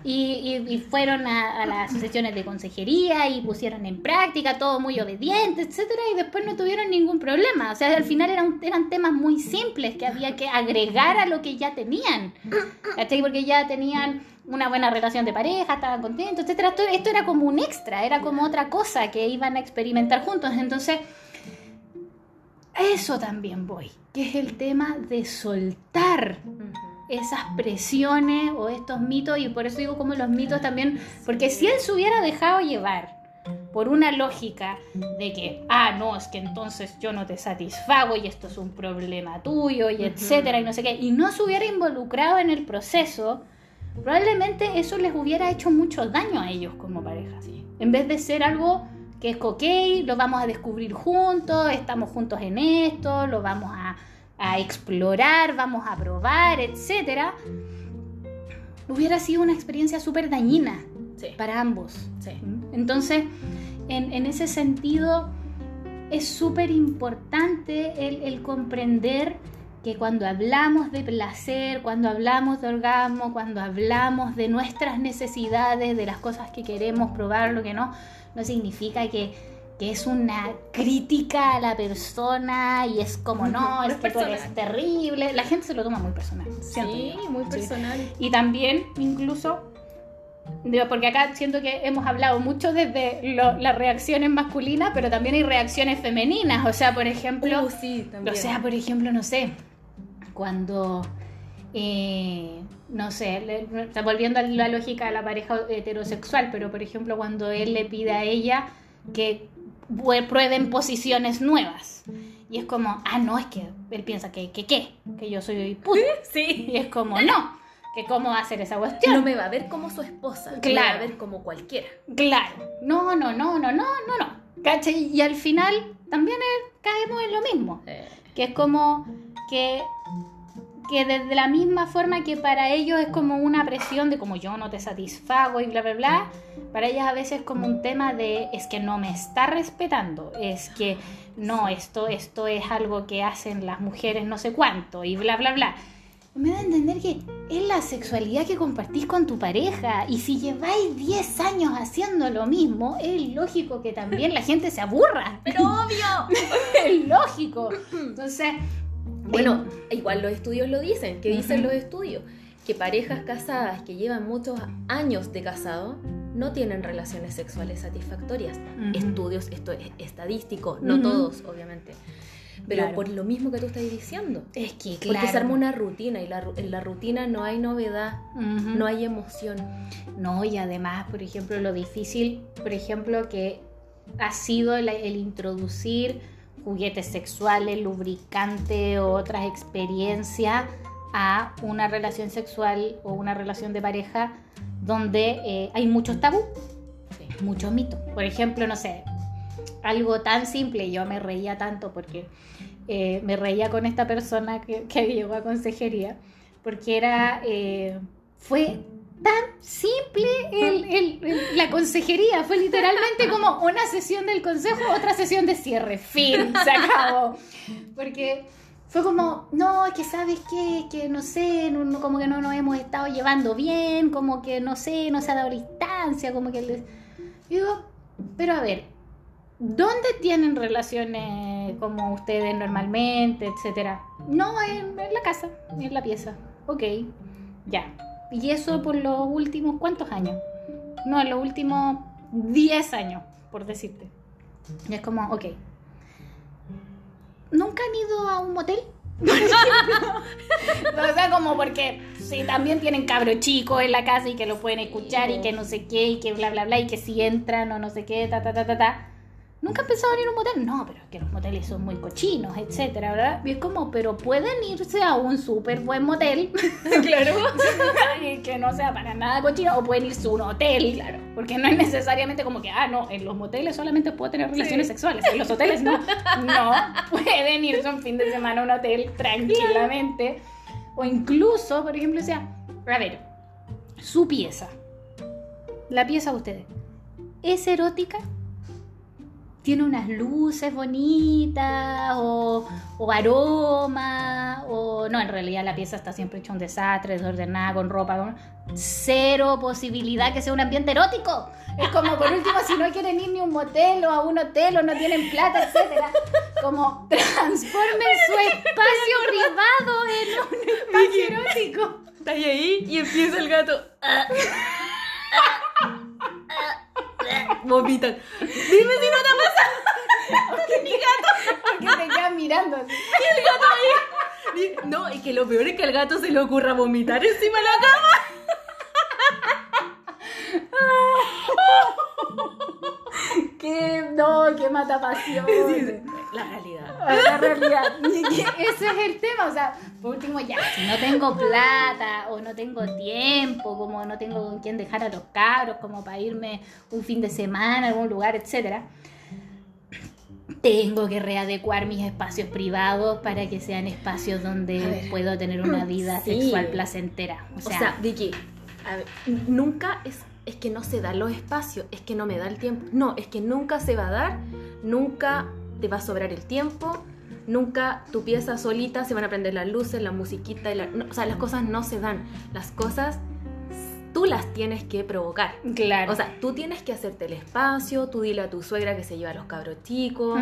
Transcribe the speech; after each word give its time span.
Y, 0.04 0.84
fueron 0.90 1.26
a, 1.26 1.66
las 1.66 1.92
sesiones 1.92 2.34
de 2.34 2.44
consejería 2.44 3.28
y 3.28 3.40
pusieron 3.40 3.84
en 3.86 4.00
práctica 4.02 4.58
todo 4.58 4.80
muy 4.80 5.00
obediente, 5.00 5.62
etcétera, 5.62 6.00
y 6.12 6.16
después 6.16 6.44
no 6.44 6.56
tuvieron 6.56 6.90
ningún 6.90 7.18
problema. 7.18 7.72
O 7.72 7.74
sea, 7.74 7.96
al 7.96 8.04
final 8.04 8.30
eran, 8.30 8.58
eran 8.62 8.90
temas 8.90 9.12
muy 9.12 9.40
simples 9.40 9.96
que 9.96 10.06
había 10.06 10.36
que 10.36 10.48
agregar 10.48 11.16
a 11.16 11.26
lo 11.26 11.42
que 11.42 11.56
ya 11.56 11.74
tenían. 11.74 12.34
¿Cachai? 12.96 13.20
Porque 13.20 13.44
ya 13.44 13.66
tenían 13.66 14.22
una 14.48 14.68
buena 14.68 14.90
relación 14.90 15.24
de 15.24 15.32
pareja, 15.32 15.74
estaban 15.74 16.02
contentos, 16.02 16.44
etcétera. 16.44 16.74
Esto, 16.92 17.10
era 17.10 17.24
como 17.24 17.46
un 17.46 17.58
extra, 17.58 18.04
era 18.04 18.20
como 18.20 18.44
otra 18.44 18.68
cosa 18.68 19.10
que 19.10 19.28
iban 19.28 19.56
a 19.56 19.60
experimentar 19.60 20.24
juntos. 20.24 20.52
Entonces, 20.58 20.98
eso 22.78 23.18
también 23.18 23.66
voy, 23.66 23.90
que 24.12 24.28
es 24.28 24.34
el 24.34 24.56
tema 24.56 24.96
de 24.98 25.24
soltar 25.24 26.38
esas 27.08 27.40
presiones 27.56 28.52
o 28.56 28.68
estos 28.68 29.00
mitos, 29.00 29.38
y 29.38 29.48
por 29.48 29.66
eso 29.66 29.78
digo 29.78 29.96
como 29.96 30.14
los 30.14 30.28
mitos 30.28 30.60
también, 30.60 31.00
porque 31.24 31.50
si 31.50 31.66
él 31.66 31.80
se 31.80 31.92
hubiera 31.92 32.20
dejado 32.20 32.60
llevar 32.60 33.16
por 33.72 33.88
una 33.88 34.12
lógica 34.12 34.78
de 35.18 35.32
que, 35.32 35.64
ah, 35.68 35.92
no, 35.98 36.16
es 36.16 36.28
que 36.28 36.38
entonces 36.38 36.98
yo 37.00 37.12
no 37.12 37.26
te 37.26 37.36
satisfago 37.36 38.16
y 38.16 38.26
esto 38.26 38.46
es 38.46 38.58
un 38.58 38.70
problema 38.70 39.42
tuyo 39.42 39.90
y 39.90 40.04
etcétera, 40.04 40.60
y 40.60 40.64
no 40.64 40.72
sé 40.72 40.82
qué, 40.82 40.94
y 40.94 41.10
no 41.12 41.32
se 41.32 41.42
hubiera 41.42 41.64
involucrado 41.64 42.38
en 42.38 42.50
el 42.50 42.64
proceso, 42.64 43.42
probablemente 43.94 44.78
eso 44.78 44.98
les 44.98 45.14
hubiera 45.14 45.50
hecho 45.50 45.70
mucho 45.70 46.08
daño 46.08 46.40
a 46.40 46.50
ellos 46.50 46.74
como 46.78 47.02
pareja. 47.02 47.38
En 47.80 47.92
vez 47.92 48.08
de 48.08 48.18
ser 48.18 48.42
algo 48.42 48.86
que 49.20 49.30
es 49.30 49.36
ok, 49.40 49.62
lo 50.04 50.16
vamos 50.16 50.42
a 50.42 50.46
descubrir 50.46 50.92
juntos, 50.92 51.70
estamos 51.72 52.10
juntos 52.10 52.40
en 52.40 52.58
esto, 52.58 53.26
lo 53.26 53.42
vamos 53.42 53.70
a, 53.72 53.96
explorar, 54.58 55.56
vamos 55.56 55.84
a 55.88 55.96
probar, 55.96 56.60
etc. 56.60 57.32
Hubiera 58.88 59.18
sido 59.18 59.42
una 59.42 59.52
experiencia 59.52 59.98
súper 59.98 60.30
dañina 60.30 60.80
para 61.36 61.60
ambos. 61.60 62.08
¿Mm? 62.20 62.74
Entonces, 62.74 63.24
en, 63.88 64.26
ese 64.26 64.46
sentido, 64.46 65.30
es 66.12 66.28
súper 66.28 66.70
importante 66.70 68.06
el, 68.06 68.22
el 68.22 68.42
comprender 68.42 69.36
que 69.82 69.96
cuando 69.96 70.26
hablamos 70.26 70.90
de 70.90 71.02
placer, 71.02 71.82
cuando 71.82 72.08
hablamos 72.08 72.60
de 72.60 72.68
orgasmo, 72.68 73.32
cuando 73.32 73.60
hablamos 73.60 74.34
de 74.36 74.48
nuestras 74.48 74.98
necesidades, 74.98 75.96
de 75.96 76.06
las 76.06 76.18
cosas 76.18 76.50
que 76.50 76.64
queremos 76.64 77.12
probar, 77.12 77.52
lo 77.52 77.62
que 77.62 77.74
no, 77.74 77.94
no 78.34 78.44
significa 78.44 79.08
que, 79.08 79.58
es 79.80 80.08
una 80.08 80.48
crítica 80.72 81.54
a 81.54 81.60
la 81.60 81.76
persona 81.76 82.84
y 82.88 83.00
es 83.00 83.16
como, 83.16 83.46
no, 83.46 83.84
es 83.84 83.94
que 83.94 84.10
tú 84.10 84.18
eres 84.18 84.52
terrible. 84.52 85.32
La 85.34 85.44
gente 85.44 85.68
se 85.68 85.74
lo 85.74 85.84
toma 85.84 86.00
muy 86.00 86.10
personal. 86.10 86.48
Sí, 86.60 87.14
muy 87.30 87.44
personal. 87.44 87.96
Y 88.18 88.32
también, 88.32 88.86
incluso, 88.96 89.70
porque 90.88 91.06
acá 91.06 91.36
siento 91.36 91.62
que 91.62 91.82
hemos 91.84 92.08
hablado 92.08 92.40
mucho 92.40 92.72
desde 92.72 93.20
las 93.36 93.78
reacciones 93.78 94.30
masculinas, 94.30 94.90
pero 94.94 95.10
también 95.10 95.36
hay 95.36 95.44
reacciones 95.44 96.00
femeninas. 96.00 96.66
O 96.66 96.72
sea, 96.72 96.92
por 96.92 97.06
ejemplo, 97.06 97.62
uh, 97.62 97.70
sí, 97.70 98.10
o 98.28 98.34
sea, 98.34 98.60
por 98.60 98.74
ejemplo, 98.74 99.12
no 99.12 99.22
sé, 99.22 99.52
cuando, 100.38 101.02
eh, 101.74 102.62
no 102.88 103.10
sé, 103.10 103.66
está 103.80 104.02
volviendo 104.02 104.38
a 104.38 104.42
la 104.42 104.68
lógica 104.68 105.06
de 105.06 105.10
la 105.10 105.24
pareja 105.24 105.62
heterosexual, 105.68 106.50
pero 106.52 106.70
por 106.70 106.80
ejemplo 106.80 107.16
cuando 107.16 107.50
él 107.50 107.74
le 107.74 107.84
pide 107.86 108.12
a 108.12 108.22
ella 108.22 108.68
que 109.12 109.48
prueben 110.28 110.70
posiciones 110.70 111.40
nuevas. 111.40 112.04
Y 112.50 112.58
es 112.58 112.66
como, 112.66 113.02
ah, 113.04 113.18
no, 113.18 113.36
es 113.36 113.46
que 113.46 113.66
él 113.90 114.04
piensa 114.04 114.30
que, 114.30 114.52
que 114.52 114.64
qué, 114.64 114.90
que 115.18 115.28
yo 115.28 115.42
soy 115.42 115.74
puto. 115.74 115.98
Sí. 116.32 116.66
Y 116.68 116.76
es 116.76 116.86
como, 116.86 117.20
no, 117.20 117.58
que 117.96 118.04
cómo 118.04 118.30
va 118.30 118.38
a 118.38 118.42
hacer 118.42 118.60
esa 118.60 118.78
cuestión. 118.78 119.16
No 119.16 119.22
me 119.22 119.34
va 119.34 119.46
a 119.46 119.48
ver 119.48 119.66
como 119.66 119.90
su 119.90 120.02
esposa, 120.02 120.60
claro. 120.60 120.62
me 120.62 120.74
va 120.74 120.90
a 120.90 120.98
ver 121.08 121.16
como 121.18 121.42
cualquiera. 121.42 121.88
Claro, 122.14 122.54
no, 122.82 123.16
no, 123.16 123.32
no, 123.32 123.58
no, 123.58 123.72
no, 123.72 123.72
no, 123.72 124.18
no. 124.20 124.62
¿Cachai? 124.62 125.10
Y 125.12 125.20
al 125.20 125.34
final 125.34 125.96
también 126.08 126.38
caemos 126.80 127.22
en 127.24 127.32
lo 127.32 127.42
mismo. 127.42 127.82
Que 128.38 128.44
es 128.44 128.54
como 128.54 129.04
que 129.50 129.82
que 130.88 131.04
desde 131.04 131.34
la 131.34 131.48
misma 131.48 131.88
forma 131.88 132.22
que 132.22 132.36
para 132.36 132.70
ellos 132.70 133.00
es 133.00 133.08
como 133.08 133.36
una 133.36 133.64
presión 133.64 134.10
de 134.10 134.16
como 134.16 134.36
yo 134.36 134.56
no 134.56 134.70
te 134.70 134.78
satisfago 134.78 135.60
y 135.60 135.66
bla, 135.66 135.82
bla, 135.82 135.94
bla, 135.94 136.26
para 136.72 136.86
ellas 136.86 137.08
a 137.08 137.12
veces 137.12 137.40
es 137.40 137.42
como 137.42 137.66
un 137.66 137.82
tema 137.82 138.14
de 138.14 138.48
es 138.52 138.68
que 138.68 138.78
no 138.78 138.96
me 138.96 139.10
está 139.10 139.48
respetando, 139.48 140.32
es 140.40 140.70
que 140.70 140.96
no, 141.36 141.66
esto, 141.66 142.06
esto 142.06 142.46
es 142.46 142.70
algo 142.70 143.08
que 143.08 143.24
hacen 143.24 143.66
las 143.66 143.80
mujeres 143.80 144.24
no 144.24 144.38
sé 144.38 144.52
cuánto 144.52 145.02
y 145.02 145.16
bla, 145.16 145.36
bla, 145.36 145.52
bla. 145.52 145.74
Me 146.34 146.50
da 146.50 146.58
a 146.58 146.62
entender 146.62 146.98
que 146.98 147.20
es 147.50 147.66
la 147.66 147.82
sexualidad 147.82 148.46
que 148.46 148.56
compartís 148.56 149.06
con 149.06 149.26
tu 149.26 149.38
pareja 149.38 150.06
y 150.08 150.18
si 150.18 150.38
lleváis 150.38 150.96
10 150.96 151.40
años 151.40 151.72
haciendo 151.76 152.30
lo 152.30 152.46
mismo, 152.46 152.96
es 153.00 153.34
lógico 153.34 153.82
que 153.82 153.92
también 153.92 154.32
la 154.34 154.42
gente 154.42 154.70
se 154.70 154.80
aburra. 154.80 155.40
Pero 155.44 155.62
obvio. 155.62 156.38
es 156.86 157.08
lógico. 157.08 157.70
Entonces, 157.92 158.54
bueno, 159.04 159.64
igual 159.90 160.22
los 160.22 160.32
estudios 160.32 160.68
lo 160.68 160.80
dicen, 160.80 161.20
¿qué 161.20 161.30
dicen 161.30 161.62
los 161.62 161.72
estudios? 161.72 162.22
Que 162.66 162.74
parejas 162.74 163.24
casadas 163.24 163.82
que 163.82 163.96
llevan 163.96 164.28
muchos 164.28 164.60
años 164.88 165.32
de 165.32 165.42
casado 165.42 165.96
no 166.34 166.52
tienen 166.52 166.82
relaciones 166.82 167.34
sexuales 167.34 167.80
satisfactorias. 167.80 168.58
Estudios, 168.94 169.48
esto 169.48 169.72
es 169.72 169.90
estadístico, 169.98 170.78
no 170.80 171.00
todos, 171.00 171.42
obviamente. 171.46 171.94
Pero 172.66 172.94
por 172.94 173.08
lo 173.08 173.24
mismo 173.24 173.50
que 173.50 173.58
tú 173.58 173.66
estás 173.66 173.82
diciendo. 173.90 174.42
Es 174.54 174.72
que, 174.72 174.96
claro. 174.96 175.20
Porque 175.20 175.32
se 175.32 175.38
arma 175.38 175.54
una 175.54 175.72
rutina 175.72 176.20
y 176.20 176.28
la, 176.28 176.44
en 176.56 176.70
la 176.70 176.80
rutina 176.80 177.26
no 177.26 177.44
hay 177.44 177.58
novedad, 177.58 178.18
no 178.34 178.86
hay 178.86 179.04
emoción. 179.04 179.56
No, 180.16 180.44
y 180.44 180.58
además, 180.58 181.06
por 181.10 181.22
ejemplo, 181.22 181.58
lo 181.60 181.72
difícil, 181.72 182.42
por 182.56 182.72
ejemplo, 182.72 183.28
que 183.28 183.60
ha 184.18 184.32
sido 184.32 184.76
el 184.76 185.16
introducir 185.16 186.20
juguetes 186.64 187.06
sexuales, 187.06 187.80
lubricante 187.80 188.98
o 188.98 189.12
otras 189.12 189.46
experiencias 189.46 190.66
a 191.14 191.54
una 191.62 191.88
relación 191.88 192.30
sexual 192.30 192.96
o 193.04 193.12
una 193.12 193.34
relación 193.34 193.72
de 193.72 193.80
pareja 193.80 194.32
donde 194.82 195.40
eh, 195.44 195.70
hay 195.74 195.86
muchos 195.86 196.20
tabú, 196.20 196.40
muchos 197.42 197.72
mitos. 197.72 197.98
Por 198.14 198.24
ejemplo, 198.24 198.66
no 198.66 198.76
sé, 198.76 199.04
algo 199.88 200.20
tan 200.20 200.46
simple, 200.46 200.90
yo 200.90 201.04
me 201.06 201.18
reía 201.18 201.56
tanto 201.56 201.92
porque 201.92 202.26
eh, 202.88 203.20
me 203.24 203.36
reía 203.36 203.70
con 203.70 203.86
esta 203.86 204.06
persona 204.06 204.60
que, 204.60 204.84
llegó 205.06 205.34
a 205.34 205.42
consejería, 205.42 206.16
porque 206.62 206.96
era, 206.96 207.40
eh, 207.44 207.98
fue 208.36 208.80
tan 209.22 209.44
simple 209.60 210.26
la 211.54 211.70
consejería. 211.70 212.44
Fue 212.44 212.58
literalmente 212.58 213.28
como 213.28 213.64
una 213.64 213.84
sesión 213.86 214.26
del 214.26 214.42
consejo, 214.42 214.80
otra 214.94 215.14
sesión 215.14 215.46
de 215.46 215.54
cierre. 215.54 215.98
Fin, 215.98 216.52
se 216.64 216.70
acabó. 216.70 217.36
Porque 217.96 218.44
fue 218.88 219.02
como, 219.02 219.48
no, 219.52 219.84
que 219.94 220.04
sabes 220.04 220.38
qué, 220.50 220.84
que 220.90 221.08
no 221.08 221.22
sé, 221.22 221.72
como 222.00 222.18
que 222.18 222.26
no 222.26 222.40
nos 222.40 222.54
hemos 222.54 222.76
estado 222.76 223.06
llevando 223.08 223.54
bien, 223.54 224.10
como 224.10 224.40
que 224.40 224.60
no 224.60 224.76
sé, 224.76 225.10
no 225.10 225.20
se 225.20 225.32
ha 225.32 225.34
dado 225.34 225.48
la 225.48 225.56
instancia, 225.56 226.32
como 226.32 226.52
que 226.52 226.62
les... 226.62 226.82
Digo, 227.50 227.84
pero 228.36 228.54
a 228.54 228.60
ver, 228.60 228.84
¿dónde 229.58 230.08
tienen 230.20 230.56
relaciones 230.56 231.76
como 231.78 232.14
ustedes 232.14 232.56
normalmente, 232.56 233.46
etcétera? 233.46 234.02
No, 234.26 234.60
en, 234.62 234.98
en 234.98 235.14
la 235.14 235.22
casa, 235.22 235.48
en 235.78 235.94
la 235.94 236.02
pieza. 236.02 236.36
Ok, 236.66 236.82
ya 237.66 237.86
y 238.30 238.50
eso 238.50 238.82
por 238.82 238.94
los 238.94 239.26
últimos, 239.26 239.76
¿cuántos 239.78 240.10
años? 240.12 240.36
No, 241.06 241.20
en 241.20 241.30
los 241.30 241.40
últimos 241.40 241.98
10 242.32 242.92
años, 242.94 243.22
por 243.50 243.64
decirte. 243.64 244.08
Y 244.88 244.94
es 244.94 245.00
como, 245.00 245.32
ok. 245.32 245.46
¿Nunca 247.50 247.82
han 247.82 247.94
ido 248.06 248.28
a 248.28 248.40
un 248.40 248.52
motel? 248.52 248.80
o 249.22 249.26
sea, 251.14 251.30
como 251.30 251.56
porque 251.56 252.00
si 252.20 252.44
también 252.44 252.78
tienen 252.78 253.04
cabro 253.04 253.32
chico 253.40 253.80
en 253.80 253.90
la 253.90 254.04
casa 254.04 254.28
y 254.28 254.36
que 254.36 254.46
lo 254.46 254.60
pueden 254.60 254.78
escuchar 254.78 255.30
y 255.30 255.40
que 255.40 255.50
no 255.50 255.64
sé 255.64 255.86
qué 255.86 256.06
y 256.06 256.20
que 256.20 256.34
bla 256.34 256.50
bla 256.50 256.66
bla 256.66 256.78
y 256.78 256.86
que 256.86 256.98
si 256.98 257.20
entran 257.22 257.72
o 257.72 257.80
no 257.80 257.90
sé 257.90 258.04
qué, 258.04 258.28
ta 258.28 258.42
ta 258.42 258.52
ta 258.52 258.66
ta 258.66 258.78
ta. 258.78 259.08
¿Nunca 259.60 259.82
han 259.82 259.88
pensado 259.88 260.14
en 260.14 260.20
ir 260.20 260.26
a 260.28 260.30
un 260.30 260.36
motel? 260.36 260.66
No, 260.66 260.86
pero 260.86 261.00
es 261.00 261.10
que 261.10 261.18
los 261.18 261.32
moteles 261.32 261.66
son 261.66 261.84
muy 261.84 261.96
cochinos, 261.96 262.56
etcétera, 262.56 263.10
¿verdad? 263.10 263.44
Y 263.44 263.50
es 263.50 263.58
como, 263.58 263.90
pero 263.90 264.16
pueden 264.16 264.62
irse 264.62 265.02
a 265.02 265.14
un 265.16 265.36
súper 265.36 265.80
buen 265.80 266.04
motel. 266.04 266.52
claro. 267.02 267.34
que 268.44 268.56
no 268.58 268.72
sea 268.76 268.94
para 268.94 269.14
nada 269.14 269.42
cochino, 269.42 269.76
o 269.76 269.82
pueden 269.82 270.06
irse 270.06 270.28
a 270.28 270.30
un 270.30 270.42
hotel, 270.42 270.94
claro. 270.94 271.18
Porque 271.34 271.58
no 271.58 271.66
es 271.68 271.76
necesariamente 271.76 272.44
como 272.44 272.62
que, 272.62 272.70
ah, 272.70 272.86
no, 272.86 273.10
en 273.10 273.24
los 273.24 273.36
moteles 273.36 273.74
solamente 273.74 274.12
puedo 274.12 274.30
tener 274.30 274.48
relaciones 274.48 274.86
sexuales, 274.86 275.24
en 275.32 275.38
los 275.38 275.50
hoteles 275.50 275.82
no. 275.82 275.98
No, 276.44 276.72
pueden 277.10 277.64
irse 277.64 277.88
un 277.88 278.00
fin 278.00 278.16
de 278.16 278.30
semana 278.30 278.60
a 278.60 278.64
un 278.64 278.70
hotel 278.70 279.10
tranquilamente. 279.16 280.40
O 280.94 281.04
incluso, 281.04 281.82
por 281.82 281.96
ejemplo, 281.96 282.22
sea, 282.22 282.48
a 282.86 282.98
ver, 282.98 283.18
su 284.00 284.28
pieza, 284.28 284.68
la 285.90 286.06
pieza 286.06 286.30
de 286.30 286.36
ustedes, 286.36 286.64
¿es 287.42 287.66
erótica? 287.66 288.18
Tiene 289.62 289.82
unas 289.82 290.08
luces 290.08 290.72
bonitas 290.74 292.12
o, 292.16 292.68
o 292.98 293.12
aroma 293.12 294.64
o 294.68 295.08
no, 295.08 295.20
en 295.20 295.28
realidad 295.28 295.64
la 295.64 295.74
pieza 295.74 295.96
está 295.96 296.12
siempre 296.12 296.38
hecha 296.38 296.52
un 296.52 296.58
desastre, 296.58 297.14
desordenada, 297.14 297.74
con 297.74 297.90
ropa, 297.90 298.16
con 298.16 298.36
cero 298.74 299.58
posibilidad 299.60 300.32
que 300.32 300.42
sea 300.42 300.52
un 300.52 300.60
ambiente 300.60 300.92
erótico. 300.92 301.50
Es 301.78 301.88
como 301.88 302.16
por 302.16 302.32
último 302.32 302.58
si 302.66 302.76
no 302.76 302.90
quieren 302.90 303.20
ir 303.20 303.28
ni 303.28 303.40
a 303.40 303.44
un 303.44 303.52
motel 303.52 304.04
o 304.04 304.10
a 304.10 304.24
un 304.24 304.38
hotel 304.38 304.78
o 304.78 304.82
no 304.82 304.92
tienen 304.94 305.30
plata, 305.30 305.64
etcétera, 305.64 306.10
como 306.62 307.06
transformen 307.08 308.16
su 308.26 308.38
espacio 308.38 309.16
privado 309.28 310.06
en 310.06 310.38
un 310.40 310.68
espacio 310.68 311.24
erótico. 311.28 312.00
Está 312.18 312.32
ahí 312.32 312.84
y 312.86 312.98
empieza 312.98 313.38
el 313.38 313.48
gato. 313.48 313.80
Vomitan. 317.68 318.18
Dime 318.40 318.50
si 318.70 318.78
no 318.78 319.18
te. 319.22 319.28
Porque 320.50 320.80
mi 320.82 320.90
gato. 320.92 321.28
Porque 321.62 321.86
te 321.86 322.08
quedan 322.08 322.36
mirando 322.36 322.76
así. 322.76 322.92
Y 322.92 323.38
el 323.38 323.44
gato 323.44 323.66
ahí. 323.72 324.76
No, 324.86 325.12
y 325.12 325.20
que 325.20 325.32
lo 325.32 325.46
peor 325.46 325.68
es 325.68 325.76
que 325.76 325.84
al 325.84 325.92
gato 325.92 326.18
se 326.18 326.30
le 326.30 326.40
ocurra 326.40 326.72
vomitar 326.72 327.24
encima 327.24 327.58
de 327.58 327.64
la 327.64 327.70
cama. 327.80 328.08
qué, 333.60 334.10
no, 334.12 334.56
qué 334.56 334.70
mata 334.70 335.00
pasión. 335.00 335.46
La 336.32 336.44
realidad. 336.44 336.98
La 337.24 337.38
realidad. 337.38 337.98
Ese 338.58 338.86
es 338.86 338.98
el 338.98 339.20
tema. 339.20 339.46
O 339.46 339.52
sea, 339.52 339.78
por 340.00 340.14
último, 340.14 340.40
ya, 340.40 340.56
si 340.74 340.86
no 340.86 340.96
tengo 340.96 341.36
plata 341.36 342.28
o 342.30 342.40
no 342.40 342.54
tengo 342.54 342.86
tiempo, 342.96 343.76
como 343.76 344.04
no 344.04 344.18
tengo 344.18 344.48
con 344.48 344.60
quién 344.60 344.76
dejar 344.76 345.02
a 345.02 345.08
los 345.08 345.22
cabros, 345.32 345.76
como 345.80 346.04
para 346.04 346.18
irme 346.18 346.60
un 346.90 347.02
fin 347.02 347.20
de 347.20 347.30
semana 347.30 347.86
a 347.86 347.90
algún 347.90 348.08
lugar, 348.08 348.36
etcétera 348.36 348.84
tengo 350.60 351.08
que 351.08 351.20
readecuar 351.20 351.86
mis 351.86 352.04
espacios 352.04 352.48
privados 352.48 353.18
para 353.18 353.48
que 353.48 353.60
sean 353.60 353.86
espacios 353.86 354.42
donde 354.42 355.06
puedo 355.10 355.36
tener 355.38 355.60
una 355.60 355.84
vida 355.84 356.20
sexual 356.20 356.68
placentera. 356.68 357.46
O 357.56 357.60
sea, 357.60 357.96
Vicky, 358.02 358.32
nunca 359.46 360.00
es, 360.04 360.20
es 360.46 360.56
que 360.56 360.70
no 360.70 360.82
se 360.82 361.00
da 361.00 361.14
los 361.14 361.30
espacios, 361.30 361.86
es 361.90 362.00
que 362.00 362.14
no 362.14 362.26
me 362.26 362.38
da 362.38 362.48
el 362.48 362.58
tiempo. 362.58 362.86
No, 362.92 363.14
es 363.16 363.26
que 363.26 363.40
nunca 363.40 363.80
se 363.80 363.94
va 363.94 364.08
a 364.08 364.10
dar, 364.10 364.38
nunca 364.82 365.46
te 365.80 365.88
va 365.88 365.98
a 365.98 366.00
sobrar 366.00 366.32
el 366.32 366.42
tiempo, 366.44 367.04
nunca 367.48 368.04
tu 368.12 368.22
pieza 368.22 368.58
solita 368.58 369.04
se 369.04 369.14
van 369.14 369.24
a 369.24 369.28
prender 369.28 369.54
las 369.54 369.66
luces, 369.66 370.00
la 370.00 370.12
musiquita, 370.12 370.70
y 370.70 370.76
la, 370.76 370.88
o 371.10 371.12
sea, 371.12 371.26
las 371.26 371.36
cosas 371.36 371.64
no 371.64 371.82
se 371.82 371.98
dan, 371.98 372.24
las 372.52 372.70
cosas 372.70 373.18
tú 374.12 374.24
las 374.24 374.52
tienes 374.52 374.84
que 374.84 375.04
provocar. 375.04 375.54
Claro. 375.74 376.12
O 376.12 376.16
sea, 376.16 376.34
tú 376.40 376.52
tienes 376.52 376.82
que 376.82 376.92
hacerte 376.92 377.26
el 377.26 377.34
espacio, 377.34 378.08
tú 378.08 378.22
dile 378.22 378.42
a 378.42 378.50
tu 378.50 378.62
suegra 378.62 378.96
que 378.96 379.04
se 379.04 379.16
lleva 379.16 379.30
a 379.30 379.34
los 379.34 379.44
cabros 379.44 379.82
chicos, 379.82 380.40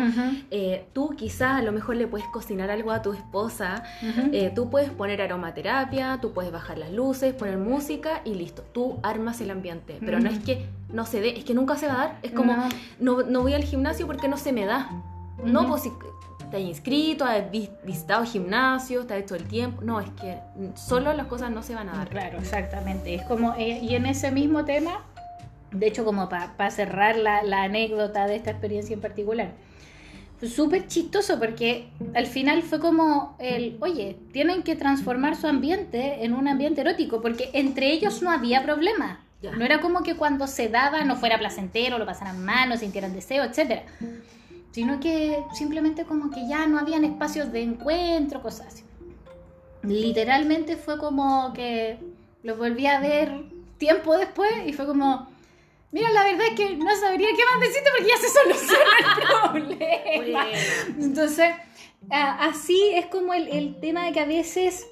eh, 0.51 0.87
tú 0.93 1.11
quizás 1.15 1.59
a 1.59 1.61
lo 1.61 1.71
mejor 1.71 1.95
le 1.95 2.07
puedes 2.07 2.27
cocinar 2.27 2.71
algo 2.71 2.91
a 2.91 3.01
tu 3.01 3.13
esposa, 3.13 3.83
eh, 4.31 4.51
tú 4.55 4.69
puedes 4.69 4.89
poner 4.89 5.21
aromaterapia, 5.21 6.19
tú 6.21 6.33
puedes 6.33 6.51
bajar 6.51 6.77
las 6.77 6.91
luces, 6.91 7.33
poner 7.35 7.57
música 7.57 8.21
y 8.25 8.33
listo, 8.33 8.63
tú 8.73 8.99
armas 9.03 9.41
el 9.41 9.51
ambiente, 9.51 9.97
pero 9.99 10.19
no 10.19 10.29
es 10.29 10.39
que 10.39 10.65
no 10.91 11.05
se 11.05 11.21
dé, 11.21 11.37
es 11.37 11.43
que 11.43 11.53
nunca 11.53 11.75
se 11.75 11.87
va 11.87 11.93
a 11.93 11.97
dar, 11.97 12.19
es 12.23 12.31
como, 12.31 12.55
no, 12.99 13.21
no 13.23 13.41
voy 13.41 13.53
al 13.53 13.63
gimnasio 13.63 14.07
porque 14.07 14.27
no 14.27 14.37
se 14.37 14.53
me 14.53 14.65
da. 14.65 14.89
No, 15.43 15.67
pues 15.67 15.83
si 15.83 15.91
te 16.49 16.57
has 16.57 16.63
inscrito, 16.63 17.25
has 17.25 17.43
visitado 17.51 18.25
gimnasios, 18.25 19.07
te 19.07 19.13
has 19.13 19.21
hecho 19.21 19.35
el 19.35 19.47
tiempo. 19.47 19.81
No, 19.81 19.99
es 19.99 20.09
que 20.11 20.39
solo 20.75 21.13
las 21.13 21.27
cosas 21.27 21.51
no 21.51 21.63
se 21.63 21.75
van 21.75 21.89
a 21.89 21.93
dar. 21.93 22.09
Claro, 22.09 22.39
exactamente. 22.39 23.13
Es 23.13 23.23
como, 23.23 23.53
eh, 23.55 23.79
y 23.81 23.95
en 23.95 24.05
ese 24.05 24.31
mismo 24.31 24.65
tema, 24.65 25.05
de 25.71 25.87
hecho, 25.87 26.05
como 26.05 26.29
para 26.29 26.71
cerrar 26.71 27.17
la, 27.17 27.43
la, 27.43 27.63
anécdota 27.63 28.27
de 28.27 28.35
esta 28.35 28.51
experiencia 28.51 28.93
en 28.93 29.01
particular, 29.01 29.51
fue 30.39 30.47
súper 30.47 30.87
chistoso 30.87 31.39
porque 31.39 31.89
al 32.13 32.27
final 32.27 32.61
fue 32.61 32.79
como 32.79 33.35
el, 33.39 33.77
oye, 33.81 34.17
tienen 34.31 34.63
que 34.63 34.75
transformar 34.75 35.35
su 35.35 35.47
ambiente 35.47 36.23
en 36.23 36.33
un 36.33 36.47
ambiente 36.47 36.81
erótico, 36.81 37.21
porque 37.21 37.49
entre 37.53 37.91
ellos 37.91 38.21
no 38.21 38.31
había 38.31 38.63
problema. 38.63 39.23
No 39.41 39.63
era 39.63 39.81
como 39.81 40.01
que 40.01 40.15
cuando 40.15 40.47
se 40.47 40.67
daba 40.67 41.03
no 41.03 41.15
fuera 41.15 41.37
placentero, 41.37 41.99
lo 41.99 42.07
pasaran 42.07 42.43
mal, 42.43 42.69
no 42.69 42.77
sintieran 42.77 43.13
deseo, 43.13 43.43
etcétera 43.43 43.83
sino 44.77 44.99
que 44.99 45.43
simplemente 45.55 46.05
como 46.05 46.29
que 46.29 46.47
ya 46.47 46.67
no 46.67 46.77
habían 46.77 47.03
espacios 47.03 47.51
de 47.51 47.63
encuentro, 47.63 48.43
cosas 48.43 48.67
así. 48.67 48.83
literalmente 49.81 50.77
fue 50.77 50.99
como 50.99 51.51
que 51.51 51.97
lo 52.43 52.57
volví 52.57 52.85
a 52.85 52.99
ver 52.99 53.41
tiempo 53.79 54.15
después 54.15 54.51
y 54.67 54.73
fue 54.73 54.85
como, 54.85 55.27
mira, 55.91 56.11
la 56.11 56.25
verdad 56.25 56.45
es 56.51 56.53
que 56.53 56.75
no 56.75 56.95
sabría 56.95 57.29
qué 57.35 57.43
más 57.43 57.59
decirte 57.59 57.89
porque 57.89 58.07
ya 58.07 58.17
se 58.17 58.29
soluciona 58.29 58.91
el 58.99 59.65
problema. 59.65 60.45
Entonces, 60.99 61.55
así 62.11 62.91
es 62.93 63.07
como 63.07 63.33
el, 63.33 63.47
el, 63.47 63.79
tema 63.79 64.05
de 64.05 64.11
que 64.11 64.19
a 64.19 64.25
veces 64.25 64.85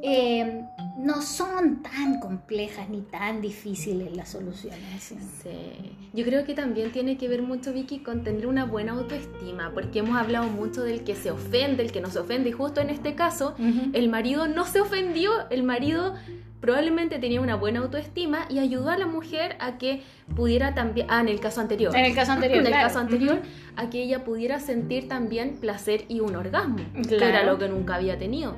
eh, 0.00 0.64
no 0.96 1.22
son 1.22 1.82
tan 1.82 2.20
complejas 2.20 2.88
ni 2.88 3.00
tan 3.00 3.40
difíciles 3.40 4.16
las 4.16 4.30
soluciones. 4.30 5.02
Sí. 5.02 5.96
Yo 6.12 6.24
creo 6.24 6.44
que 6.44 6.54
también 6.54 6.92
tiene 6.92 7.16
que 7.16 7.28
ver 7.28 7.42
mucho, 7.42 7.72
Vicky, 7.72 7.98
con 7.98 8.22
tener 8.22 8.46
una 8.46 8.64
buena 8.64 8.92
autoestima, 8.92 9.72
porque 9.74 10.00
hemos 10.00 10.16
hablado 10.16 10.48
mucho 10.48 10.82
del 10.82 11.02
que 11.02 11.16
se 11.16 11.30
ofende, 11.30 11.82
el 11.82 11.90
que 11.90 12.00
no 12.00 12.10
se 12.10 12.20
ofende, 12.20 12.50
y 12.50 12.52
justo 12.52 12.80
en 12.80 12.90
este 12.90 13.14
caso, 13.14 13.54
el 13.92 14.08
marido 14.08 14.46
no 14.46 14.64
se 14.64 14.80
ofendió, 14.80 15.32
el 15.50 15.64
marido 15.64 16.14
probablemente 16.60 17.18
tenía 17.18 17.42
una 17.42 17.56
buena 17.56 17.80
autoestima 17.80 18.46
y 18.48 18.58
ayudó 18.58 18.88
a 18.88 18.96
la 18.96 19.06
mujer 19.06 19.56
a 19.60 19.76
que 19.76 20.02
pudiera 20.34 20.74
también, 20.74 21.08
ah, 21.10 21.20
en 21.20 21.28
el 21.28 21.38
caso 21.38 21.60
anterior, 21.60 21.94
en 21.94 22.06
el 22.06 22.14
caso 22.14 22.32
anterior, 22.32 22.60
en 22.60 22.66
el 22.66 22.72
caso 22.72 23.00
anterior, 23.00 23.42
a 23.76 23.90
que 23.90 24.02
ella 24.02 24.24
pudiera 24.24 24.60
sentir 24.60 25.06
también 25.06 25.58
placer 25.60 26.06
y 26.08 26.20
un 26.20 26.34
orgasmo, 26.36 26.78
que 27.06 27.16
era 27.16 27.44
lo 27.44 27.58
que 27.58 27.68
nunca 27.68 27.96
había 27.96 28.16
tenido 28.16 28.54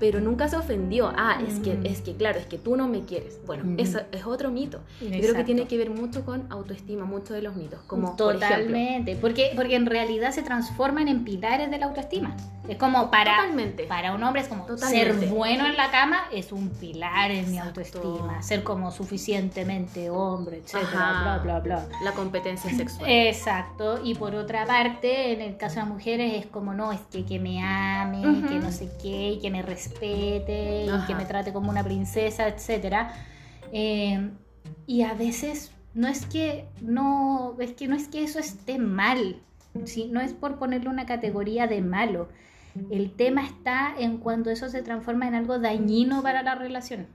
pero 0.00 0.20
nunca 0.20 0.48
se 0.48 0.56
ofendió. 0.56 1.12
Ah, 1.16 1.40
es 1.46 1.60
que, 1.60 1.74
mm. 1.74 1.86
es 1.86 2.00
que 2.00 2.16
claro, 2.16 2.38
es 2.38 2.46
que 2.46 2.58
tú 2.58 2.74
no 2.74 2.88
me 2.88 3.04
quieres. 3.04 3.38
Bueno, 3.46 3.64
mm. 3.64 3.78
eso 3.78 4.00
es 4.10 4.24
otro 4.24 4.50
mito. 4.50 4.80
Yo 5.00 5.08
creo 5.08 5.34
que 5.34 5.44
tiene 5.44 5.66
que 5.66 5.76
ver 5.76 5.90
mucho 5.90 6.24
con 6.24 6.50
autoestima, 6.50 7.04
muchos 7.04 7.30
de 7.30 7.42
los 7.42 7.54
mitos. 7.54 7.80
Como, 7.86 8.16
Totalmente, 8.16 9.16
porque, 9.16 9.52
porque 9.54 9.76
en 9.76 9.86
realidad 9.86 10.32
se 10.32 10.42
transforman 10.42 11.06
en 11.08 11.24
pilares 11.24 11.70
de 11.70 11.78
la 11.78 11.86
autoestima. 11.86 12.36
Es 12.68 12.76
como 12.76 13.10
para, 13.10 13.38
para 13.88 14.14
un 14.14 14.22
hombre, 14.22 14.42
es 14.42 14.48
como 14.48 14.66
ser 14.76 15.12
bueno 15.28 15.66
en 15.66 15.76
la 15.76 15.90
cama 15.90 16.20
es 16.32 16.52
un 16.52 16.68
pilar 16.68 17.30
en 17.32 17.50
mi 17.50 17.58
autoestima. 17.58 18.40
Ser 18.42 18.62
como 18.62 18.92
suficientemente 18.92 20.08
hombre, 20.08 20.58
etcétera, 20.58 21.20
bla, 21.22 21.40
bla, 21.42 21.60
bla. 21.60 21.88
La 22.04 22.12
competencia 22.12 22.70
sexual. 22.70 23.10
Exacto. 23.10 24.00
Y 24.04 24.14
por 24.14 24.34
otra 24.34 24.66
parte, 24.66 25.32
en 25.32 25.40
el 25.40 25.56
caso 25.56 25.76
de 25.76 25.80
las 25.80 25.88
mujeres 25.88 26.44
es 26.44 26.46
como, 26.46 26.72
no, 26.72 26.92
es 26.92 27.00
que, 27.10 27.24
que 27.24 27.40
me 27.40 27.62
ame, 27.62 28.22
que 28.48 28.60
no 28.60 28.70
sé 28.70 28.88
qué, 29.02 29.30
y 29.32 29.40
que 29.40 29.50
me 29.50 29.62
respete 29.90 30.86
respete 30.86 30.86
y 30.86 31.06
que 31.06 31.14
me 31.14 31.24
trate 31.24 31.52
como 31.52 31.70
una 31.70 31.84
princesa, 31.84 32.48
etc. 32.48 33.08
Eh, 33.72 34.30
y 34.86 35.02
a 35.02 35.14
veces 35.14 35.72
no 35.94 36.08
es 36.08 36.26
que 36.26 36.68
no, 36.80 37.56
es 37.58 37.72
que 37.72 37.88
no 37.88 37.96
es 37.96 38.08
que 38.08 38.22
eso 38.22 38.38
esté 38.38 38.78
mal, 38.78 39.42
¿sí? 39.84 40.08
no 40.12 40.20
es 40.20 40.32
por 40.32 40.58
ponerle 40.58 40.88
una 40.88 41.06
categoría 41.06 41.66
de 41.66 41.82
malo. 41.82 42.28
El 42.90 43.10
tema 43.10 43.44
está 43.44 43.92
en 43.98 44.18
cuando 44.18 44.50
eso 44.50 44.68
se 44.68 44.82
transforma 44.82 45.26
en 45.26 45.34
algo 45.34 45.58
dañino 45.58 46.22
para 46.22 46.42
la 46.44 46.54
relación. 46.54 47.08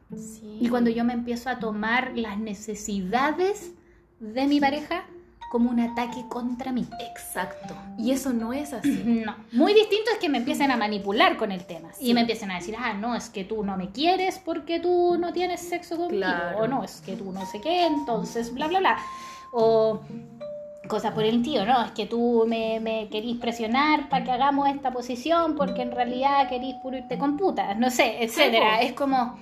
Y 0.60 0.68
cuando 0.68 0.90
yo 0.90 1.06
me 1.06 1.14
empiezo 1.14 1.50
a 1.50 1.60
tomar 1.60 2.12
las 2.18 2.38
necesidades 2.38 3.72
de 4.20 4.48
mi 4.48 4.60
pareja 4.60 5.06
como 5.50 5.70
un 5.70 5.80
ataque 5.80 6.26
contra 6.28 6.72
mí. 6.72 6.86
Exacto. 7.00 7.76
Y 7.98 8.12
eso 8.12 8.34
no 8.34 8.54
es 8.54 8.74
así. 8.74 9.04
No. 9.26 9.36
Muy 9.52 9.74
distinto 9.74 10.12
es 10.12 10.18
que 10.18 10.30
me 10.30 10.40
empiecen 10.40 10.72
a 10.72 10.78
manipular 10.78 11.38
con 11.38 11.52
el 11.52 11.66
tema. 11.66 11.90
Y 12.00 12.14
me 12.14 12.22
empiecen 12.22 12.52
a 12.52 12.56
decir, 12.56 12.76
ah, 12.78 12.94
no, 12.94 13.16
es 13.16 13.30
que 13.30 13.44
tú 13.44 13.64
no 13.64 13.78
me 13.78 13.92
quieres 13.92 14.40
porque 14.44 14.80
tú 14.80 15.18
no 15.18 15.34
tienes 15.34 15.62
sexo 15.62 15.98
conmigo. 15.98 16.26
O 16.58 16.68
no, 16.68 16.84
es 16.84 17.02
que 17.02 17.16
tú 17.16 17.32
no 17.32 17.46
sé 17.46 17.62
qué, 17.62 17.86
entonces 17.86 18.54
bla, 18.54 18.68
bla, 18.68 18.80
bla. 18.80 18.98
O 19.52 20.02
cosas 20.88 21.14
por 21.14 21.24
el 21.24 21.42
tío, 21.42 21.66
no, 21.66 21.86
es 21.86 21.92
que 21.92 22.06
tú 22.06 22.46
me, 22.48 22.80
me 22.80 23.10
querís 23.10 23.38
presionar 23.38 24.10
para 24.10 24.24
que 24.24 24.32
hagamos 24.32 24.70
esta 24.70 24.92
posición 24.92 25.56
porque 25.56 25.82
en 25.82 25.92
realidad 25.92 26.48
querís 26.48 26.76
pulirte 26.76 27.18
con 27.18 27.38
putas, 27.38 27.76
no 27.78 27.90
sé, 27.90 28.24
etcétera. 28.24 28.82
es 28.82 28.94
como 28.94 29.40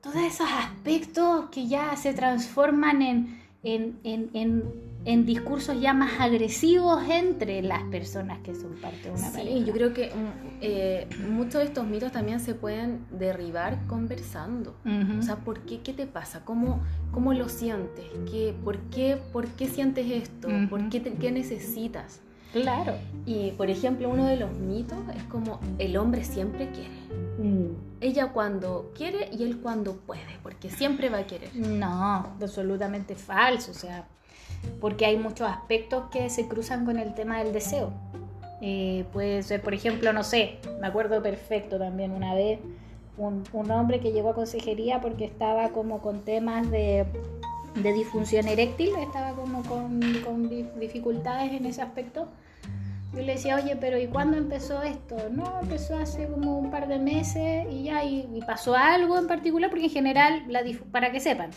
todos 0.00 0.16
esos 0.16 0.48
aspectos 0.50 1.50
que 1.50 1.66
ya 1.66 1.94
se 1.96 2.14
transforman 2.14 3.02
en, 3.02 3.42
en, 3.62 3.98
en 4.02 4.30
en 4.32 4.97
discursos 5.04 5.80
ya 5.80 5.94
más 5.94 6.20
agresivos 6.20 7.02
entre 7.08 7.62
las 7.62 7.82
personas 7.84 8.38
que 8.40 8.54
son 8.54 8.74
parte 8.76 9.04
de 9.04 9.10
una 9.10 9.30
sí, 9.30 9.64
yo 9.64 9.72
creo 9.72 9.94
que 9.94 10.08
mm, 10.08 10.58
eh, 10.60 11.08
muchos 11.30 11.60
de 11.60 11.64
estos 11.64 11.86
mitos 11.86 12.12
también 12.12 12.40
se 12.40 12.54
pueden 12.54 13.06
derribar 13.10 13.86
conversando. 13.86 14.74
O 15.18 15.22
sea, 15.22 15.36
¿por 15.36 15.60
qué? 15.60 15.80
¿Qué 15.80 15.92
te 15.92 16.06
pasa? 16.06 16.44
¿Cómo, 16.44 16.80
cómo 17.12 17.32
lo 17.32 17.48
sientes? 17.48 18.04
¿Qué, 18.30 18.54
por, 18.64 18.78
qué, 18.90 19.18
¿Por 19.32 19.46
qué 19.48 19.68
sientes 19.68 20.10
esto? 20.10 20.48
¿Por 20.68 20.88
qué, 20.88 21.02
qué 21.02 21.32
necesitas? 21.32 22.20
Claro. 22.52 22.94
Y 23.26 23.52
por 23.52 23.70
ejemplo, 23.70 24.08
uno 24.08 24.26
de 24.26 24.36
los 24.36 24.52
mitos 24.52 24.98
es 25.14 25.22
como 25.24 25.60
el 25.78 25.96
hombre 25.96 26.24
siempre 26.24 26.70
quiere. 26.70 26.90
Mm. 27.38 27.74
Ella 28.00 28.32
cuando 28.32 28.92
quiere 28.96 29.28
y 29.32 29.42
él 29.44 29.58
cuando 29.58 29.96
puede, 29.96 30.38
porque 30.42 30.70
siempre 30.70 31.10
va 31.10 31.18
a 31.18 31.26
querer. 31.26 31.54
No, 31.54 32.34
absolutamente 32.40 33.14
falso. 33.14 33.72
O 33.72 33.74
sea, 33.74 34.06
porque 34.80 35.06
hay 35.06 35.16
muchos 35.16 35.48
aspectos 35.48 36.04
que 36.10 36.30
se 36.30 36.46
cruzan 36.48 36.84
con 36.84 36.98
el 36.98 37.14
tema 37.14 37.42
del 37.42 37.52
deseo. 37.52 37.92
Eh, 38.60 39.04
puede 39.12 39.42
ser, 39.42 39.62
por 39.62 39.74
ejemplo, 39.74 40.12
no 40.12 40.24
sé, 40.24 40.58
me 40.80 40.86
acuerdo 40.86 41.22
perfecto 41.22 41.78
también 41.78 42.10
una 42.12 42.34
vez, 42.34 42.58
un, 43.16 43.70
hombre 43.70 44.00
que 44.00 44.12
llegó 44.12 44.30
a 44.30 44.34
consejería 44.34 45.00
porque 45.00 45.24
estaba 45.24 45.70
como 45.70 46.00
con 46.00 46.24
temas 46.24 46.70
de, 46.70 47.06
disfunción 47.74 48.48
eréctil, 48.48 48.90
estaba 49.00 49.32
como 49.32 49.62
con, 49.62 50.00
dificultades 50.80 51.52
en 51.52 51.66
ese 51.66 51.82
aspecto. 51.82 52.28
Yo 53.14 53.22
le 53.22 53.34
decía, 53.34 53.56
oye, 53.56 53.74
pero 53.76 53.98
¿y 53.98 54.06
cuándo 54.06 54.36
empezó 54.36 54.82
esto? 54.82 55.16
No, 55.30 55.60
empezó 55.62 55.96
hace 55.96 56.28
como 56.28 56.58
un 56.58 56.70
par 56.70 56.88
de 56.88 56.98
meses 56.98 57.66
y 57.70 57.84
ya, 57.84 58.04
y, 58.04 58.28
y 58.34 58.40
pasó 58.42 58.74
algo 58.74 59.18
en 59.18 59.26
particular, 59.26 59.70
porque 59.70 59.86
en 59.86 59.90
general, 59.90 60.42
la, 60.48 60.60
para 60.92 61.10
que 61.10 61.18
sepan, 61.18 61.50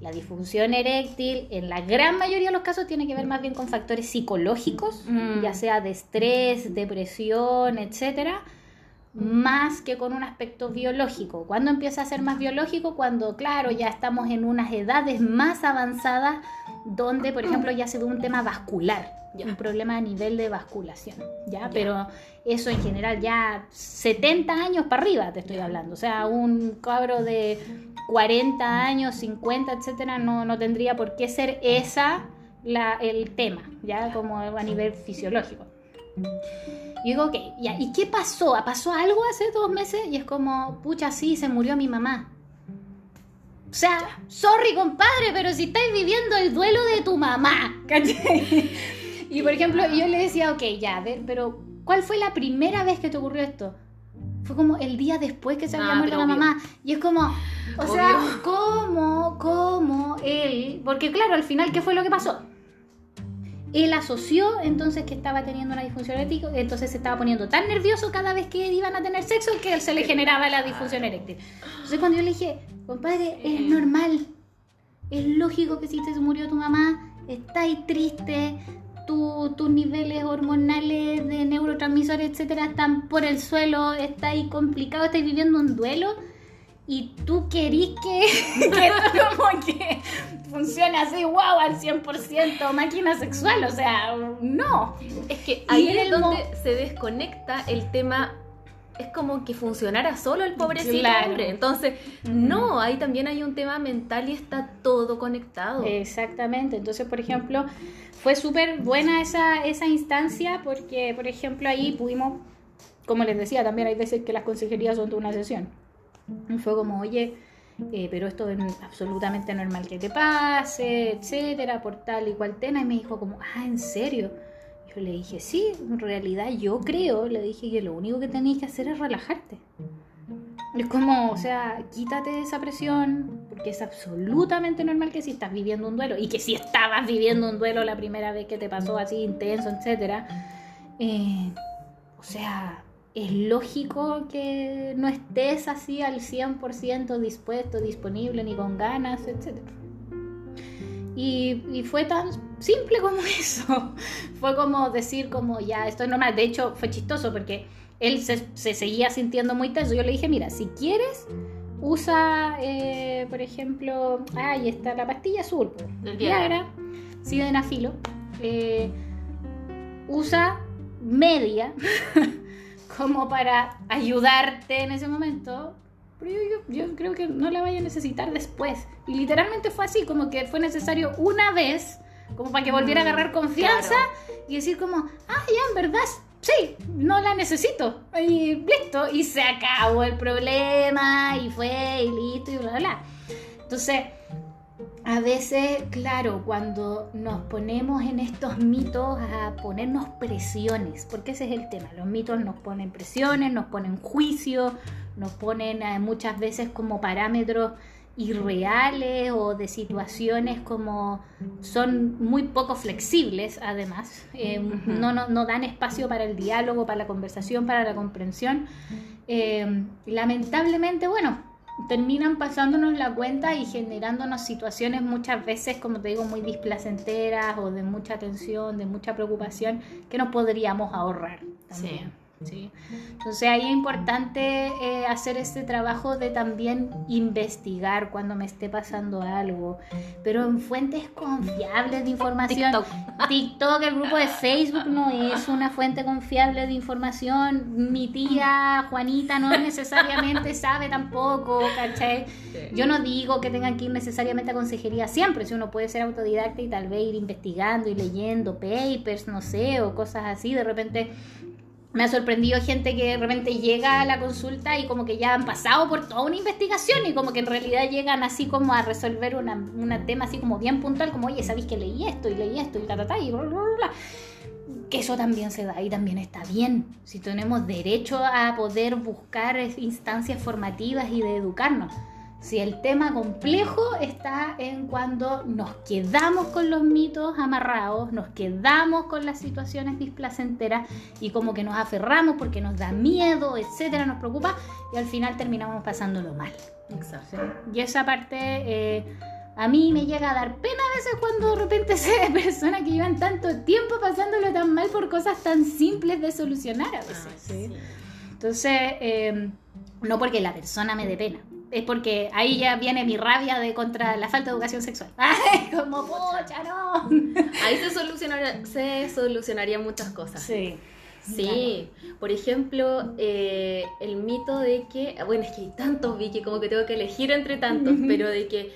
la 0.00 0.10
disfunción 0.10 0.72
eréctil, 0.72 1.46
en 1.50 1.68
la 1.68 1.80
gran 1.82 2.18
mayoría 2.18 2.48
de 2.48 2.52
los 2.52 2.62
casos, 2.62 2.86
tiene 2.86 3.06
que 3.06 3.14
ver 3.14 3.26
más 3.26 3.42
bien 3.42 3.54
con 3.54 3.68
factores 3.68 4.08
psicológicos, 4.08 5.04
mm. 5.06 5.42
ya 5.42 5.54
sea 5.54 5.80
de 5.80 5.90
estrés, 5.90 6.74
depresión, 6.74 7.78
etcétera, 7.78 8.42
más 9.12 9.82
que 9.82 9.98
con 9.98 10.12
un 10.12 10.22
aspecto 10.22 10.70
biológico. 10.70 11.44
¿Cuándo 11.44 11.70
empieza 11.70 12.02
a 12.02 12.06
ser 12.06 12.22
más 12.22 12.38
biológico? 12.38 12.94
Cuando, 12.94 13.36
claro, 13.36 13.70
ya 13.70 13.88
estamos 13.88 14.30
en 14.30 14.44
unas 14.44 14.72
edades 14.72 15.20
más 15.20 15.64
avanzadas 15.64 16.38
donde, 16.84 17.32
por 17.32 17.44
ejemplo, 17.44 17.70
ya 17.70 17.86
se 17.86 17.98
ve 17.98 18.04
un 18.04 18.20
tema 18.20 18.42
vascular, 18.42 19.20
un 19.34 19.56
problema 19.56 19.96
a 19.96 20.00
nivel 20.00 20.36
de 20.36 20.48
vasculación, 20.48 21.16
¿ya? 21.46 21.70
Pero 21.72 22.06
eso 22.44 22.70
en 22.70 22.82
general 22.82 23.20
ya 23.20 23.66
70 23.70 24.52
años 24.52 24.86
para 24.88 25.02
arriba 25.02 25.32
te 25.32 25.40
estoy 25.40 25.58
hablando, 25.58 25.94
o 25.94 25.96
sea, 25.96 26.26
un 26.26 26.78
cabro 26.80 27.22
de 27.22 27.58
40 28.08 28.64
años, 28.64 29.14
50, 29.16 29.72
etcétera, 29.72 30.18
no, 30.18 30.44
no 30.44 30.58
tendría 30.58 30.96
por 30.96 31.16
qué 31.16 31.28
ser 31.28 31.58
esa 31.62 32.24
la, 32.64 32.94
el 32.94 33.30
tema, 33.30 33.62
ya 33.82 34.12
como 34.12 34.38
a 34.38 34.62
nivel 34.62 34.92
fisiológico. 34.92 35.64
Y 37.04 37.10
digo, 37.10 37.24
ok, 37.24 37.34
ya, 37.60 37.76
¿y 37.78 37.92
qué 37.92 38.06
pasó? 38.06 38.54
¿Pasó 38.64 38.92
algo 38.92 39.20
hace 39.30 39.50
dos 39.52 39.70
meses? 39.70 40.00
Y 40.10 40.16
es 40.16 40.24
como, 40.24 40.80
pucha, 40.82 41.10
sí, 41.10 41.36
se 41.36 41.48
murió 41.48 41.76
mi 41.76 41.88
mamá. 41.88 42.30
O 43.70 43.74
sea, 43.74 44.18
sorry 44.26 44.74
compadre, 44.74 45.30
pero 45.32 45.52
si 45.52 45.64
estáis 45.64 45.92
viviendo 45.92 46.36
el 46.36 46.52
duelo 46.52 46.82
de 46.96 47.02
tu 47.02 47.16
mamá, 47.16 47.72
Y 49.30 49.42
por 49.42 49.52
ejemplo, 49.52 49.84
yo 49.94 50.08
le 50.08 50.18
decía, 50.18 50.50
ok, 50.50 50.62
ya, 50.80 50.96
a 50.96 51.00
ver, 51.00 51.22
pero 51.24 51.62
¿cuál 51.84 52.02
fue 52.02 52.18
la 52.18 52.34
primera 52.34 52.82
vez 52.82 52.98
que 52.98 53.10
te 53.10 53.16
ocurrió 53.16 53.42
esto? 53.42 53.74
Fue 54.42 54.56
como 54.56 54.76
el 54.78 54.96
día 54.96 55.18
después 55.18 55.56
que 55.56 55.68
se 55.68 55.76
había 55.76 55.92
ah, 55.92 55.96
muerto 55.96 56.16
la 56.16 56.26
mamá. 56.26 56.58
Y 56.82 56.94
es 56.94 56.98
como, 56.98 57.32
o 57.78 57.86
sea, 57.86 58.18
¿cómo, 58.42 59.38
cómo 59.38 60.16
él? 60.24 60.82
Porque 60.84 61.12
claro, 61.12 61.34
al 61.34 61.44
final, 61.44 61.70
¿qué 61.70 61.80
fue 61.80 61.94
lo 61.94 62.02
que 62.02 62.10
pasó? 62.10 62.40
Él 63.72 63.92
asoció 63.92 64.60
entonces 64.62 65.04
que 65.04 65.14
estaba 65.14 65.44
teniendo 65.44 65.74
una 65.74 65.84
disfunción 65.84 66.18
eréctil, 66.18 66.42
entonces 66.54 66.90
se 66.90 66.96
estaba 66.96 67.16
poniendo 67.18 67.48
tan 67.48 67.68
nervioso 67.68 68.10
cada 68.10 68.32
vez 68.32 68.46
que 68.46 68.72
iban 68.72 68.96
a 68.96 69.02
tener 69.02 69.22
sexo 69.22 69.52
que 69.62 69.72
él 69.72 69.80
se 69.80 69.94
le 69.94 70.04
generaba 70.04 70.48
la 70.48 70.62
disfunción 70.62 71.04
eréctil. 71.04 71.36
Entonces 71.76 71.98
cuando 71.98 72.18
yo 72.18 72.24
le 72.24 72.30
dije, 72.30 72.58
compadre, 72.86 73.38
es 73.44 73.60
normal, 73.60 74.26
es 75.10 75.26
lógico 75.26 75.78
que 75.80 75.88
si 75.88 76.02
te 76.02 76.18
murió 76.18 76.48
tu 76.48 76.56
mamá, 76.56 77.14
estáis 77.28 77.86
triste, 77.86 78.58
tus 79.56 79.70
niveles 79.70 80.24
hormonales 80.24 81.26
de 81.26 81.44
neurotransmisores, 81.44 82.30
etcétera, 82.30 82.66
están 82.66 83.08
por 83.08 83.24
el 83.24 83.40
suelo, 83.40 83.92
estáis 83.92 84.48
complicado, 84.48 85.04
estáis 85.04 85.24
viviendo 85.24 85.58
un 85.58 85.76
duelo 85.76 86.14
y 86.86 87.14
tú 87.24 87.48
querís 87.48 87.90
que, 88.02 88.70
que 88.70 88.86
esto 88.86 89.36
como 89.36 89.64
que 89.64 90.00
funcione 90.50 90.98
así, 90.98 91.24
wow, 91.24 91.58
al 91.60 91.80
100% 91.80 92.72
máquina 92.72 93.18
sexual, 93.18 93.64
o 93.64 93.70
sea, 93.70 94.16
no. 94.40 94.96
Es 95.28 95.38
que 95.38 95.64
ahí 95.68 95.88
es 95.88 96.10
donde 96.10 96.44
se 96.62 96.74
desconecta 96.74 97.64
el 97.66 97.90
tema 97.90 98.34
es 98.98 99.06
como 99.14 99.46
que 99.46 99.54
funcionara 99.54 100.18
solo 100.18 100.44
el 100.44 100.56
pobrecito 100.56 101.08
hombre. 101.24 101.48
Entonces, 101.48 101.94
no, 102.24 102.80
ahí 102.80 102.98
también 102.98 103.28
hay 103.28 103.42
un 103.42 103.54
tema 103.54 103.78
mental 103.78 104.28
y 104.28 104.32
está 104.32 104.72
todo 104.82 105.18
conectado. 105.18 105.84
Exactamente. 105.84 106.76
Entonces, 106.76 107.08
por 107.08 107.18
ejemplo, 107.18 107.64
fue 108.22 108.36
súper 108.36 108.82
buena 108.82 109.22
esa, 109.22 109.64
esa 109.64 109.86
instancia 109.86 110.60
porque, 110.62 111.14
por 111.14 111.26
ejemplo, 111.26 111.66
ahí 111.66 111.92
pudimos 111.92 112.40
como 113.10 113.24
les 113.24 113.36
decía, 113.36 113.64
también 113.64 113.88
hay 113.88 113.96
veces 113.96 114.22
que 114.22 114.32
las 114.32 114.44
consejerías 114.44 114.94
son 114.94 115.10
de 115.10 115.16
una 115.16 115.32
sesión. 115.32 115.68
Fue 116.62 116.76
como, 116.76 117.00
oye, 117.00 117.34
eh, 117.92 118.08
pero 118.10 118.26
esto 118.26 118.48
es 118.48 118.58
absolutamente 118.82 119.54
normal 119.54 119.86
que 119.86 119.98
te 119.98 120.10
pase, 120.10 121.12
etcétera, 121.12 121.82
por 121.82 121.96
tal 122.04 122.28
y 122.28 122.32
cual 122.32 122.56
tema. 122.56 122.80
Y 122.80 122.84
me 122.84 122.94
dijo 122.94 123.18
como, 123.18 123.38
ah, 123.40 123.64
¿en 123.64 123.78
serio? 123.78 124.30
Yo 124.94 125.00
le 125.00 125.12
dije, 125.12 125.38
sí, 125.38 125.72
en 125.78 125.98
realidad 125.98 126.48
yo 126.50 126.80
creo, 126.80 127.26
le 127.26 127.40
dije 127.42 127.70
que 127.70 127.80
lo 127.80 127.92
único 127.92 128.18
que 128.18 128.28
tenéis 128.28 128.58
que 128.58 128.66
hacer 128.66 128.88
es 128.88 128.98
relajarte. 128.98 129.58
Es 130.76 130.86
como, 130.86 131.30
o 131.30 131.36
sea, 131.36 131.82
quítate 131.94 132.40
esa 132.40 132.60
presión, 132.60 133.40
porque 133.48 133.70
es 133.70 133.82
absolutamente 133.82 134.84
normal 134.84 135.10
que 135.10 135.22
si 135.22 135.32
estás 135.32 135.52
viviendo 135.52 135.88
un 135.88 135.96
duelo, 135.96 136.16
y 136.16 136.28
que 136.28 136.38
si 136.38 136.54
estabas 136.54 137.06
viviendo 137.06 137.48
un 137.48 137.58
duelo 137.58 137.82
la 137.84 137.96
primera 137.96 138.32
vez 138.32 138.46
que 138.46 138.58
te 138.58 138.68
pasó 138.68 138.96
así 138.98 139.16
intenso, 139.16 139.68
etcétera, 139.68 140.28
eh, 140.98 141.50
o 142.18 142.22
sea, 142.22 142.84
es 143.14 143.32
lógico 143.32 144.28
que 144.30 144.94
no 144.96 145.08
estés 145.08 145.66
así 145.68 146.02
al 146.02 146.20
100% 146.20 147.18
dispuesto, 147.18 147.80
disponible, 147.80 148.44
ni 148.44 148.54
con 148.54 148.78
ganas, 148.78 149.26
etcétera. 149.26 149.66
Y, 151.16 151.82
fue 151.84 152.04
tan 152.04 152.30
simple 152.60 153.00
como 153.00 153.18
eso. 153.38 153.92
Fue 154.38 154.54
como 154.54 154.90
decir 154.90 155.28
como 155.28 155.60
ya, 155.60 155.88
esto 155.88 156.04
es 156.04 156.08
normal. 156.08 156.36
De 156.36 156.42
hecho, 156.42 156.74
fue 156.76 156.88
chistoso 156.88 157.32
porque 157.32 157.66
él 157.98 158.22
se, 158.22 158.46
seguía 158.54 159.10
sintiendo 159.10 159.54
muy 159.54 159.70
tenso. 159.70 159.92
Yo 159.94 160.02
le 160.02 160.12
dije, 160.12 160.28
mira, 160.28 160.48
si 160.48 160.66
quieres, 160.66 161.26
usa, 161.80 162.56
eh, 162.62 163.26
por 163.28 163.40
ejemplo, 163.40 164.24
ahí 164.36 164.68
está 164.68 164.94
la 164.94 165.06
pastilla 165.06 165.40
azul. 165.40 165.72
El 166.04 166.16
Viagra, 166.16 166.68
sildenafilo. 167.22 167.92
Eh, 168.40 168.90
usa 170.08 170.58
media 171.02 171.74
como 173.00 173.28
para 173.28 173.78
ayudarte 173.88 174.82
en 174.82 174.92
ese 174.92 175.08
momento 175.08 175.74
pero 176.20 176.32
yo, 176.68 176.96
creo 176.96 177.14
que 177.14 177.26
no 177.26 177.50
la 177.50 177.62
vaya 177.62 177.78
a 177.78 177.82
necesitar 177.82 178.30
después. 178.30 178.86
Y 179.06 179.14
literalmente 179.14 179.70
fue 179.70 179.86
así, 179.86 180.04
como 180.04 180.28
que 180.28 180.46
fue 180.46 180.60
necesario 180.60 181.12
una 181.16 181.50
vez, 181.52 181.98
como 182.36 182.52
para 182.52 182.62
que 182.62 182.70
volviera 182.70 183.00
a 183.00 183.04
agarrar 183.04 183.32
confianza 183.32 183.94
y 184.46 184.56
decir 184.56 184.76
como, 184.76 185.08
ah, 185.28 185.46
ya, 185.48 185.68
en 185.70 185.74
verdad, 185.74 186.04
sí, 186.42 186.76
no 186.94 187.20
la 187.20 187.34
necesito. 187.34 188.02
Y 188.20 188.56
listo, 188.56 189.10
y 189.10 189.24
se 189.24 189.40
acabó 189.40 190.04
el 190.04 190.18
problema, 190.18 191.38
y 191.38 191.48
fue, 191.50 192.02
y 192.04 192.10
listo, 192.10 192.50
y 192.50 192.58
bla, 192.58 192.72
bla. 192.78 193.02
Entonces, 193.62 194.04
a 195.04 195.20
veces, 195.20 195.84
claro, 195.90 196.42
cuando 196.44 197.10
nos 197.14 197.40
ponemos 197.42 198.02
en 198.02 198.18
estos 198.20 198.58
mitos 198.58 199.18
a 199.18 199.56
ponernos 199.62 200.08
presiones, 200.20 201.06
porque 201.10 201.32
ese 201.32 201.46
es 201.46 201.58
el 201.58 201.68
tema, 201.68 201.88
los 201.96 202.06
mitos 202.06 202.40
nos 202.40 202.56
ponen 202.56 202.90
presiones, 202.90 203.52
nos 203.52 203.66
ponen 203.66 203.96
juicio, 203.96 204.74
nos 205.16 205.32
ponen 205.32 205.82
eh, 205.82 205.98
muchas 205.98 206.38
veces 206.38 206.68
como 206.68 207.00
parámetros 207.00 207.72
irreales 208.16 209.32
o 209.32 209.54
de 209.54 209.68
situaciones 209.68 210.60
como 210.60 211.20
son 211.60 212.22
muy 212.22 212.42
poco 212.42 212.74
flexibles 212.74 213.58
además, 213.62 214.26
eh, 214.34 214.60
no, 214.86 215.12
no, 215.12 215.46
dan 215.46 215.64
espacio 215.64 216.08
para 216.08 216.24
el 216.24 216.36
diálogo, 216.36 216.84
para 216.84 216.98
la 216.98 217.06
conversación, 217.06 217.66
para 217.66 217.84
la 217.84 217.94
comprensión. 217.94 218.66
Eh, 219.28 219.84
lamentablemente, 220.06 221.08
bueno, 221.08 221.49
terminan 221.88 222.38
pasándonos 222.38 222.94
la 222.94 223.14
cuenta 223.14 223.54
y 223.54 223.66
generándonos 223.66 224.42
situaciones 224.42 225.02
muchas 225.02 225.44
veces, 225.44 225.76
como 225.78 226.00
te 226.00 226.08
digo, 226.08 226.24
muy 226.24 226.40
displacenteras 226.40 227.58
o 227.58 227.70
de 227.70 227.82
mucha 227.82 228.18
tensión, 228.18 228.78
de 228.78 228.86
mucha 228.86 229.14
preocupación 229.14 229.80
que 230.08 230.18
nos 230.18 230.28
podríamos 230.28 230.92
ahorrar. 230.94 231.40
También. 231.68 231.98
¿sí? 231.98 232.19
Entonces 232.42 233.48
ahí 233.50 233.60
es 233.60 233.70
importante 233.70 234.68
eh, 234.68 235.04
hacer 235.06 235.36
este 235.36 235.62
trabajo 235.62 236.16
de 236.16 236.30
también 236.30 236.88
investigar 237.06 238.10
cuando 238.10 238.34
me 238.34 238.46
esté 238.46 238.70
pasando 238.70 239.20
algo, 239.20 239.78
pero 240.24 240.46
en 240.46 240.58
fuentes 240.58 241.10
confiables 241.10 242.02
de 242.02 242.10
información. 242.10 242.72
TikTok. 242.72 243.28
TikTok, 243.28 243.82
el 243.82 243.94
grupo 243.96 244.16
de 244.16 244.26
Facebook 244.26 244.86
no 244.86 245.10
es 245.10 245.48
una 245.48 245.68
fuente 245.68 246.02
confiable 246.02 246.66
de 246.66 246.72
información. 246.72 247.92
Mi 247.92 248.08
tía 248.08 248.86
Juanita 248.88 249.38
no 249.38 249.50
necesariamente 249.58 250.54
sabe 250.54 250.88
tampoco, 250.88 251.60
¿cachai? 251.76 252.24
Yo 252.72 252.86
no 252.86 253.00
digo 253.00 253.42
que 253.42 253.50
tengan 253.50 253.76
que 253.76 253.84
ir 253.84 253.90
necesariamente 253.90 254.52
a 254.52 254.54
consejería 254.54 255.08
siempre, 255.08 255.44
si 255.44 255.52
uno 255.52 255.70
puede 255.70 255.88
ser 255.88 256.02
autodidacta 256.02 256.62
y 256.62 256.68
tal 256.68 256.88
vez 256.88 257.02
ir 257.02 257.16
investigando 257.16 257.90
y 257.90 257.94
leyendo 257.94 258.58
papers, 258.58 259.28
no 259.28 259.42
sé, 259.42 259.82
o 259.82 259.94
cosas 259.94 260.24
así, 260.24 260.54
de 260.54 260.64
repente 260.64 261.10
me 261.92 262.04
ha 262.04 262.08
sorprendido 262.08 262.60
gente 262.60 262.94
que 262.94 263.04
de 263.04 263.16
repente 263.16 263.54
llega 263.54 264.00
a 264.00 264.04
la 264.04 264.20
consulta 264.20 264.78
y 264.78 264.86
como 264.86 265.04
que 265.04 265.18
ya 265.18 265.34
han 265.34 265.44
pasado 265.44 265.88
por 265.88 266.08
toda 266.08 266.22
una 266.22 266.36
investigación 266.36 267.04
y 267.04 267.14
como 267.14 267.32
que 267.32 267.40
en 267.40 267.46
realidad 267.46 267.90
llegan 267.90 268.22
así 268.22 268.46
como 268.46 268.72
a 268.72 268.82
resolver 268.82 269.34
un 269.34 270.06
tema 270.06 270.26
así 270.26 270.38
como 270.38 270.58
bien 270.58 270.80
puntual, 270.80 271.10
como, 271.10 271.26
oye, 271.26 271.42
¿sabéis 271.42 271.66
que 271.66 271.76
leí 271.76 272.06
esto 272.06 272.28
y 272.28 272.36
leí 272.36 272.60
esto 272.60 272.78
y 272.78 272.82
ta, 272.82 272.96
ta, 272.96 273.06
ta, 273.06 273.18
y 273.18 273.32
bla, 273.32 273.42
bla, 273.42 273.60
bla? 273.76 273.90
Que 274.88 275.00
eso 275.00 275.16
también 275.16 275.50
se 275.50 275.64
da 275.64 275.82
y 275.82 275.90
también 275.90 276.18
está 276.18 276.44
bien. 276.44 276.86
Si 277.04 277.18
tenemos 277.18 277.66
derecho 277.66 278.18
a 278.24 278.54
poder 278.56 278.96
buscar 278.96 279.58
instancias 279.76 280.40
formativas 280.40 281.10
y 281.10 281.22
de 281.22 281.36
educarnos. 281.36 281.92
Si 282.40 282.58
el 282.58 282.80
tema 282.80 283.12
complejo 283.12 283.96
está 284.00 284.54
en 284.56 284.86
cuando 284.86 285.42
nos 285.44 285.74
quedamos 285.86 286.46
con 286.46 286.70
los 286.70 286.82
mitos 286.82 287.38
amarrados, 287.38 288.12
nos 288.12 288.28
quedamos 288.28 289.04
con 289.06 289.26
las 289.26 289.38
situaciones 289.38 289.98
displacenteras 289.98 290.88
y 291.20 291.30
como 291.30 291.52
que 291.52 291.62
nos 291.62 291.76
aferramos 291.76 292.36
porque 292.38 292.62
nos 292.62 292.78
da 292.78 292.92
miedo, 292.92 293.58
etcétera, 293.58 294.06
nos 294.06 294.18
preocupa 294.20 294.56
y 294.94 294.96
al 294.96 295.04
final 295.04 295.36
terminamos 295.36 295.84
pasándolo 295.84 296.32
mal. 296.32 296.52
Exacto. 296.88 297.36
Y 297.74 297.80
esa 297.80 298.06
parte 298.06 298.38
eh, 298.38 299.04
a 299.54 299.68
mí 299.68 299.92
me 299.92 300.06
llega 300.06 300.30
a 300.30 300.34
dar 300.34 300.56
pena 300.56 300.82
a 300.92 300.96
veces 300.96 301.12
cuando 301.20 301.54
de 301.54 301.62
repente 301.62 301.96
se 301.98 302.10
ve 302.20 302.40
personas 302.42 302.80
que 302.82 302.90
llevan 302.90 303.18
tanto 303.18 303.54
tiempo 303.64 303.96
pasándolo 304.00 304.50
tan 304.50 304.72
mal 304.72 304.88
por 304.88 305.10
cosas 305.10 305.36
tan 305.42 305.66
simples 305.66 306.22
de 306.22 306.32
solucionar 306.32 306.94
a 306.94 307.00
veces. 307.00 307.50
Ah, 307.50 307.78
Entonces, 308.30 308.72
eh, 308.72 309.50
no 310.00 310.18
porque 310.18 310.40
la 310.40 310.54
persona 310.54 310.94
me 310.94 311.06
dé 311.06 311.18
pena 311.18 311.38
es 311.70 311.84
porque 311.84 312.30
ahí 312.32 312.58
ya 312.58 312.76
viene 312.76 313.04
mi 313.04 313.16
rabia 313.16 313.58
de 313.58 313.74
contra 313.74 314.16
la 314.16 314.28
falta 314.28 314.50
de 314.50 314.54
educación 314.54 314.82
sexual. 314.82 315.10
Ay, 315.16 315.70
como 315.70 316.06
pocha, 316.06 316.62
no. 316.64 317.08
Ahí 317.64 317.76
se 317.76 317.90
solucionaría, 317.90 318.64
se 318.66 319.08
solucionaría 319.08 319.78
muchas 319.78 320.10
cosas. 320.10 320.42
Sí. 320.42 320.76
Sí, 321.22 321.88
por 322.18 322.30
ejemplo, 322.30 323.12
eh, 323.18 323.84
el 324.00 324.16
mito 324.16 324.58
de 324.58 324.86
que, 324.90 325.16
bueno, 325.26 325.44
es 325.44 325.50
que 325.52 325.60
hay 325.62 325.72
tantos, 325.76 326.18
Vicky, 326.18 326.42
como 326.42 326.60
que 326.60 326.68
tengo 326.68 326.86
que 326.86 326.94
elegir 326.94 327.30
entre 327.30 327.58
tantos, 327.58 327.94
pero 328.08 328.28
de 328.28 328.48
que 328.48 328.72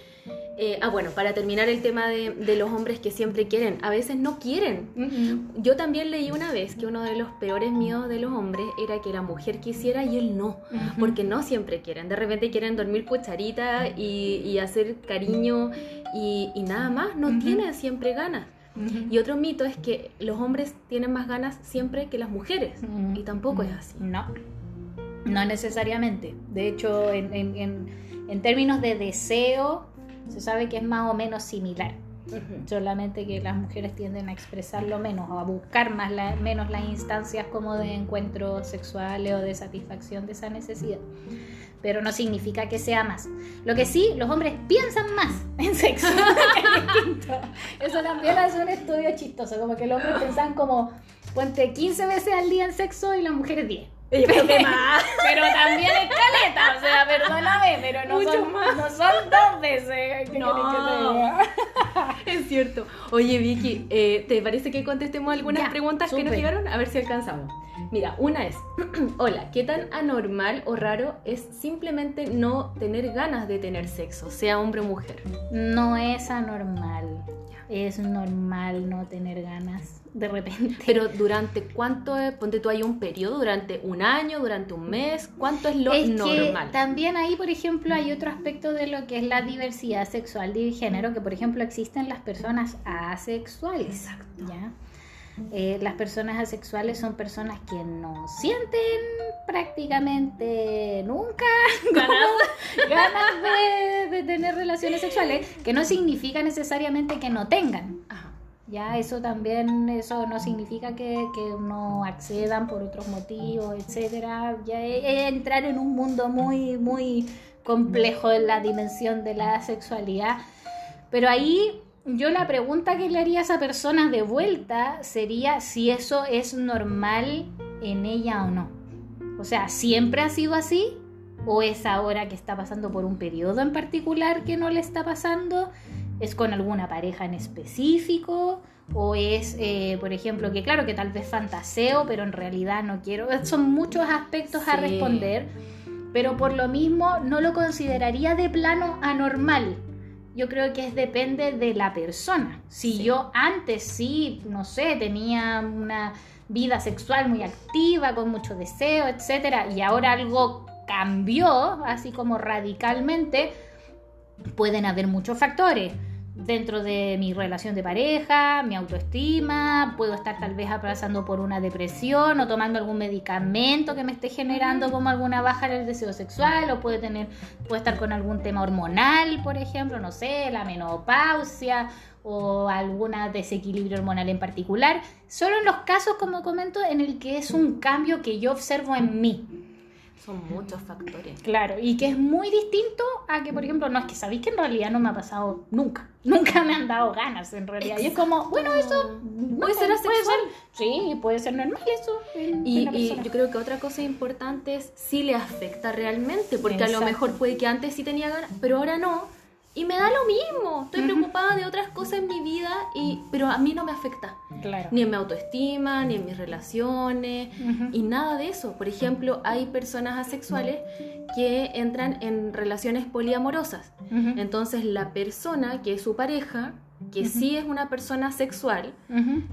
eh, 0.57 0.79
ah, 0.81 0.89
bueno, 0.89 1.11
para 1.11 1.35
terminar 1.35 1.69
el 1.69 1.83
tema 1.83 2.07
de, 2.09 2.57
los 2.57 2.71
hombres 2.71 3.01
que 3.01 3.11
siempre 3.11 3.49
quieren, 3.49 3.79
a 3.83 3.91
veces 3.91 4.17
no 4.17 4.39
quieren. 4.39 5.51
Yo 5.57 5.77
también 5.77 6.11
leí 6.11 6.31
una 6.31 6.53
vez 6.53 6.77
que 6.77 6.87
uno 6.87 7.03
de 7.03 7.17
los 7.17 7.29
peores 7.41 7.73
miedos 7.73 8.09
de 8.09 8.21
los 8.21 8.33
hombres 8.33 8.67
era 8.83 9.03
que 9.03 9.13
la 9.13 9.23
mujer 9.23 9.59
quisiera 9.59 10.05
y 10.05 10.17
él 10.17 10.37
no, 10.37 10.59
porque 10.99 11.25
no 11.25 11.43
siempre 11.43 11.81
quieren. 11.83 12.09
De 12.09 12.17
repente 12.17 12.51
quieren 12.51 12.77
dormir 12.77 13.05
cucharita 13.05 13.89
y, 13.89 14.59
hacer 14.59 14.97
cariño 15.07 15.73
y, 16.15 16.51
nada 16.67 16.89
más, 16.89 17.17
no 17.17 17.39
tienen 17.41 17.75
siempre 17.75 18.15
ganas. 18.15 18.47
Y 19.11 19.19
otro 19.19 19.37
mito 19.37 19.65
es 19.65 19.77
que 19.77 20.11
los 20.19 20.41
hombres 20.41 20.75
tienen 20.89 21.13
más 21.13 21.29
ganas 21.29 21.59
siempre 21.63 22.07
que 22.07 22.19
las 22.19 22.29
mujeres, 22.29 22.81
y 23.15 23.23
tampoco 23.23 23.63
es 23.63 23.73
así. 23.73 23.97
No, 24.01 24.27
no 25.25 25.45
necesariamente. 25.45 26.35
De 26.53 26.69
hecho, 26.69 27.13
en 27.13 28.41
términos 28.43 28.81
de 28.81 28.95
deseo, 28.95 29.87
se 30.29 30.41
sabe 30.41 30.69
que 30.69 30.79
es 30.79 30.83
más 30.83 31.11
o 31.11 31.15
menos 31.15 31.43
similar. 31.43 31.93
Solamente 32.67 33.27
que 33.27 33.41
las 33.41 33.55
mujeres 33.55 33.95
tienden 33.95 34.31
a 34.31 34.33
expresarlo 34.33 34.99
menos 34.99 35.29
o 35.29 35.39
a 35.39 35.45
buscar 35.45 35.95
más 35.95 36.11
menos 36.41 36.71
las 36.71 36.85
instancias 36.85 37.47
como 37.53 37.75
de 37.75 37.93
encuentro 37.93 38.65
sexuales 38.65 39.35
o 39.35 39.39
de 39.39 39.55
satisfacción 39.55 40.25
de 40.25 40.33
esa 40.33 40.49
necesidad. 40.49 40.99
Pero 41.83 42.01
no 42.01 42.13
significa 42.13 42.67
que 42.71 42.79
sea 42.79 43.05
más. 43.05 43.29
Lo 43.67 43.75
que 43.75 43.85
sí, 43.85 44.15
los 44.17 44.31
hombres 44.31 44.55
piensan 44.69 45.15
más 45.15 45.45
en 45.59 45.75
sexo. 45.75 46.07
Eso 47.81 48.03
también 48.03 48.39
es 48.39 48.55
un 48.55 48.69
estudio 48.71 49.15
chistoso, 49.15 49.61
como 49.61 49.77
que 49.77 49.87
los 49.87 50.03
hombres 50.03 50.19
piensan 50.23 50.55
como, 50.55 50.93
puente 51.35 51.75
15 51.75 52.07
veces 52.07 52.33
al 52.33 52.49
día 52.49 52.65
en 52.65 52.73
sexo 52.73 53.15
y 53.15 53.21
las 53.21 53.35
mujeres 53.35 53.69
10. 53.69 53.94
Pero, 54.23 55.47
también 55.53 55.91
es 55.91 56.09
caleta, 56.09 56.77
o 56.77 56.81
sea, 56.81 57.07
perdóname, 57.07 57.79
pero 57.81 58.05
no, 58.09 58.23
son, 58.23 58.53
más. 58.53 58.77
no 58.77 58.89
son 58.91 59.31
dos 59.31 59.61
veces. 59.61 60.33
No, 60.33 61.39
es 62.27 62.49
cierto. 62.49 62.87
Oye, 63.11 63.39
Vicky, 63.39 63.87
eh, 63.91 64.25
¿te 64.29 64.41
parece 64.43 64.71
que 64.71 64.85
contestemos 64.85 65.33
algunas 65.33 65.69
preguntas 65.71 66.13
que 66.13 66.23
nos 66.23 66.35
llegaron? 66.35 66.69
A 66.69 66.77
ver 66.77 66.89
si 66.89 66.99
alcanzamos. 66.99 67.53
Mira, 67.91 68.15
una 68.19 68.47
es, 68.47 68.57
hola, 69.19 69.51
¿qué 69.51 69.65
tan 69.65 69.93
anormal 69.93 70.63
o 70.65 70.77
raro 70.77 71.17
es 71.25 71.41
simplemente 71.61 72.27
no 72.27 72.73
tener 72.79 73.13
ganas 73.13 73.49
de 73.49 73.59
tener 73.59 73.89
sexo, 73.89 74.31
sea 74.31 74.59
hombre 74.59 74.81
o 74.81 74.85
mujer? 74.85 75.23
No 75.51 75.97
es 75.97 76.31
anormal. 76.31 77.25
Es 77.69 77.99
normal 77.99 78.89
no 78.89 79.07
tener 79.07 79.43
ganas 79.43 80.03
de 80.15 80.29
repente. 80.29 80.77
Pero 80.87 81.09
durante 81.09 81.63
cuánto, 81.65 82.17
es? 82.19 82.33
ponte 82.35 82.61
tú 82.61 82.69
hay 82.69 82.83
un 82.83 82.99
periodo, 82.99 83.39
durante 83.39 83.81
un 83.83 84.01
año, 84.01 84.39
durante 84.39 84.73
un 84.73 84.89
mes, 84.89 85.29
¿cuánto 85.37 85.69
es 85.69 85.77
lo 85.77 85.93
Es 85.93 86.09
normal? 86.09 86.67
que 86.67 86.73
también 86.73 87.17
ahí, 87.17 87.37
por 87.37 87.51
ejemplo, 87.51 87.95
hay 87.95 88.13
otro 88.13 88.31
aspecto 88.31 88.73
de 88.73 88.87
lo 88.87 89.07
que 89.07 89.19
es 89.19 89.25
la 89.25 89.43
diversidad 89.43 90.09
sexual 90.09 90.53
de 90.55 90.73
género, 90.73 91.13
que 91.13 91.21
por 91.21 91.33
ejemplo 91.33 91.63
existen 91.63 92.09
las 92.09 92.21
personas 92.21 92.77
asexuales. 92.85 94.07
Exacto. 94.07 94.47
¿ya? 94.49 94.73
Eh, 95.51 95.79
las 95.83 95.95
personas 95.95 96.39
asexuales 96.39 96.99
son 96.99 97.15
personas 97.15 97.59
que 97.69 97.83
no 97.83 98.29
sienten 98.29 99.01
prácticamente 99.47 101.03
nunca 101.05 101.45
ganas 102.89 103.43
de, 103.43 104.17
de 104.17 104.23
tener 104.23 104.55
relaciones 104.55 105.01
sexuales, 105.01 105.47
que 105.65 105.73
no 105.73 105.85
significa 105.85 106.43
necesariamente 106.43 107.19
que 107.19 107.31
no 107.31 107.49
tengan. 107.49 108.05
Ya, 108.67 108.97
eso 108.97 109.21
también, 109.21 109.89
eso 109.91 110.27
no 110.27 110.41
significa 110.41 110.97
que, 110.97 111.29
que 111.35 111.51
no 111.61 112.05
accedan 112.05 112.67
por 112.67 112.83
otros 112.83 113.09
motivos, 113.09 113.75
etcétera. 113.77 114.57
Ya 114.65 114.81
es, 114.85 115.05
es 115.05 115.33
entrar 115.33 115.65
en 115.65 115.79
un 115.79 115.95
mundo 115.95 116.29
muy, 116.29 116.79
muy 116.79 117.29
complejo 117.63 118.33
en 118.33 118.47
la 118.47 118.61
dimensión 118.61 119.23
de 119.23 119.35
la 119.35 119.61
sexualidad. 119.61 120.39
Pero 121.11 121.29
ahí 121.29 121.84
yo 122.07 122.31
la 122.31 122.47
pregunta 122.47 122.97
que 122.99 123.09
le 123.09 123.19
haría 123.19 123.41
a 123.41 123.43
esa 123.43 123.59
persona 123.59 124.11
de 124.11 124.23
vuelta 124.23 125.03
sería 125.03 125.61
si 125.61 125.91
eso 125.91 126.25
es 126.25 126.55
normal 126.55 127.47
en 127.83 128.05
ella 128.05 128.45
o 128.45 128.51
no. 128.51 128.69
O 129.39 129.45
sea, 129.45 129.69
¿siempre 129.69 130.21
ha 130.21 130.29
sido 130.29 130.55
así? 130.55 130.99
¿O 131.47 131.63
es 131.63 131.87
ahora 131.87 132.29
que 132.29 132.35
está 132.35 132.57
pasando 132.57 132.91
por 132.91 133.05
un 133.05 133.17
periodo 133.17 133.61
en 133.61 133.73
particular 133.73 134.45
que 134.45 134.57
no 134.57 134.71
le 134.71 134.81
está 134.81 135.05
pasando? 135.05 135.71
¿Es 136.21 136.35
con 136.35 136.53
alguna 136.53 136.89
pareja 136.89 137.25
en 137.25 137.35
específico? 137.35 138.61
¿O 138.93 139.15
es, 139.15 139.57
eh, 139.59 139.97
por 139.99 140.13
ejemplo, 140.13 140.53
que 140.53 140.63
claro, 140.63 140.87
que 140.87 140.95
tal 140.95 141.11
vez 141.11 141.27
fantaseo, 141.27 142.05
pero 142.07 142.23
en 142.23 142.33
realidad 142.33 142.83
no 142.83 143.01
quiero? 143.03 143.29
Son 143.45 143.71
muchos 143.71 144.07
aspectos 144.09 144.69
a 144.69 144.77
responder, 144.77 145.49
pero 146.13 146.37
por 146.37 146.53
lo 146.53 146.69
mismo 146.69 147.19
no 147.25 147.41
lo 147.41 147.55
consideraría 147.55 148.35
de 148.35 148.51
plano 148.51 148.99
anormal. 149.01 149.77
Yo 150.35 150.49
creo 150.49 150.73
que 150.73 150.87
es 150.87 150.95
depende 150.95 151.53
de 151.53 151.75
la 151.75 151.93
persona. 151.93 152.61
Si 152.69 152.95
Sí. 152.99 153.05
yo 153.05 153.31
antes 153.35 153.85
sí, 153.85 154.43
no 154.49 154.65
sé, 154.65 154.97
tenía 154.97 155.61
una 155.61 156.13
vida 156.49 156.81
sexual 156.81 157.29
muy 157.29 157.43
activa, 157.43 158.15
con 158.15 158.31
mucho 158.31 158.55
deseo, 158.55 159.07
etcétera, 159.07 159.69
y 159.71 159.81
ahora 159.81 160.13
algo 160.13 160.67
cambió, 160.87 161.49
así 161.85 162.11
como 162.13 162.37
radicalmente, 162.37 163.53
pueden 164.57 164.87
haber 164.87 165.07
muchos 165.07 165.39
factores. 165.39 165.93
Dentro 166.35 166.83
de 166.83 167.17
mi 167.21 167.33
relación 167.33 167.77
de 167.77 167.85
pareja, 167.85 168.65
mi 168.65 168.75
autoestima, 168.75 169.95
puedo 169.97 170.15
estar 170.15 170.41
tal 170.41 170.57
vez 170.57 170.69
pasando 170.83 171.25
por 171.25 171.39
una 171.39 171.61
depresión 171.61 172.41
o 172.41 172.49
tomando 172.49 172.81
algún 172.81 172.99
medicamento 172.99 173.95
que 173.95 174.03
me 174.03 174.11
esté 174.11 174.31
generando 174.31 174.91
como 174.91 175.11
alguna 175.11 175.43
baja 175.43 175.67
en 175.67 175.73
el 175.73 175.87
deseo 175.87 176.13
sexual, 176.13 176.69
o 176.73 176.81
puede 176.81 176.99
tener, 176.99 177.29
puede 177.69 177.79
estar 177.79 177.99
con 177.99 178.13
algún 178.13 178.43
tema 178.43 178.63
hormonal, 178.63 179.45
por 179.45 179.57
ejemplo, 179.57 180.01
no 180.01 180.11
sé, 180.11 180.51
la 180.51 180.65
menopausia 180.65 181.91
o 182.25 182.69
algún 182.69 183.13
desequilibrio 183.33 183.99
hormonal 183.99 184.29
en 184.29 184.41
particular. 184.41 185.03
Solo 185.29 185.59
en 185.59 185.65
los 185.65 185.77
casos, 185.87 186.15
como 186.19 186.43
comento, 186.43 186.81
en 186.85 187.01
el 187.01 187.21
que 187.21 187.39
es 187.39 187.53
un 187.53 187.79
cambio 187.79 188.23
que 188.23 188.41
yo 188.41 188.51
observo 188.51 188.97
en 188.97 189.21
mí. 189.21 189.64
Son 190.25 190.41
muchos 190.49 190.81
factores. 190.83 191.41
Claro, 191.43 191.75
y 191.81 191.97
que 191.97 192.09
es 192.09 192.19
muy 192.19 192.51
distinto 192.51 193.05
a 193.29 193.43
que, 193.43 193.53
por 193.53 193.63
ejemplo, 193.65 193.89
no 193.89 193.99
es 193.99 194.05
que 194.07 194.15
sabéis 194.15 194.41
que 194.43 194.51
en 194.51 194.57
realidad 194.57 194.91
no 194.91 194.99
me 195.01 195.09
ha 195.11 195.15
pasado 195.15 195.65
nunca. 195.71 196.09
Nunca 196.25 196.65
me 196.65 196.73
han 196.75 196.89
dado 196.89 197.13
ganas, 197.13 197.53
en 197.53 197.67
realidad. 197.67 197.99
Y 197.99 198.07
es 198.07 198.15
como, 198.15 198.47
bueno, 198.49 198.73
eso 198.73 199.21
Puede 199.61 199.75
ser 199.75 199.93
asexual. 199.93 200.39
sí, 200.73 201.19
puede 201.21 201.39
ser 201.39 201.53
normal 201.55 201.83
eso. 202.01 202.19
en- 202.35 202.67
Y, 202.67 202.87
en 202.87 202.95
y 202.95 203.09
yo 203.23 203.31
creo 203.31 203.51
que 203.51 203.59
otra 203.59 203.79
cosa 203.79 204.01
importante 204.03 204.75
es 204.77 204.91
si 204.97 205.23
le 205.23 205.35
afecta 205.35 205.93
realmente, 205.93 206.59
porque 206.59 206.83
a 206.85 206.89
lo 206.89 207.03
mejor 207.03 207.33
puede 207.33 207.59
que 207.59 207.67
antes 207.67 207.95
sí 207.95 208.05
tenía 208.05 208.31
ganas, 208.31 208.51
pero 208.63 208.79
ahora 208.79 208.97
no. 208.97 209.25
Y 209.75 209.85
me 209.85 209.97
da 209.97 210.09
lo 210.09 210.25
mismo. 210.25 210.85
Estoy 210.85 211.03
preocupada 211.03 211.57
de 211.57 211.67
otras 211.67 211.89
cosas 211.89 212.21
en 212.21 212.29
mi 212.29 212.41
vida, 212.41 212.71
y, 212.95 213.23
pero 213.33 213.49
a 213.49 213.59
mí 213.59 213.75
no 213.75 213.85
me 213.85 213.91
afecta. 213.91 214.37
Claro. 214.63 214.89
Ni 214.93 215.03
en 215.03 215.11
mi 215.11 215.17
autoestima, 215.17 216.05
ni 216.05 216.15
en 216.15 216.25
mis 216.25 216.39
relaciones, 216.39 217.49
y 217.93 218.03
nada 218.03 218.39
de 218.39 218.49
eso. 218.49 218.75
Por 218.79 218.89
ejemplo, 218.89 219.41
hay 219.45 219.67
personas 219.67 220.27
asexuales 220.27 220.79
que 221.35 221.73
entran 221.75 222.19
en 222.23 222.55
relaciones 222.55 223.05
poliamorosas. 223.05 223.93
Entonces 224.11 224.85
la 224.85 225.13
persona 225.13 225.83
que 225.83 225.95
es 225.95 226.03
su 226.03 226.15
pareja, 226.15 226.75
que 227.13 227.21
Ujú. 227.21 227.29
sí 227.29 227.57
es 227.57 227.65
una 227.65 227.89
persona 227.89 228.33
sexual, 228.33 228.93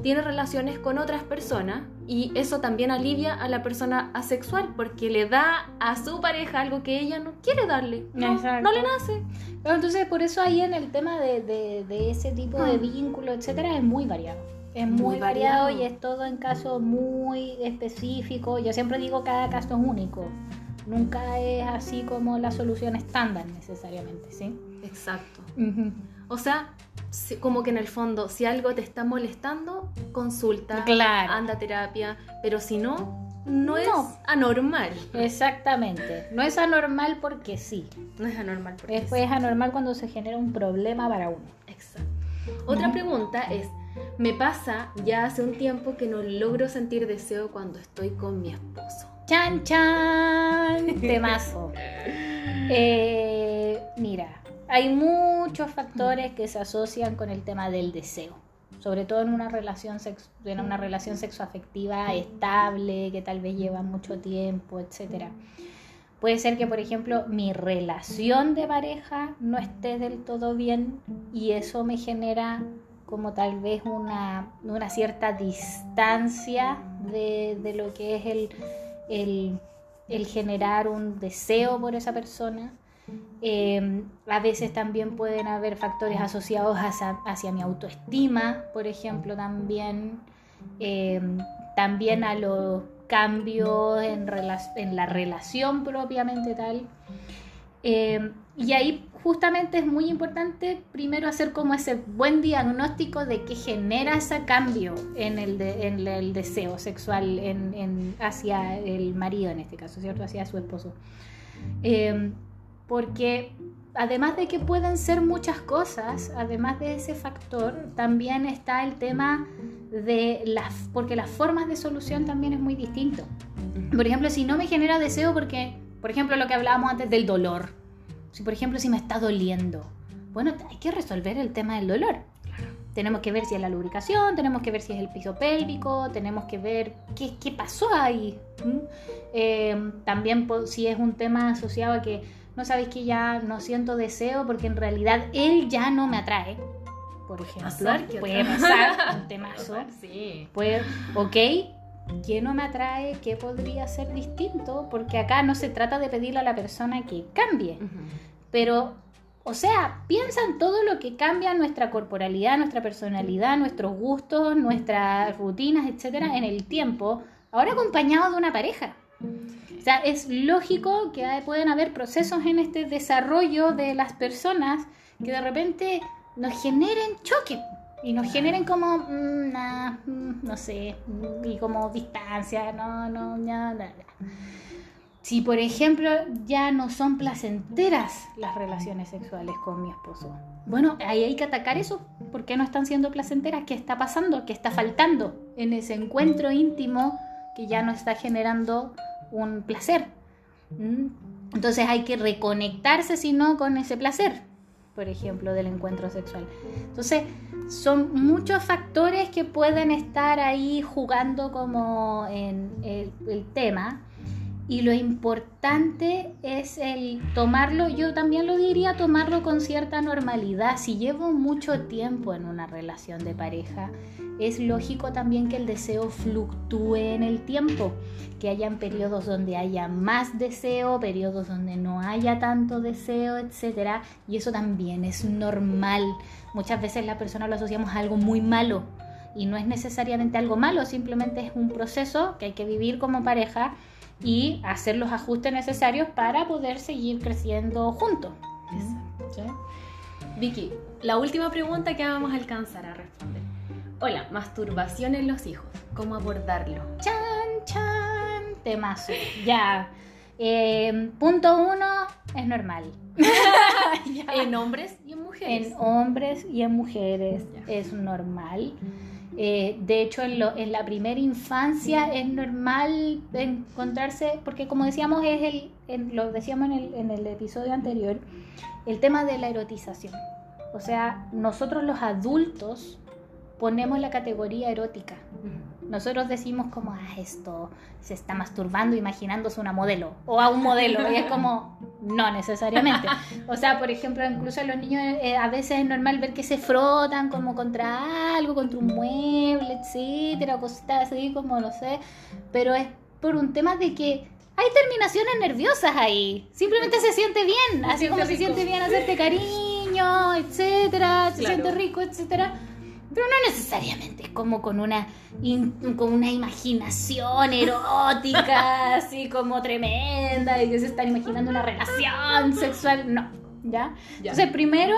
tiene 0.02 0.22
relaciones 0.22 0.80
con 0.80 0.97
otras 0.97 1.24
personas 1.24 1.84
y 2.08 2.32
eso 2.36 2.60
también 2.60 2.91
alivia 2.91 3.34
a 3.34 3.47
la 3.49 3.62
persona 3.64 4.10
asexual 4.14 4.74
porque 4.76 5.10
le 5.10 5.28
da 5.30 5.70
a 5.80 5.95
su 5.95 6.20
pareja 6.22 6.62
algo 6.62 6.82
que 6.84 6.99
ella 6.99 7.20
no 7.20 7.34
quiere 7.43 7.68
darle. 7.68 8.06
No, 8.14 8.34
le 8.36 8.82
nace. 8.84 9.22
Pero 9.64 9.76
entonces, 9.76 10.06
por 10.08 10.22
eso 10.22 10.41
ahí 10.41 10.62
en 10.62 10.74
el 10.74 10.91
tema 10.91 11.20
de, 11.20 11.41
de- 11.41 11.86
de 11.88 12.10
ese 12.12 12.32
tipo 12.32 12.64
de 12.64 12.74
Ah. 12.74 12.78
vínculo, 12.78 13.32
etcétera, 13.32 13.78
es 13.78 13.84
muy 13.84 14.06
variado. 14.06 14.39
Es 14.74 14.88
muy, 14.88 15.02
Muy 15.02 15.20
variado, 15.20 15.66
variado. 15.66 15.84
y 15.84 15.86
es 15.86 15.99
todo 15.99 16.26
en 16.26 16.38
casos 16.38 16.82
muy 16.82 17.58
específicos. 17.62 18.64
Yo 18.64 18.72
siempre 18.74 18.97
digo 18.99 19.24
cada 19.24 19.49
caso 19.49 19.68
es 19.80 19.88
único. 19.88 20.26
Nunca 20.88 21.38
es 21.39 21.68
así 21.68 22.02
como 22.04 22.39
la 22.39 22.52
solución 22.52 22.95
estándar 22.95 23.45
necesariamente, 23.45 24.32
¿sí? 24.32 24.56
Exacto. 24.84 25.41
O 26.32 26.38
sea, 26.38 26.70
como 27.42 27.62
que 27.62 27.72
en 27.72 27.78
el 27.78 27.90
fondo, 27.90 28.30
si 28.30 28.46
algo 28.46 28.74
te 28.74 28.80
está 28.82 29.04
molestando, 29.04 29.92
consulta, 30.14 30.86
Claro. 30.86 31.34
anda 31.34 31.54
a 31.56 31.60
terapia, 31.60 32.18
pero 32.42 32.62
si 32.62 32.78
no, 32.78 33.30
no, 33.46 33.76
es 33.76 33.86
No. 33.86 34.16
anormal. 34.26 34.92
Exactamente. 35.14 36.30
No 36.32 36.42
es 36.42 36.58
anormal 36.58 37.18
porque 37.20 37.58
sí. 37.58 37.86
No 38.18 38.28
es 38.28 38.40
anormal. 38.40 38.76
porque 38.80 38.96
Es, 38.96 39.12
es 39.12 39.30
anormal 39.30 39.74
cuando 39.74 39.94
se 39.94 40.08
genera 40.08 40.38
un 40.38 40.54
problema 40.54 41.10
para 41.10 41.28
uno. 41.28 41.44
Exacto. 41.68 42.08
Otra 42.66 42.94
pregunta 42.94 43.42
es, 43.52 43.68
me 44.18 44.34
pasa 44.34 44.88
ya 45.04 45.26
hace 45.26 45.44
un 45.44 45.52
tiempo 45.58 45.98
que 45.98 46.08
no 46.08 46.22
logro 46.24 46.70
sentir 46.70 47.08
deseo 47.08 47.50
cuando 47.52 47.78
estoy 47.78 48.12
con 48.12 48.42
mi 48.42 48.54
esposo. 48.54 49.06
Chan, 49.26 49.64
chan. 49.66 50.86
Temazo. 51.02 51.74
Eh, 52.74 53.82
mira, 53.98 54.41
hay 54.72 54.88
muchos 54.88 55.70
factores 55.72 56.32
que 56.32 56.48
se 56.48 56.58
asocian 56.58 57.16
con 57.16 57.30
el 57.30 57.44
tema 57.44 57.70
del 57.70 57.92
deseo. 57.92 58.36
Sobre 58.80 59.04
todo 59.04 59.22
en 59.22 59.34
una 59.34 59.50
relación, 59.50 59.98
en 60.46 60.60
una 60.62 60.78
relación 60.78 61.18
sexoafectiva 61.18 62.14
estable, 62.16 63.12
que 63.12 63.22
tal 63.22 63.42
vez 63.42 63.58
lleva 63.58 63.82
mucho 63.82 64.20
tiempo, 64.20 64.80
etc. 64.80 65.26
Puede 66.22 66.40
ser 66.40 66.58
que, 66.58 66.68
por 66.68 66.80
ejemplo, 66.80 67.26
mi 67.28 67.52
relación 67.52 68.56
de 68.56 68.66
pareja 68.66 69.36
no 69.42 69.58
esté 69.58 70.00
del 70.00 70.24
todo 70.24 70.56
bien 70.56 71.02
y 71.34 71.52
eso 71.52 71.84
me 71.84 71.98
genera 71.98 72.64
como 73.06 73.34
tal 73.34 73.60
vez 73.60 73.84
una, 73.84 74.54
una 74.64 74.90
cierta 74.90 75.34
distancia 75.34 76.78
de, 77.12 77.60
de 77.62 77.74
lo 77.74 77.94
que 77.94 78.16
es 78.16 78.26
el, 78.26 78.50
el, 79.10 79.60
el 80.08 80.26
generar 80.28 80.88
un 80.88 81.20
deseo 81.20 81.78
por 81.82 81.94
esa 81.94 82.14
persona. 82.14 82.72
Eh, 83.41 84.03
a 84.28 84.39
veces 84.39 84.72
también 84.72 85.16
pueden 85.16 85.47
haber 85.47 85.76
factores 85.76 86.20
asociados 86.20 86.78
hacia, 86.78 87.51
mi 87.51 87.62
autoestima, 87.62 88.64
por 88.74 88.88
ejemplo, 88.88 89.36
también. 89.36 90.20
Eh, 90.80 91.20
también 91.76 92.24
a 92.24 92.36
los 92.36 92.84
cambios 93.07 94.01
en, 94.03 94.95
la 94.95 95.05
relación 95.05 95.84
propiamente 95.84 96.55
tal. 96.55 96.84
Eh, 97.84 98.32
y 98.55 98.74
ahí 98.74 99.07
justamente 99.24 99.80
es 99.80 99.86
muy 99.86 100.09
importante 100.09 100.82
primero 100.91 101.28
hacer 101.28 101.51
como 101.51 101.74
ese 101.74 101.95
buen 101.95 102.41
diagnóstico 102.41 103.26
de 103.26 103.43
qué 103.43 103.55
genera 103.55 104.16
ese 104.16 104.45
cambio 104.45 104.93
en 105.16 105.39
el, 105.39 106.34
deseo 106.34 106.78
sexual 106.78 107.39
en- 107.39 108.16
hacia 108.20 108.78
el 108.78 109.16
marido 109.16 109.49
en 109.51 109.59
este 109.59 109.78
caso, 109.78 109.99
¿cierto? 110.01 110.24
Hacia 110.24 110.45
su 110.45 110.57
esposo. 110.57 110.93
Porque 112.92 113.54
además 113.94 114.36
de 114.36 114.50
que 114.50 114.60
pueden 114.60 114.98
ser 114.98 115.22
muchas 115.22 115.62
cosas, 115.62 116.30
además 116.36 116.78
de 116.82 116.96
ese 116.96 117.16
factor, 117.16 117.74
también 117.96 118.46
está 118.46 118.84
el 118.84 118.96
tema 118.96 119.48
de 119.92 120.42
las, 120.46 120.89
porque 120.92 121.16
las 121.16 121.30
formas 121.30 121.70
de 121.70 121.78
solución 121.78 122.26
también 122.26 122.52
es 122.52 122.60
muy 122.60 122.76
distinto. 122.76 123.24
Por 123.96 124.06
ejemplo, 124.06 124.30
si 124.30 124.44
no 124.44 124.58
me 124.58 124.68
genera 124.68 125.00
deseo 125.00 125.34
porque, 125.34 125.78
por 126.02 126.12
ejemplo, 126.12 126.36
lo 126.36 126.48
que 126.48 126.54
hablábamos 126.54 126.92
antes 126.92 127.10
del 127.10 127.26
dolor. 127.26 127.70
Si, 128.34 128.44
por 128.44 128.52
ejemplo, 128.52 128.78
si 128.78 128.89
me 128.89 128.98
está 128.98 129.20
doliendo, 129.20 129.89
bueno, 130.34 130.54
hay 130.70 130.76
que 130.76 130.92
resolver 130.92 131.38
el 131.38 131.54
tema 131.54 131.78
del 131.78 131.88
dolor. 131.88 132.18
Tenemos 132.94 133.22
que 133.22 133.32
ver 133.32 133.46
si 133.46 133.56
es 133.56 133.62
la 133.62 133.70
lubricación, 133.70 134.36
tenemos 134.36 134.64
que 134.64 134.72
ver 134.72 134.82
si 134.82 134.92
es 134.92 135.00
el 135.00 135.08
piso 135.08 135.36
pélvico, 135.36 136.10
tenemos 136.12 136.44
que 136.44 136.58
ver 136.58 136.96
qué, 137.16 137.52
pasó 137.54 137.88
ahí. 137.94 138.38
Eh, 139.34 139.94
también 140.04 140.46
si 140.66 140.88
es 140.88 141.00
un 141.00 141.14
tema 141.14 141.52
asociado 141.52 141.94
a 141.94 142.02
que 142.02 142.41
no 142.56 142.66
sabéis 142.66 142.89
que 142.89 143.06
ya 143.06 143.39
no 143.39 143.60
siento 143.60 143.95
deseo 143.95 144.45
porque 144.45 144.68
en 144.68 144.76
realidad 144.76 145.26
él 145.34 145.70
ya 145.70 145.89
no 145.89 146.08
me 146.08 146.18
atrae. 146.18 146.58
por 147.28 147.39
ejemplo. 147.41 147.64
Pasar, 147.64 148.08
¿qué 148.08 148.20
puede 148.20 148.43
pasar 148.43 149.16
un 149.22 149.28
temazo. 149.30 149.76
Sí. 150.02 150.49
Puede, 150.54 150.82
ok, 151.16 151.36
¿qué 152.26 152.41
no 152.41 152.54
me 152.54 152.64
atrae? 152.64 153.18
¿Qué 153.22 153.38
podría 153.38 153.88
ser 153.88 154.14
distinto? 154.14 154.88
Porque 154.91 155.18
acá 155.18 155.41
no 155.43 155.56
se 155.56 155.70
trata 155.70 155.97
de 155.97 156.10
pedirle 156.10 156.39
a 156.41 156.43
la 156.43 156.56
persona 156.56 157.06
que 157.06 157.26
cambie, 157.34 157.80
pero, 158.52 158.95
o 159.45 159.54
sea, 159.54 160.02
piensa 160.08 160.41
en 160.49 160.58
todo 160.58 160.84
lo 160.84 160.99
que 160.99 161.16
cambia 161.16 161.54
nuestra 161.54 161.89
corporalidad, 161.89 162.58
nuestra 162.58 162.82
personalidad, 162.82 163.56
nuestros 163.58 163.93
gustos, 163.93 164.58
nuestras 164.58 165.38
rutinas, 165.38 165.88
etcétera, 165.89 166.36
en 166.38 166.43
el 166.43 166.66
tiempo, 166.66 167.24
ahora 167.52 167.72
acompañado 167.72 168.32
de 168.32 168.38
una 168.38 168.52
pareja. 168.52 168.93
O 169.82 169.84
sea, 169.84 169.98
es 169.98 170.30
lógico 170.30 171.12
que 171.12 171.26
hay- 171.26 171.42
pueden 171.42 171.68
haber 171.68 171.92
procesos 171.92 172.46
en 172.46 172.60
este 172.60 172.86
desarrollo 172.86 173.72
de 173.72 173.96
las 173.96 174.14
personas 174.14 174.86
que 175.24 175.32
de 175.32 175.42
repente 175.42 176.02
nos 176.36 176.62
generen 176.62 177.18
choque 177.24 177.60
y 178.04 178.14
nos 178.14 178.32
generen 178.32 178.64
como, 178.64 179.00
mm, 179.00 179.52
nah, 179.52 179.92
mm, 180.06 180.42
no 180.44 180.56
sé, 180.56 180.96
mm, 181.08 181.46
y 181.46 181.58
como 181.58 181.90
distancia, 181.90 182.72
no, 182.74 183.10
no, 183.10 183.44
ya. 183.44 183.76
Si, 185.24 185.42
por 185.42 185.58
ejemplo, 185.58 186.10
ya 186.46 186.72
no 186.72 186.92
son 186.92 187.18
placenteras 187.18 188.26
las 188.38 188.54
relaciones 188.56 189.10
sexuales 189.10 189.56
con 189.64 189.82
mi 189.84 189.90
esposo, 189.90 190.32
bueno, 190.68 190.96
ahí 191.04 191.24
hay 191.24 191.36
que 191.36 191.44
atacar 191.44 191.80
eso. 191.80 192.02
¿Por 192.32 192.46
qué 192.46 192.56
no 192.56 192.64
están 192.64 192.86
siendo 192.86 193.10
placenteras? 193.10 193.64
¿Qué 193.66 193.74
está 193.74 193.98
pasando? 193.98 194.46
¿Qué 194.46 194.54
está 194.54 194.70
faltando 194.70 195.36
en 195.58 195.74
ese 195.74 195.96
encuentro 195.96 196.52
íntimo 196.52 197.20
que 197.56 197.66
ya 197.66 197.82
no 197.82 197.92
está 197.92 198.14
generando 198.16 198.94
un 199.32 199.64
placer? 199.64 200.08
¿Mm? 200.78 201.08
Entonces 201.54 201.86
hay 201.88 202.04
que 202.04 202.16
reconectarse, 202.16 203.18
si 203.18 203.34
no, 203.34 203.58
con 203.58 203.78
ese 203.78 203.98
placer, 203.98 204.42
por 204.96 205.08
ejemplo, 205.08 205.54
del 205.54 205.68
encuentro 205.68 206.10
sexual. 206.10 206.48
Entonces, 206.76 207.24
son 207.70 208.14
muchos 208.14 208.64
factores 208.64 209.30
que 209.30 209.44
pueden 209.44 209.92
estar 209.92 210.40
ahí 210.40 210.82
jugando 210.82 211.52
como 211.52 212.28
en 212.30 212.72
el, 212.84 213.12
el 213.28 213.46
tema. 213.54 214.02
Y 214.72 214.84
lo 214.84 214.94
importante 214.94 216.34
es 216.44 216.78
el 216.78 217.22
tomarlo, 217.34 217.90
yo 217.90 218.14
también 218.14 218.48
lo 218.48 218.56
diría, 218.56 218.96
tomarlo 218.96 219.44
con 219.44 219.60
cierta 219.60 220.02
normalidad. 220.02 220.78
Si 220.78 220.96
llevo 220.96 221.34
mucho 221.34 221.88
tiempo 221.88 222.34
en 222.34 222.46
una 222.46 222.68
relación 222.68 223.22
de 223.26 223.36
pareja, 223.36 223.92
es 224.40 224.62
lógico 224.62 225.12
también 225.12 225.50
que 225.50 225.58
el 225.58 225.66
deseo 225.66 226.10
fluctúe 226.10 226.96
en 226.96 227.22
el 227.22 227.42
tiempo, 227.42 227.92
que 228.40 228.48
hayan 228.48 228.80
periodos 228.80 229.26
donde 229.26 229.58
haya 229.58 229.90
más 229.90 230.40
deseo, 230.40 231.02
periodos 231.02 231.50
donde 231.50 231.76
no 231.76 232.00
haya 232.00 232.40
tanto 232.40 232.80
deseo, 232.80 233.40
etcétera, 233.40 234.04
y 234.26 234.38
eso 234.38 234.54
también 234.54 235.04
es 235.04 235.26
normal. 235.26 236.04
Muchas 236.54 236.82
veces 236.82 237.06
la 237.06 237.18
persona 237.18 237.50
lo 237.50 237.56
asociamos 237.56 237.90
a 237.90 238.00
algo 238.00 238.16
muy 238.16 238.40
malo 238.40 238.84
y 239.36 239.48
no 239.48 239.58
es 239.58 239.68
necesariamente 239.68 240.38
algo 240.38 240.56
malo, 240.56 240.86
simplemente 240.86 241.46
es 241.46 241.52
un 241.56 241.68
proceso 241.68 242.38
que 242.40 242.46
hay 242.46 242.52
que 242.54 242.64
vivir 242.64 243.00
como 243.00 243.26
pareja 243.26 243.76
y 244.24 244.62
hacer 244.64 244.96
los 244.98 245.12
ajustes 245.12 245.52
necesarios 245.52 246.08
para 246.16 246.48
poder 246.48 246.80
seguir 246.80 247.20
creciendo 247.20 247.92
juntos. 247.94 248.32
¿Sí? 249.34 249.42
Vicky, 250.38 250.72
la 251.02 251.18
última 251.18 251.50
pregunta 251.52 251.96
que 251.96 252.06
vamos 252.06 252.32
a 252.32 252.36
alcanzar 252.36 252.86
a 252.86 252.94
responder. 252.94 253.42
Hola, 254.00 254.28
masturbación 254.32 255.16
en 255.16 255.28
los 255.28 255.46
hijos. 255.46 255.66
¿Cómo 255.94 256.16
abordarlo? 256.16 256.82
Chan, 257.00 257.66
chan, 257.66 258.44
temazo. 258.64 259.14
Ya. 259.46 259.90
Eh, 260.40 261.12
punto 261.20 261.56
uno, 261.58 261.86
es 262.36 262.48
normal. 262.48 262.86
En 264.34 264.56
hombres 264.56 264.96
y 265.06 265.12
en 265.14 265.22
mujeres. 265.22 265.68
En 265.68 265.74
hombres 265.78 266.46
y 266.46 266.62
en 266.64 266.72
mujeres 266.72 267.44
Ya. 267.68 267.74
es 267.74 267.94
normal. 267.94 268.74
Eh, 269.44 269.76
de 269.82 270.04
hecho, 270.04 270.22
en, 270.22 270.38
lo- 270.38 270.56
en 270.56 270.72
la 270.72 270.86
primera 270.86 271.20
infancia 271.20 272.14
es 272.14 272.28
normal 272.28 273.22
encontrarse, 273.34 274.39
porque 274.46 274.68
como 274.68 274.86
decíamos, 274.86 275.24
es 275.26 275.42
el, 275.42 275.72
en- 275.88 276.16
lo 276.16 276.32
decíamos 276.32 276.68
en 276.70 276.74
el, 276.78 276.94
en 276.94 277.10
el 277.10 277.26
episodio 277.26 277.74
anterior, 277.74 278.20
el 278.86 279.00
tema 279.00 279.26
de 279.26 279.39
la 279.39 279.50
erotización. 279.50 280.14
O 280.76 280.80
sea, 280.80 281.28
nosotros 281.32 281.84
los 281.84 282.04
adultos 282.04 283.00
ponemos 283.60 283.98
la 283.98 284.12
categoría 284.12 284.70
erótica. 284.70 285.16
Nosotros 285.92 286.30
decimos 286.30 286.68
como, 286.74 286.94
ah, 286.94 287.20
esto 287.20 287.70
se 288.00 288.14
está 288.14 288.34
masturbando 288.34 288.96
imaginándose 288.96 289.60
una 289.60 289.74
modelo 289.74 290.14
o 290.26 290.39
a 290.39 290.48
un 290.48 290.64
modelo. 290.64 291.12
Y 291.12 291.16
es 291.18 291.26
como, 291.26 291.78
no 292.02 292.32
necesariamente. 292.32 293.08
O 293.48 293.58
sea, 293.58 293.78
por 293.78 293.92
ejemplo, 293.92 294.24
incluso 294.26 294.62
a 294.62 294.64
los 294.64 294.78
niños 294.78 295.02
eh, 295.22 295.36
a 295.36 295.50
veces 295.50 295.80
es 295.80 295.86
normal 295.86 296.20
ver 296.20 296.34
que 296.34 296.44
se 296.44 296.58
frotan 296.58 297.28
como 297.28 297.56
contra 297.56 298.36
algo, 298.38 298.56
contra 298.56 298.80
un 298.80 298.88
mueble, 298.88 299.80
etcétera, 299.82 300.58
cositas 300.58 301.12
así 301.12 301.34
como, 301.34 301.60
no 301.60 301.72
sé. 301.74 302.00
Pero 302.54 302.74
es 302.74 302.88
por 303.20 303.36
un 303.36 303.52
tema 303.52 303.76
de 303.76 303.94
que 303.94 304.28
hay 304.56 304.68
terminaciones 304.74 305.34
nerviosas 305.42 305.94
ahí. 305.98 306.48
Simplemente 306.54 307.02
se 307.02 307.12
siente 307.12 307.44
bien, 307.44 307.84
así 307.86 307.98
siente 308.00 308.10
como 308.16 308.26
se 308.26 308.38
siente 308.38 308.64
bien 308.64 308.82
hacerte 308.82 309.18
cariño, 309.18 310.36
etcétera, 310.36 311.32
se 311.32 311.39
Claro. 311.42 311.56
siente 311.56 311.72
rico, 311.72 312.02
etcétera. 312.02 312.54
Pero 313.14 313.26
no 313.28 313.49
necesariamente, 313.51 314.24
es 314.24 314.30
como 314.30 314.62
con 314.62 314.80
una, 314.80 315.07
in- 315.41 315.72
con 315.97 316.14
una 316.14 316.30
imaginación 316.32 317.51
erótica, 317.53 318.95
así 318.95 319.28
como 319.30 319.62
tremenda, 319.62 320.62
y 320.64 320.70
que 320.70 320.80
se 320.80 320.86
están 320.88 321.09
imaginando 321.09 321.51
una 321.51 321.62
relación 321.62 322.53
sexual. 322.55 323.14
No, 323.14 323.30
¿ya? 323.64 323.93
Ya. 324.22 324.32
Entonces, 324.32 324.47
primero, 324.51 324.95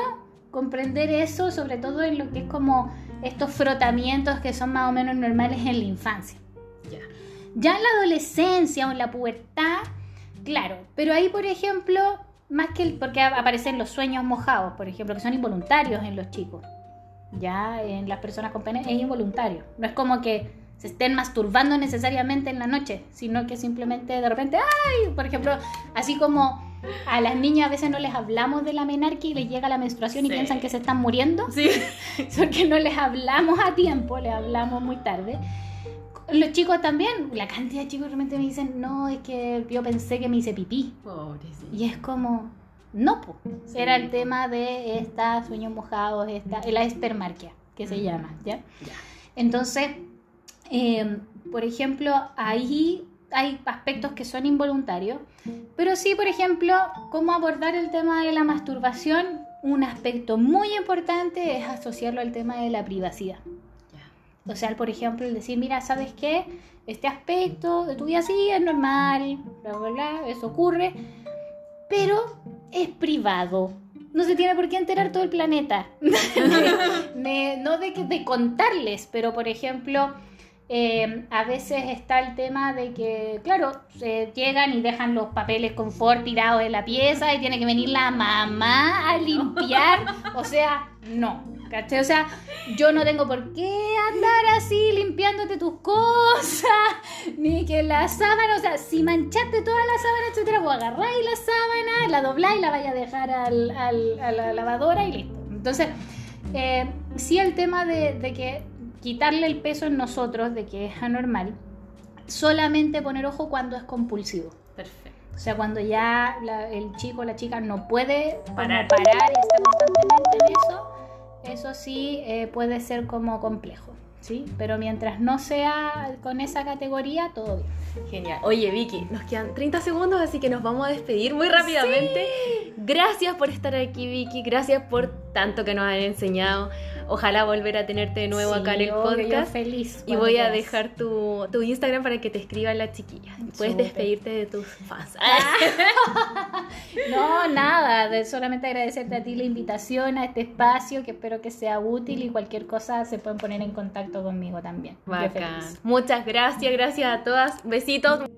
comprender 0.51 1.09
eso, 1.09 1.51
sobre 1.51 1.77
todo 1.77 2.01
en 2.03 2.17
lo 2.19 2.29
que 2.31 2.39
es 2.39 2.45
como 2.45 2.93
estos 3.23 3.51
frotamientos 3.51 4.39
que 4.41 4.53
son 4.53 4.73
más 4.73 4.89
o 4.89 4.91
menos 4.91 5.15
normales 5.15 5.59
en 5.65 5.79
la 5.79 5.85
infancia. 5.85 6.37
Ya. 6.91 6.99
Ya 7.55 7.75
en 7.77 7.83
la 7.83 7.89
adolescencia 7.99 8.87
o 8.87 8.91
en 8.91 8.97
la 8.99 9.09
pubertad, 9.11 9.77
claro, 10.43 10.77
pero 10.95 11.13
ahí, 11.13 11.29
por 11.29 11.45
ejemplo, 11.45 11.99
más 12.49 12.67
que 12.75 12.83
el, 12.83 12.93
porque 12.99 13.21
aparecen 13.21 13.77
los 13.79 13.89
sueños 13.89 14.23
mojados, 14.23 14.73
por 14.73 14.87
ejemplo, 14.87 15.15
que 15.15 15.21
son 15.21 15.33
involuntarios 15.33 16.03
en 16.03 16.15
los 16.15 16.29
chicos. 16.29 16.63
Ya 17.39 17.81
en 17.83 18.07
las 18.07 18.19
personas 18.19 18.51
con 18.51 18.63
pene 18.63 18.81
es 18.81 18.87
involuntario. 18.87 19.63
No 19.77 19.87
es 19.87 19.93
como 19.93 20.21
que 20.21 20.51
se 20.77 20.87
estén 20.87 21.15
masturbando 21.15 21.77
necesariamente 21.77 22.49
en 22.49 22.59
la 22.59 22.67
noche, 22.67 23.03
sino 23.11 23.47
que 23.47 23.55
simplemente 23.55 24.19
de 24.19 24.27
repente, 24.27 24.57
¡ay! 24.57 25.13
Por 25.13 25.25
ejemplo, 25.25 25.53
así 25.95 26.17
como 26.17 26.61
a 27.07 27.21
las 27.21 27.35
niñas 27.35 27.67
a 27.67 27.69
veces 27.69 27.89
no 27.89 27.99
les 27.99 28.13
hablamos 28.13 28.65
de 28.65 28.73
la 28.73 28.85
menarquia 28.85 29.29
y 29.29 29.33
les 29.33 29.49
llega 29.49 29.69
la 29.69 29.77
menstruación 29.77 30.25
y 30.25 30.29
piensan 30.29 30.59
que 30.59 30.69
se 30.69 30.77
están 30.77 30.97
muriendo 30.97 31.49
Sí. 31.51 31.69
porque 32.37 32.67
no 32.67 32.77
les 32.77 32.97
hablamos 32.97 33.59
a 33.63 33.75
tiempo, 33.75 34.19
les 34.19 34.33
hablamos 34.33 34.81
muy 34.81 34.97
tarde. 34.97 35.39
Los 36.31 36.51
chicos 36.51 36.81
también, 36.81 37.31
la 37.33 37.47
cantidad 37.47 37.83
de 37.83 37.87
chicos 37.87 38.07
realmente 38.07 38.37
me 38.37 38.43
dicen, 38.43 38.79
no, 38.79 39.07
es 39.09 39.19
que 39.19 39.65
yo 39.69 39.83
pensé 39.83 40.19
que 40.19 40.29
me 40.29 40.37
hice 40.37 40.53
pipí. 40.53 40.93
Pobrecito. 41.03 41.73
Y 41.73 41.85
es 41.85 41.97
como, 41.97 42.49
no. 42.93 43.21
Sí, 43.65 43.77
era 43.79 43.95
el 43.95 44.09
tema 44.09 44.47
de 44.47 44.99
esta 44.99 45.43
sueños 45.43 45.73
mojados, 45.73 46.27
esta, 46.29 46.61
la 46.69 46.83
espermarquia, 46.83 47.51
que 47.75 47.87
se 47.87 48.01
llama, 48.01 48.35
¿ya? 48.45 48.57
Ya. 48.57 48.93
Entonces, 49.35 49.89
eh, 50.71 51.17
por 51.51 51.63
ejemplo, 51.63 52.13
ahí 52.35 53.07
hay 53.31 53.59
aspectos 53.65 54.11
que 54.13 54.25
son 54.25 54.45
involuntarios, 54.45 55.17
pero 55.75 55.95
sí, 55.95 56.15
por 56.15 56.27
ejemplo, 56.27 56.75
cómo 57.11 57.33
abordar 57.33 57.75
el 57.75 57.89
tema 57.89 58.23
de 58.23 58.31
la 58.31 58.43
masturbación, 58.43 59.41
un 59.63 59.83
aspecto 59.83 60.37
muy 60.37 60.75
importante 60.75 61.57
es 61.57 61.67
asociarlo 61.67 62.21
al 62.21 62.31
tema 62.31 62.57
de 62.57 62.69
la 62.69 62.85
privacidad. 62.85 63.39
O 64.45 64.55
sea, 64.55 64.75
por 64.75 64.89
ejemplo, 64.89 65.25
el 65.25 65.33
decir, 65.33 65.57
mira, 65.57 65.79
¿sabes 65.81 66.13
qué? 66.13 66.45
Este 66.85 67.07
aspecto 67.07 67.85
de 67.85 67.95
tu 67.95 68.05
vida 68.05 68.21
sí 68.21 68.49
es 68.51 68.61
normal, 68.61 69.37
bla, 69.63 69.77
bla, 69.77 69.89
bla, 69.89 70.27
eso 70.27 70.47
ocurre, 70.47 70.93
pero 71.89 72.41
es 72.73 72.89
privado. 72.89 73.73
No 74.13 74.23
se 74.23 74.35
tiene 74.35 74.55
por 74.55 74.69
qué 74.69 74.77
enterar 74.77 75.11
todo 75.11 75.23
el 75.23 75.29
planeta. 75.29 75.87
Ne- 77.15 77.57
no 77.57 77.77
de, 77.77 77.93
que- 77.93 78.03
de 78.03 78.23
contarles, 78.23 79.07
pero 79.11 79.33
por 79.33 79.47
ejemplo, 79.47 80.13
eh, 80.69 81.25
a 81.29 81.43
veces 81.43 81.83
está 81.89 82.19
el 82.19 82.35
tema 82.35 82.73
de 82.73 82.93
que, 82.93 83.41
claro, 83.43 83.71
se 83.97 84.31
llegan 84.35 84.73
y 84.73 84.81
dejan 84.81 85.13
los 85.13 85.27
papeles 85.27 85.73
confort 85.73 86.23
tirados 86.23 86.61
en 86.61 86.71
la 86.71 86.85
pieza 86.85 87.33
y 87.33 87.39
tiene 87.39 87.59
que 87.59 87.65
venir 87.65 87.89
la 87.89 88.11
mamá 88.11 89.09
a 89.11 89.17
limpiar. 89.17 90.05
O 90.35 90.43
sea, 90.43 90.89
no. 91.07 91.43
¿cachai? 91.69 91.99
O 91.99 92.03
sea, 92.03 92.27
yo 92.77 92.91
no 92.91 93.03
tengo 93.03 93.27
por 93.27 93.51
qué 93.53 93.67
andar 94.13 94.55
así 94.57 94.91
limpiándote 94.93 95.57
tus 95.57 95.79
cosas, 95.81 96.69
ni 97.37 97.65
que 97.65 97.81
la 97.83 98.07
sábana, 98.07 98.57
o 98.57 98.59
sea, 98.59 98.77
si 98.77 99.01
manchaste 99.03 99.61
toda 99.63 99.77
la 99.77 99.97
sábana, 99.97 100.27
etcétera, 100.31 100.59
vos 100.59 100.73
agarráis 100.73 101.25
la 101.25 101.35
sábana, 101.35 102.07
la 102.09 102.21
dobláis, 102.21 102.61
la 102.61 102.69
vais 102.69 102.87
a 102.87 102.93
dejar 102.93 103.29
al- 103.31 103.71
al- 103.71 104.19
a 104.19 104.31
la 104.31 104.53
lavadora 104.53 105.03
y 105.05 105.11
listo. 105.13 105.33
Entonces, 105.49 105.87
eh, 106.53 106.85
sí 107.15 107.39
el 107.39 107.55
tema 107.55 107.85
de, 107.85 108.13
de 108.19 108.33
que 108.33 108.63
quitarle 109.03 109.45
el 109.45 109.57
peso 109.61 109.85
en 109.85 109.97
nosotros, 109.97 110.55
de 110.55 110.65
que 110.65 110.85
es 110.87 111.03
anormal, 111.03 111.53
solamente 112.27 113.01
poner 113.01 113.25
ojo 113.25 113.49
cuando 113.49 113.75
es 113.75 113.83
compulsivo. 113.83 114.49
Perfecto. 114.75 115.11
O 115.35 115.37
sea, 115.37 115.55
cuando 115.55 115.79
ya 115.79 116.37
la- 116.43 116.69
el 116.69 116.95
chico 116.95 117.21
o 117.21 117.23
la 117.25 117.35
chica 117.35 117.59
no 117.59 117.87
puede 117.87 118.39
Parar. 118.55 118.87
parar 118.87 119.31
y 119.35 119.39
está 119.39 119.57
constantemente 119.63 120.37
en 120.39 120.51
eso, 120.51 120.87
eso 121.43 121.73
sí 121.73 122.21
eh, 122.25 122.47
puede 122.47 122.79
ser 122.79 123.05
como 123.07 123.39
complejo. 123.39 123.91
¿sí? 124.21 124.45
Pero 124.57 124.77
mientras 124.77 125.19
no 125.19 125.37
sea 125.37 126.15
con 126.23 126.39
esa 126.39 126.63
categoría, 126.63 127.31
todo 127.35 127.57
bien. 127.57 128.07
Genial. 128.09 128.39
Oye, 128.43 128.71
Vicky, 128.71 129.05
nos 129.11 129.21
quedan 129.23 129.53
30 129.53 129.81
segundos, 129.81 130.21
así 130.21 130.39
que 130.39 130.49
nos 130.49 130.63
vamos 130.63 130.87
a 130.87 130.91
despedir 130.91 131.35
muy 131.35 131.49
rápidamente. 131.49 132.27
Gracias 132.77 133.35
por 133.35 133.49
estar 133.49 133.75
aquí, 133.75 134.07
Vicky. 134.07 134.41
Gracias 134.41 134.81
por 134.83 135.09
tanto 135.33 135.65
que 135.65 135.73
nos 135.73 135.83
han 135.83 135.95
enseñado. 135.95 136.69
Ojalá 137.07 137.45
volver 137.45 137.77
a 137.77 137.85
tenerte 137.85 138.21
de 138.21 138.27
nuevo 138.27 138.53
acá 138.53 138.75
en 138.75 138.81
el 138.81 138.89
podcast. 138.89 139.51
feliz. 139.51 140.03
Y 140.05 140.15
voy 140.15 140.37
a 140.37 140.49
dejar 140.49 140.95
tu, 140.95 141.47
tu, 141.51 141.61
Instagram 141.61 142.03
para 142.03 142.19
que 142.19 142.29
te 142.29 142.39
escriban 142.39 142.77
las 142.77 142.93
chiquillas. 142.93 143.35
puedes 143.57 143.77
despedirte 143.77 144.29
de 144.29 144.45
tus 144.45 144.65
fans. 144.65 145.15
no, 147.11 147.47
nada. 147.49 148.09
De 148.09 148.25
solamente 148.25 148.67
agradecerte 148.67 149.15
a 149.15 149.23
ti 149.23 149.35
la 149.35 149.43
invitación 149.43 150.17
a 150.17 150.25
este 150.25 150.41
espacio, 150.41 151.03
que 151.03 151.11
espero 151.11 151.41
que 151.41 151.51
sea 151.51 151.79
útil 151.79 152.23
y 152.23 152.29
cualquier 152.29 152.67
cosa 152.67 153.05
se 153.05 153.19
pueden 153.19 153.37
poner 153.37 153.61
en 153.61 153.71
contacto 153.71 154.23
conmigo 154.23 154.61
también. 154.61 154.97
Muchas 155.83 156.25
gracias, 156.25 156.71
gracias 156.71 157.19
a 157.19 157.23
todas. 157.23 157.63
Besitos. 157.63 158.29